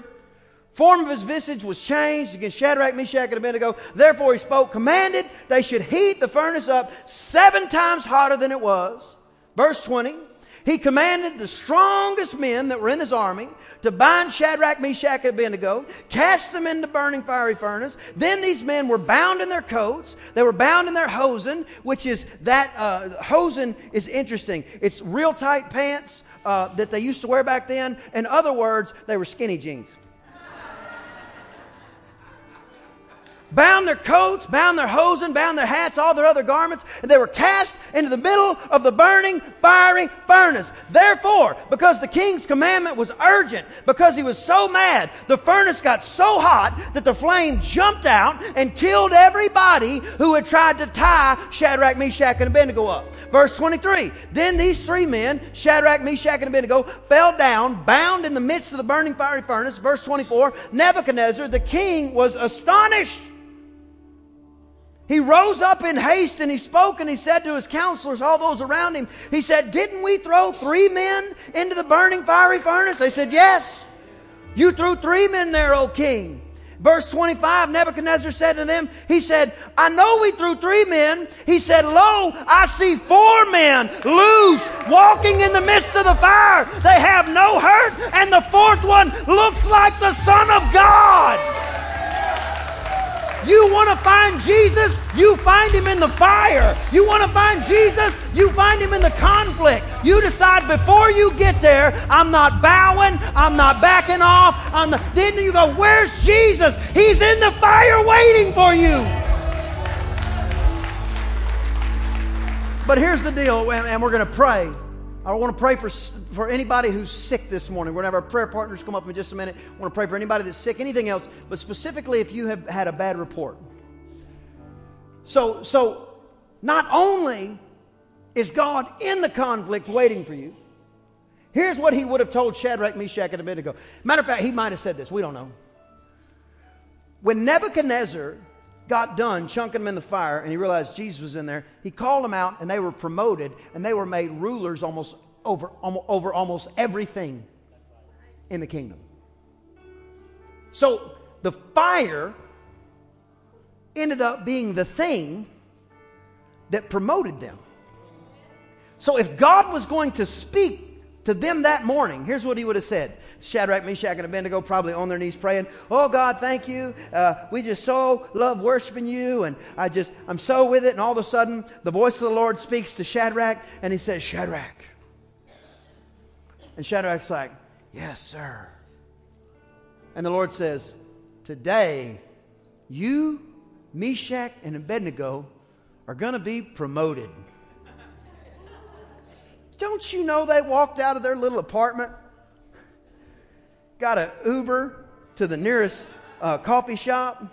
form 0.72 1.00
of 1.00 1.08
his 1.08 1.22
visage 1.22 1.64
was 1.64 1.80
changed 1.80 2.34
against 2.34 2.56
Shadrach, 2.56 2.94
Meshach, 2.94 3.28
and 3.28 3.38
Abednego. 3.38 3.76
Therefore 3.94 4.32
he 4.32 4.38
spoke, 4.38 4.72
commanded 4.72 5.26
they 5.48 5.62
should 5.62 5.82
heat 5.82 6.20
the 6.20 6.28
furnace 6.28 6.68
up 6.68 6.92
seven 7.08 7.68
times 7.68 8.04
hotter 8.04 8.36
than 8.36 8.52
it 8.52 8.60
was. 8.60 9.16
Verse 9.56 9.82
20. 9.82 10.14
He 10.64 10.78
commanded 10.78 11.38
the 11.38 11.48
strongest 11.48 12.38
men 12.38 12.68
that 12.68 12.80
were 12.80 12.88
in 12.88 13.00
his 13.00 13.12
army 13.12 13.48
to 13.82 13.90
bind 13.90 14.32
Shadrach, 14.32 14.80
Meshach, 14.80 15.24
and 15.24 15.34
Abednego, 15.34 15.86
cast 16.08 16.52
them 16.52 16.66
into 16.66 16.86
burning 16.86 17.22
fiery 17.22 17.54
furnace. 17.54 17.96
Then 18.16 18.42
these 18.42 18.62
men 18.62 18.88
were 18.88 18.98
bound 18.98 19.40
in 19.40 19.48
their 19.48 19.62
coats. 19.62 20.16
They 20.34 20.42
were 20.42 20.52
bound 20.52 20.88
in 20.88 20.94
their 20.94 21.08
hosen, 21.08 21.64
which 21.82 22.06
is 22.06 22.26
that 22.42 22.72
uh, 22.76 23.22
hosen 23.22 23.74
is 23.92 24.08
interesting. 24.08 24.64
It's 24.80 25.00
real 25.00 25.32
tight 25.32 25.70
pants 25.70 26.24
uh, 26.44 26.68
that 26.74 26.90
they 26.90 27.00
used 27.00 27.22
to 27.22 27.26
wear 27.26 27.44
back 27.44 27.68
then. 27.68 27.96
In 28.14 28.26
other 28.26 28.52
words, 28.52 28.92
they 29.06 29.16
were 29.16 29.24
skinny 29.24 29.58
jeans. 29.58 29.90
Bound 33.52 33.86
their 33.86 33.96
coats, 33.96 34.46
bound 34.46 34.78
their 34.78 34.86
hosen, 34.86 35.32
bound 35.32 35.58
their 35.58 35.66
hats, 35.66 35.98
all 35.98 36.14
their 36.14 36.26
other 36.26 36.42
garments, 36.42 36.84
and 37.02 37.10
they 37.10 37.18
were 37.18 37.26
cast 37.26 37.78
into 37.94 38.10
the 38.10 38.16
middle 38.16 38.56
of 38.70 38.82
the 38.82 38.92
burning, 38.92 39.40
fiery 39.60 40.08
furnace. 40.26 40.70
Therefore, 40.90 41.56
because 41.70 42.00
the 42.00 42.08
king's 42.08 42.46
commandment 42.46 42.96
was 42.96 43.12
urgent, 43.20 43.66
because 43.86 44.16
he 44.16 44.22
was 44.22 44.38
so 44.38 44.68
mad, 44.68 45.10
the 45.26 45.38
furnace 45.38 45.80
got 45.80 46.04
so 46.04 46.40
hot 46.40 46.78
that 46.94 47.04
the 47.04 47.14
flame 47.14 47.60
jumped 47.60 48.06
out 48.06 48.42
and 48.56 48.74
killed 48.74 49.12
everybody 49.12 49.98
who 50.18 50.34
had 50.34 50.46
tried 50.46 50.78
to 50.78 50.86
tie 50.86 51.36
Shadrach, 51.50 51.96
Meshach, 51.96 52.36
and 52.40 52.48
Abednego 52.48 52.86
up. 52.86 53.06
Verse 53.30 53.56
23. 53.56 54.10
Then 54.32 54.56
these 54.56 54.84
three 54.84 55.06
men, 55.06 55.40
Shadrach, 55.52 56.02
Meshach, 56.02 56.40
and 56.40 56.48
Abednego, 56.48 56.82
fell 56.82 57.36
down, 57.36 57.84
bound 57.84 58.24
in 58.24 58.34
the 58.34 58.40
midst 58.40 58.72
of 58.72 58.78
the 58.78 58.84
burning 58.84 59.14
fiery 59.14 59.42
furnace. 59.42 59.78
Verse 59.78 60.04
24. 60.04 60.52
Nebuchadnezzar, 60.72 61.46
the 61.48 61.60
king, 61.60 62.12
was 62.12 62.34
astonished 62.36 63.20
he 65.10 65.18
rose 65.18 65.60
up 65.60 65.82
in 65.82 65.96
haste 65.96 66.38
and 66.38 66.48
he 66.48 66.56
spoke 66.56 67.00
and 67.00 67.10
he 67.10 67.16
said 67.16 67.40
to 67.40 67.56
his 67.56 67.66
counselors, 67.66 68.22
all 68.22 68.38
those 68.38 68.60
around 68.60 68.94
him, 68.94 69.08
he 69.32 69.42
said, 69.42 69.72
Didn't 69.72 70.04
we 70.04 70.18
throw 70.18 70.52
three 70.52 70.88
men 70.88 71.34
into 71.52 71.74
the 71.74 71.82
burning 71.82 72.22
fiery 72.22 72.58
furnace? 72.58 72.98
They 73.00 73.10
said, 73.10 73.32
Yes. 73.32 73.84
You 74.54 74.70
threw 74.70 74.94
three 74.94 75.26
men 75.26 75.50
there, 75.50 75.74
O 75.74 75.88
king. 75.88 76.40
Verse 76.78 77.10
25, 77.10 77.70
Nebuchadnezzar 77.70 78.30
said 78.30 78.52
to 78.52 78.64
them, 78.64 78.88
He 79.08 79.20
said, 79.20 79.52
I 79.76 79.88
know 79.88 80.20
we 80.22 80.30
threw 80.30 80.54
three 80.54 80.84
men. 80.84 81.26
He 81.44 81.58
said, 81.58 81.84
Lo, 81.84 82.32
I 82.46 82.66
see 82.66 82.94
four 82.94 83.50
men 83.50 83.88
loose, 84.04 84.70
walking 84.88 85.40
in 85.40 85.52
the 85.52 85.60
midst 85.60 85.96
of 85.96 86.04
the 86.04 86.14
fire. 86.14 86.66
They 86.82 87.00
have 87.00 87.28
no 87.28 87.58
hurt, 87.58 88.14
and 88.14 88.32
the 88.32 88.42
fourth 88.42 88.84
one 88.84 89.08
looks 89.26 89.68
like 89.68 89.98
the 89.98 90.12
Son 90.12 90.48
of 90.50 90.72
God. 90.72 91.69
You 93.50 93.68
want 93.72 93.90
to 93.90 93.96
find 93.96 94.40
Jesus? 94.42 95.00
You 95.16 95.34
find 95.38 95.74
him 95.74 95.88
in 95.88 95.98
the 95.98 96.06
fire. 96.06 96.76
You 96.92 97.04
want 97.04 97.24
to 97.24 97.28
find 97.30 97.64
Jesus? 97.64 98.24
You 98.32 98.48
find 98.50 98.80
him 98.80 98.92
in 98.92 99.00
the 99.00 99.10
conflict. 99.10 99.84
You 100.04 100.20
decide 100.20 100.68
before 100.68 101.10
you 101.10 101.32
get 101.34 101.60
there, 101.60 101.92
I'm 102.08 102.30
not 102.30 102.62
bowing, 102.62 103.18
I'm 103.34 103.56
not 103.56 103.80
backing 103.80 104.22
off. 104.22 104.54
I'm 104.72 104.92
the, 104.92 105.02
then 105.14 105.34
you 105.34 105.52
go, 105.52 105.74
Where's 105.74 106.24
Jesus? 106.24 106.76
He's 106.92 107.22
in 107.22 107.40
the 107.40 107.50
fire 107.52 108.06
waiting 108.06 108.52
for 108.52 108.72
you. 108.72 109.04
But 112.86 112.98
here's 112.98 113.24
the 113.24 113.32
deal, 113.32 113.72
and 113.72 114.00
we're 114.00 114.12
going 114.12 114.24
to 114.26 114.32
pray. 114.32 114.70
I 115.26 115.32
want 115.32 115.56
to 115.56 115.58
pray 115.58 115.74
for, 115.74 115.90
for 116.30 116.48
anybody 116.48 116.90
who's 116.90 117.10
sick 117.10 117.48
this 117.48 117.70
morning. 117.70 117.94
We're 117.94 118.02
going 118.02 118.12
to 118.12 118.16
have 118.16 118.24
our 118.24 118.30
prayer 118.30 118.46
partners 118.46 118.82
come 118.82 118.94
up 118.94 119.08
in 119.08 119.14
just 119.14 119.32
a 119.32 119.36
minute. 119.36 119.56
I 119.56 119.80
want 119.80 119.92
to 119.92 119.94
pray 119.94 120.06
for 120.06 120.16
anybody 120.16 120.44
that's 120.44 120.58
sick, 120.58 120.80
anything 120.80 121.08
else, 121.08 121.24
but 121.48 121.58
specifically 121.58 122.20
if 122.20 122.32
you 122.32 122.46
have 122.46 122.68
had 122.68 122.88
a 122.88 122.92
bad 122.92 123.18
report. 123.18 123.56
So, 125.24 125.62
so 125.62 126.14
not 126.62 126.86
only 126.90 127.58
is 128.34 128.50
God 128.50 128.86
in 129.00 129.20
the 129.20 129.28
conflict 129.28 129.88
waiting 129.88 130.24
for 130.24 130.34
you, 130.34 130.56
Here's 131.52 131.78
what 131.78 131.92
he 131.92 132.04
would 132.04 132.20
have 132.20 132.30
told 132.30 132.56
Shadrach, 132.56 132.96
Meshach, 132.96 133.32
and 133.32 133.40
Abednego. 133.40 133.74
Matter 134.04 134.20
of 134.20 134.26
fact, 134.26 134.42
he 134.42 134.52
might 134.52 134.72
have 134.72 134.78
said 134.78 134.96
this. 134.96 135.10
We 135.10 135.20
don't 135.20 135.34
know. 135.34 135.50
When 137.22 137.44
Nebuchadnezzar 137.44 138.36
got 138.88 139.16
done 139.16 139.48
chunking 139.48 139.80
them 139.80 139.88
in 139.88 139.94
the 139.94 140.00
fire 140.00 140.38
and 140.38 140.50
he 140.50 140.56
realized 140.56 140.96
Jesus 140.96 141.20
was 141.20 141.36
in 141.36 141.46
there, 141.46 141.66
he 141.82 141.90
called 141.90 142.24
them 142.24 142.34
out 142.34 142.60
and 142.60 142.70
they 142.70 142.78
were 142.78 142.92
promoted 142.92 143.52
and 143.74 143.84
they 143.84 143.92
were 143.92 144.06
made 144.06 144.30
rulers 144.30 144.82
almost 144.82 145.16
over, 145.44 145.70
over 145.82 146.32
almost 146.32 146.68
everything 146.76 147.44
in 148.48 148.60
the 148.60 148.66
kingdom. 148.66 148.98
So 150.72 151.12
the 151.42 151.52
fire 151.52 152.34
ended 153.96 154.20
up 154.20 154.44
being 154.44 154.74
the 154.74 154.84
thing 154.84 155.46
that 156.70 156.88
promoted 156.90 157.40
them. 157.40 157.58
So 158.98 159.18
if 159.18 159.36
God 159.36 159.72
was 159.72 159.86
going 159.86 160.12
to 160.12 160.26
speak 160.26 161.24
to 161.24 161.34
them 161.34 161.62
that 161.62 161.84
morning, 161.84 162.24
here's 162.24 162.44
what 162.44 162.58
he 162.58 162.64
would 162.64 162.76
have 162.76 162.84
said. 162.84 163.16
Shadrach, 163.42 163.86
Meshach, 163.86 164.16
and 164.18 164.26
Abednego 164.26 164.60
probably 164.60 164.92
on 164.92 165.08
their 165.08 165.16
knees 165.16 165.34
praying, 165.34 165.66
Oh 165.90 166.10
God, 166.10 166.38
thank 166.38 166.68
you. 166.68 166.94
Uh, 167.10 167.34
we 167.50 167.62
just 167.62 167.84
so 167.84 168.28
love 168.34 168.60
worshiping 168.60 169.06
you. 169.06 169.44
And 169.44 169.56
I 169.78 169.88
just, 169.88 170.12
I'm 170.28 170.36
so 170.36 170.70
with 170.70 170.84
it. 170.84 170.90
And 170.90 171.00
all 171.00 171.12
of 171.12 171.18
a 171.18 171.24
sudden, 171.24 171.64
the 171.82 171.90
voice 171.90 172.16
of 172.16 172.28
the 172.28 172.34
Lord 172.34 172.58
speaks 172.58 172.96
to 172.96 173.04
Shadrach 173.04 173.58
and 173.80 173.92
he 173.92 173.98
says, 173.98 174.22
Shadrach. 174.22 174.89
And 176.80 176.86
Shadrach's 176.86 177.28
like, 177.28 177.52
Yes, 177.92 178.22
sir. 178.22 178.66
And 180.14 180.24
the 180.24 180.30
Lord 180.30 180.50
says, 180.50 180.94
Today, 181.44 182.18
you, 182.88 183.42
Meshach, 183.92 184.52
and 184.64 184.74
Abednego 184.74 185.46
are 186.08 186.14
going 186.14 186.32
to 186.32 186.38
be 186.38 186.62
promoted. 186.62 187.28
Don't 189.76 190.10
you 190.10 190.24
know 190.24 190.46
they 190.46 190.62
walked 190.62 191.00
out 191.00 191.18
of 191.18 191.22
their 191.22 191.36
little 191.36 191.58
apartment, 191.58 192.12
got 193.98 194.16
an 194.16 194.30
Uber 194.46 195.04
to 195.36 195.46
the 195.46 195.58
nearest 195.58 196.06
uh, 196.40 196.56
coffee 196.56 196.96
shop? 196.96 197.44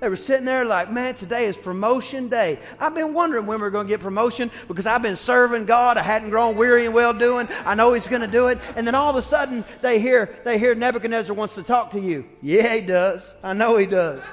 They 0.00 0.08
were 0.08 0.16
sitting 0.16 0.46
there 0.46 0.64
like, 0.64 0.90
man, 0.90 1.14
today 1.14 1.44
is 1.44 1.58
promotion 1.58 2.28
day. 2.28 2.58
I've 2.78 2.94
been 2.94 3.12
wondering 3.12 3.46
when 3.46 3.60
we 3.60 3.66
are 3.66 3.70
going 3.70 3.86
to 3.86 3.88
get 3.88 4.00
promotion 4.00 4.50
because 4.66 4.86
I've 4.86 5.02
been 5.02 5.16
serving 5.16 5.66
God. 5.66 5.98
I 5.98 6.02
hadn't 6.02 6.30
grown 6.30 6.56
weary 6.56 6.86
and 6.86 6.94
well 6.94 7.12
doing. 7.12 7.48
I 7.66 7.74
know 7.74 7.92
He's 7.92 8.08
going 8.08 8.22
to 8.22 8.26
do 8.26 8.48
it. 8.48 8.58
And 8.76 8.86
then 8.86 8.94
all 8.94 9.10
of 9.10 9.16
a 9.16 9.22
sudden 9.22 9.62
they 9.82 10.00
hear, 10.00 10.34
they 10.44 10.58
hear 10.58 10.74
Nebuchadnezzar 10.74 11.36
wants 11.36 11.54
to 11.56 11.62
talk 11.62 11.90
to 11.90 12.00
you. 12.00 12.24
Yeah, 12.40 12.74
he 12.74 12.86
does. 12.86 13.36
I 13.42 13.52
know 13.52 13.76
he 13.76 13.86
does. 13.86 14.26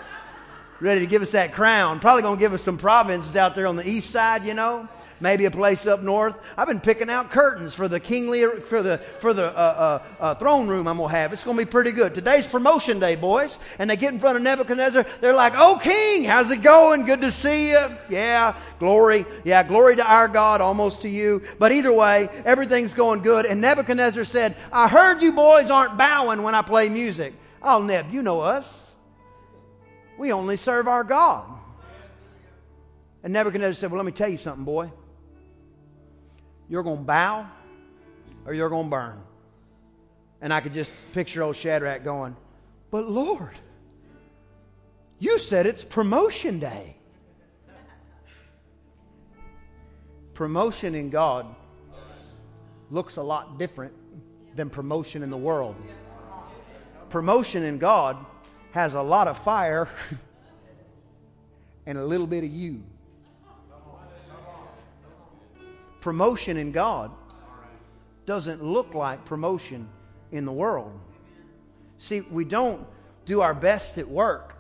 Ready 0.80 1.02
to 1.02 1.08
give 1.08 1.22
us 1.22 1.32
that 1.32 1.52
crown. 1.52 2.00
Probably 2.00 2.22
going 2.22 2.38
to 2.38 2.40
give 2.40 2.54
us 2.54 2.62
some 2.62 2.78
provinces 2.78 3.36
out 3.36 3.56
there 3.56 3.68
on 3.68 3.76
the 3.76 3.88
east 3.88 4.10
side, 4.10 4.46
you 4.46 4.54
know 4.54 4.88
maybe 5.20 5.46
a 5.46 5.52
place 5.52 5.86
up 5.88 6.02
north. 6.02 6.36
I've 6.58 6.68
been 6.68 6.80
picking 6.80 7.10
out 7.10 7.30
curtains 7.30 7.74
for 7.74 7.88
the 7.88 8.00
kingly 8.00 8.46
for 8.46 8.82
the 8.82 8.98
for 9.20 9.34
the 9.34 9.46
uh, 9.46 10.02
uh, 10.20 10.24
uh, 10.24 10.36
throne 10.36 10.68
room 10.68 10.88
I'm 10.88 10.98
gonna 10.98 11.10
have. 11.10 11.34
It's 11.34 11.44
gonna 11.44 11.58
be 11.58 11.66
pretty 11.66 11.92
good. 11.92 12.14
Today's 12.14 12.48
promotion 12.48 13.00
day, 13.00 13.16
boys, 13.16 13.60
and 13.80 13.90
they 13.90 13.96
get 13.96 14.14
in 14.14 14.20
front 14.20 14.38
of 14.38 14.44
Nebuchadnezzar. 14.44 15.06
They're 15.22 15.34
like, 15.34 15.54
"Oh, 15.56 15.80
King, 15.82 16.24
how's 16.24 16.52
it 16.52 16.62
going? 16.62 17.06
Good 17.06 17.22
to 17.22 17.32
see 17.32 17.70
you. 17.70 17.88
Yeah, 18.10 18.56
glory. 18.80 19.26
Yeah, 19.44 19.64
glory 19.64 19.96
to 19.98 20.06
our 20.06 20.28
God, 20.28 20.62
almost 20.62 21.02
to 21.04 21.10
you. 21.10 21.44
But 21.60 21.72
either 21.72 21.94
way, 21.94 22.30
everything's 22.46 22.94
going 22.94 23.22
good." 23.22 23.46
And 23.46 23.62
Nebuchadnezzar 23.62 24.26
said, 24.26 24.56
"I 24.72 24.88
heard 24.88 25.22
you 25.22 25.34
boys 25.34 25.70
aren't 25.70 25.98
bowing 25.98 26.44
when 26.44 26.56
I 26.56 26.62
play 26.62 26.90
music." 26.90 27.34
Oh, 27.62 27.82
Neb, 27.82 28.12
you 28.12 28.22
know 28.22 28.42
us. 28.42 28.92
We 30.18 30.32
only 30.32 30.58
serve 30.58 30.88
our 30.88 31.04
God. 31.04 31.46
And 33.24 33.34
Nebuchadnezzar 33.34 33.74
said, 33.74 33.92
Well, 33.92 33.98
let 33.98 34.06
me 34.06 34.12
tell 34.12 34.30
you 34.30 34.38
something, 34.38 34.64
boy. 34.64 34.92
You're 36.70 36.84
going 36.84 36.98
to 36.98 37.04
bow 37.04 37.48
or 38.46 38.54
you're 38.54 38.70
going 38.70 38.86
to 38.86 38.90
burn. 38.90 39.22
And 40.42 40.54
I 40.54 40.60
could 40.62 40.74
just 40.74 41.14
picture 41.14 41.44
old 41.44 41.56
Shadrach 41.56 42.04
going, 42.04 42.36
But 42.92 43.10
Lord, 43.10 43.58
you 45.20 45.40
said 45.40 45.66
it's 45.66 45.84
promotion 45.84 46.60
day. 46.60 46.96
Promotion 50.34 50.94
in 50.94 51.10
God 51.10 51.48
looks 52.92 53.18
a 53.18 53.24
lot 53.24 53.58
different 53.58 53.94
than 54.56 54.70
promotion 54.70 55.24
in 55.24 55.32
the 55.32 55.38
world. 55.38 55.76
Promotion 57.10 57.64
in 57.64 57.80
God 57.80 58.24
has 58.72 58.94
a 58.94 59.02
lot 59.02 59.28
of 59.28 59.38
fire 59.40 59.88
and 61.88 61.98
a 61.98 62.06
little 62.06 62.28
bit 62.28 62.44
of 62.44 62.52
you 62.52 62.84
promotion 66.02 66.58
in 66.58 66.72
God 66.72 67.12
doesn't 68.26 68.64
look 68.64 68.94
like 68.94 69.26
promotion 69.26 69.88
in 70.32 70.46
the 70.46 70.52
world. 70.52 70.92
See, 71.98 72.22
we 72.22 72.46
don't 72.46 72.86
do 73.26 73.42
our 73.42 73.54
best 73.54 73.98
at 73.98 74.08
work. 74.08 74.58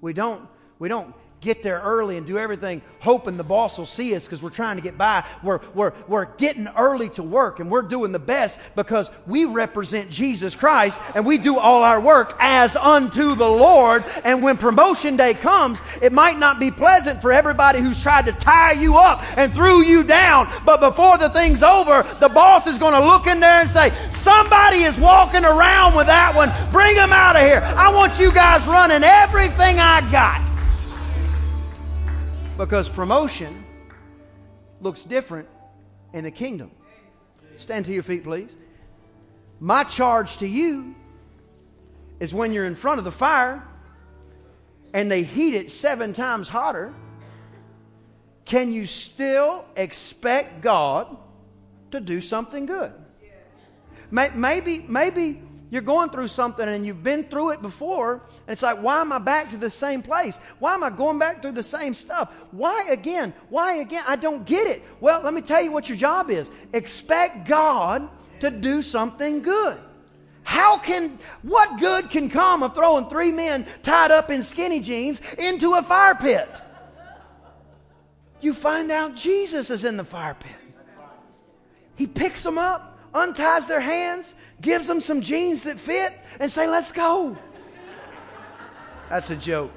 We 0.00 0.12
don't, 0.12 0.46
we 0.78 0.88
don't 0.88 1.14
get 1.44 1.62
there 1.62 1.80
early 1.80 2.16
and 2.16 2.26
do 2.26 2.38
everything 2.38 2.82
hoping 3.04 3.36
the 3.36 3.44
boss 3.44 3.76
will 3.76 3.86
see 3.86 4.16
us 4.16 4.24
because 4.24 4.42
we're 4.42 4.48
trying 4.48 4.76
to 4.76 4.82
get 4.82 4.96
by. 4.96 5.24
We're, 5.42 5.60
we're, 5.74 5.92
we're 6.08 6.24
getting 6.36 6.66
early 6.68 7.10
to 7.10 7.22
work 7.22 7.60
and 7.60 7.70
we're 7.70 7.82
doing 7.82 8.12
the 8.12 8.18
best 8.18 8.58
because 8.74 9.10
we 9.26 9.44
represent 9.44 10.10
Jesus 10.10 10.54
Christ 10.54 11.00
and 11.14 11.26
we 11.26 11.36
do 11.36 11.58
all 11.58 11.82
our 11.82 12.00
work 12.00 12.34
as 12.40 12.76
unto 12.76 13.34
the 13.34 13.48
Lord. 13.48 14.04
And 14.24 14.42
when 14.42 14.56
promotion 14.56 15.16
day 15.18 15.34
comes, 15.34 15.78
it 16.00 16.12
might 16.12 16.38
not 16.38 16.58
be 16.58 16.70
pleasant 16.70 17.20
for 17.20 17.30
everybody 17.30 17.80
who's 17.80 18.02
tried 18.02 18.24
to 18.24 18.32
tie 18.32 18.72
you 18.72 18.96
up 18.96 19.22
and 19.36 19.52
threw 19.52 19.82
you 19.82 20.02
down. 20.02 20.50
But 20.64 20.80
before 20.80 21.18
the 21.18 21.28
thing's 21.28 21.62
over, 21.62 22.02
the 22.20 22.30
boss 22.30 22.66
is 22.66 22.78
going 22.78 22.94
to 22.94 23.06
look 23.06 23.26
in 23.26 23.38
there 23.38 23.60
and 23.60 23.68
say, 23.68 23.90
somebody 24.10 24.78
is 24.78 24.98
walking 24.98 25.44
around 25.44 25.94
with 25.94 26.06
that 26.06 26.34
one. 26.34 26.50
Bring 26.72 26.96
them 26.96 27.12
out 27.12 27.36
of 27.36 27.42
here. 27.42 27.60
I 27.76 27.92
want 27.92 28.18
you 28.18 28.32
guys 28.32 28.66
running 28.66 29.02
everything 29.04 29.78
I 29.78 30.00
got. 30.10 30.43
Because 32.56 32.88
promotion 32.88 33.64
looks 34.80 35.02
different 35.02 35.48
in 36.12 36.24
the 36.24 36.30
kingdom. 36.30 36.70
Stand 37.56 37.86
to 37.86 37.92
your 37.92 38.02
feet, 38.02 38.22
please. 38.22 38.54
My 39.60 39.84
charge 39.84 40.36
to 40.38 40.46
you 40.46 40.94
is 42.20 42.32
when 42.32 42.52
you're 42.52 42.66
in 42.66 42.74
front 42.74 42.98
of 42.98 43.04
the 43.04 43.12
fire 43.12 43.66
and 44.92 45.10
they 45.10 45.24
heat 45.24 45.54
it 45.54 45.70
seven 45.70 46.12
times 46.12 46.48
hotter, 46.48 46.94
can 48.44 48.72
you 48.72 48.86
still 48.86 49.64
expect 49.76 50.60
God 50.60 51.16
to 51.90 52.00
do 52.00 52.20
something 52.20 52.66
good? 52.66 52.92
Maybe, 54.10 54.84
maybe 54.86 55.42
you're 55.74 55.82
going 55.82 56.08
through 56.08 56.28
something 56.28 56.68
and 56.68 56.86
you've 56.86 57.02
been 57.02 57.24
through 57.24 57.50
it 57.50 57.60
before, 57.60 58.14
and 58.14 58.52
it's 58.52 58.62
like, 58.62 58.80
why 58.80 59.00
am 59.00 59.10
I 59.10 59.18
back 59.18 59.50
to 59.50 59.56
the 59.56 59.68
same 59.68 60.02
place? 60.02 60.38
Why 60.60 60.72
am 60.74 60.84
I 60.84 60.90
going 60.90 61.18
back 61.18 61.42
through 61.42 61.52
the 61.52 61.64
same 61.64 61.94
stuff? 61.94 62.32
Why 62.52 62.86
again? 62.90 63.34
Why 63.48 63.78
again? 63.78 64.04
I 64.06 64.14
don't 64.14 64.46
get 64.46 64.68
it. 64.68 64.84
Well, 65.00 65.20
let 65.24 65.34
me 65.34 65.40
tell 65.40 65.60
you 65.60 65.72
what 65.72 65.88
your 65.88 65.98
job 65.98 66.30
is 66.30 66.48
expect 66.72 67.48
God 67.48 68.08
to 68.38 68.50
do 68.50 68.82
something 68.82 69.42
good. 69.42 69.76
How 70.44 70.78
can, 70.78 71.18
what 71.42 71.80
good 71.80 72.08
can 72.08 72.28
come 72.28 72.62
of 72.62 72.76
throwing 72.76 73.08
three 73.08 73.32
men 73.32 73.66
tied 73.82 74.12
up 74.12 74.30
in 74.30 74.44
skinny 74.44 74.78
jeans 74.78 75.20
into 75.34 75.74
a 75.74 75.82
fire 75.82 76.14
pit? 76.14 76.48
You 78.40 78.54
find 78.54 78.92
out 78.92 79.16
Jesus 79.16 79.70
is 79.70 79.84
in 79.84 79.96
the 79.96 80.04
fire 80.04 80.34
pit. 80.34 80.52
He 81.96 82.06
picks 82.06 82.44
them 82.44 82.58
up, 82.58 82.98
unties 83.14 83.66
their 83.66 83.80
hands, 83.80 84.34
gives 84.64 84.88
them 84.88 85.00
some 85.00 85.20
jeans 85.20 85.62
that 85.62 85.78
fit, 85.78 86.12
and 86.40 86.50
say, 86.50 86.66
let's 86.66 86.90
go. 86.90 87.36
That's 89.08 89.30
a 89.30 89.36
joke. 89.36 89.70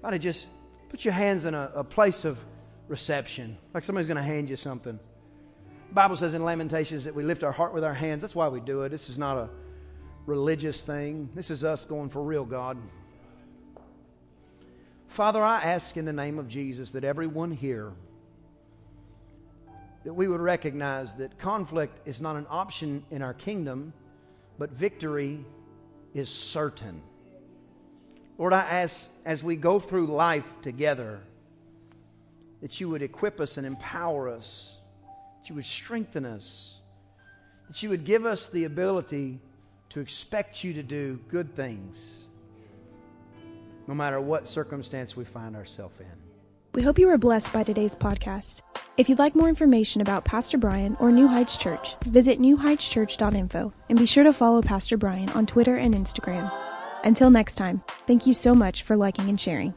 Why 0.00 0.10
don't 0.10 0.22
just 0.22 0.46
put 0.88 1.04
your 1.04 1.14
hands 1.14 1.44
in 1.44 1.54
a, 1.54 1.72
a 1.74 1.84
place 1.84 2.24
of 2.24 2.38
reception, 2.88 3.56
like 3.72 3.84
somebody's 3.84 4.06
going 4.06 4.18
to 4.18 4.22
hand 4.22 4.50
you 4.50 4.56
something. 4.56 4.98
The 5.88 5.94
Bible 5.94 6.16
says 6.16 6.34
in 6.34 6.44
Lamentations 6.44 7.04
that 7.04 7.14
we 7.14 7.22
lift 7.22 7.42
our 7.42 7.52
heart 7.52 7.72
with 7.72 7.84
our 7.84 7.94
hands. 7.94 8.22
That's 8.22 8.34
why 8.34 8.48
we 8.48 8.60
do 8.60 8.82
it. 8.82 8.90
This 8.90 9.08
is 9.08 9.18
not 9.18 9.36
a 9.38 9.48
religious 10.26 10.82
thing. 10.82 11.30
This 11.34 11.50
is 11.50 11.64
us 11.64 11.84
going 11.84 12.10
for 12.10 12.22
real, 12.22 12.44
God. 12.44 12.78
Father, 15.08 15.42
I 15.42 15.62
ask 15.62 15.96
in 15.96 16.04
the 16.04 16.12
name 16.12 16.38
of 16.38 16.48
Jesus 16.48 16.90
that 16.92 17.04
everyone 17.04 17.50
here 17.50 17.92
that 20.04 20.14
we 20.14 20.28
would 20.28 20.40
recognize 20.40 21.14
that 21.16 21.38
conflict 21.38 22.06
is 22.06 22.20
not 22.20 22.36
an 22.36 22.46
option 22.50 23.04
in 23.10 23.22
our 23.22 23.34
kingdom, 23.34 23.92
but 24.58 24.70
victory 24.70 25.44
is 26.14 26.28
certain. 26.28 27.02
Lord, 28.38 28.52
I 28.52 28.60
ask 28.60 29.10
as 29.24 29.44
we 29.44 29.56
go 29.56 29.78
through 29.78 30.06
life 30.06 30.60
together 30.62 31.20
that 32.60 32.80
you 32.80 32.88
would 32.88 33.02
equip 33.02 33.40
us 33.40 33.56
and 33.56 33.66
empower 33.66 34.28
us, 34.28 34.78
that 35.40 35.48
you 35.48 35.54
would 35.54 35.64
strengthen 35.64 36.24
us, 36.24 36.78
that 37.68 37.82
you 37.82 37.88
would 37.88 38.04
give 38.04 38.24
us 38.24 38.48
the 38.48 38.64
ability 38.64 39.40
to 39.90 40.00
expect 40.00 40.64
you 40.64 40.72
to 40.72 40.82
do 40.82 41.20
good 41.28 41.54
things, 41.54 42.24
no 43.86 43.94
matter 43.94 44.20
what 44.20 44.48
circumstance 44.48 45.16
we 45.16 45.24
find 45.24 45.54
ourselves 45.54 46.00
in. 46.00 46.06
We 46.74 46.82
hope 46.82 46.98
you 46.98 47.08
were 47.08 47.18
blessed 47.18 47.52
by 47.52 47.62
today's 47.62 47.94
podcast. 47.94 48.62
If 48.98 49.08
you'd 49.08 49.18
like 49.18 49.34
more 49.34 49.48
information 49.48 50.02
about 50.02 50.26
Pastor 50.26 50.58
Brian 50.58 50.98
or 51.00 51.10
New 51.10 51.26
Heights 51.26 51.56
Church, 51.56 51.96
visit 52.04 52.38
newheightschurch.info 52.38 53.72
and 53.88 53.98
be 53.98 54.04
sure 54.04 54.22
to 54.22 54.34
follow 54.34 54.60
Pastor 54.60 54.98
Brian 54.98 55.30
on 55.30 55.46
Twitter 55.46 55.76
and 55.76 55.94
Instagram. 55.94 56.52
Until 57.02 57.30
next 57.30 57.54
time, 57.54 57.82
thank 58.06 58.26
you 58.26 58.34
so 58.34 58.54
much 58.54 58.82
for 58.82 58.94
liking 58.94 59.30
and 59.30 59.40
sharing. 59.40 59.72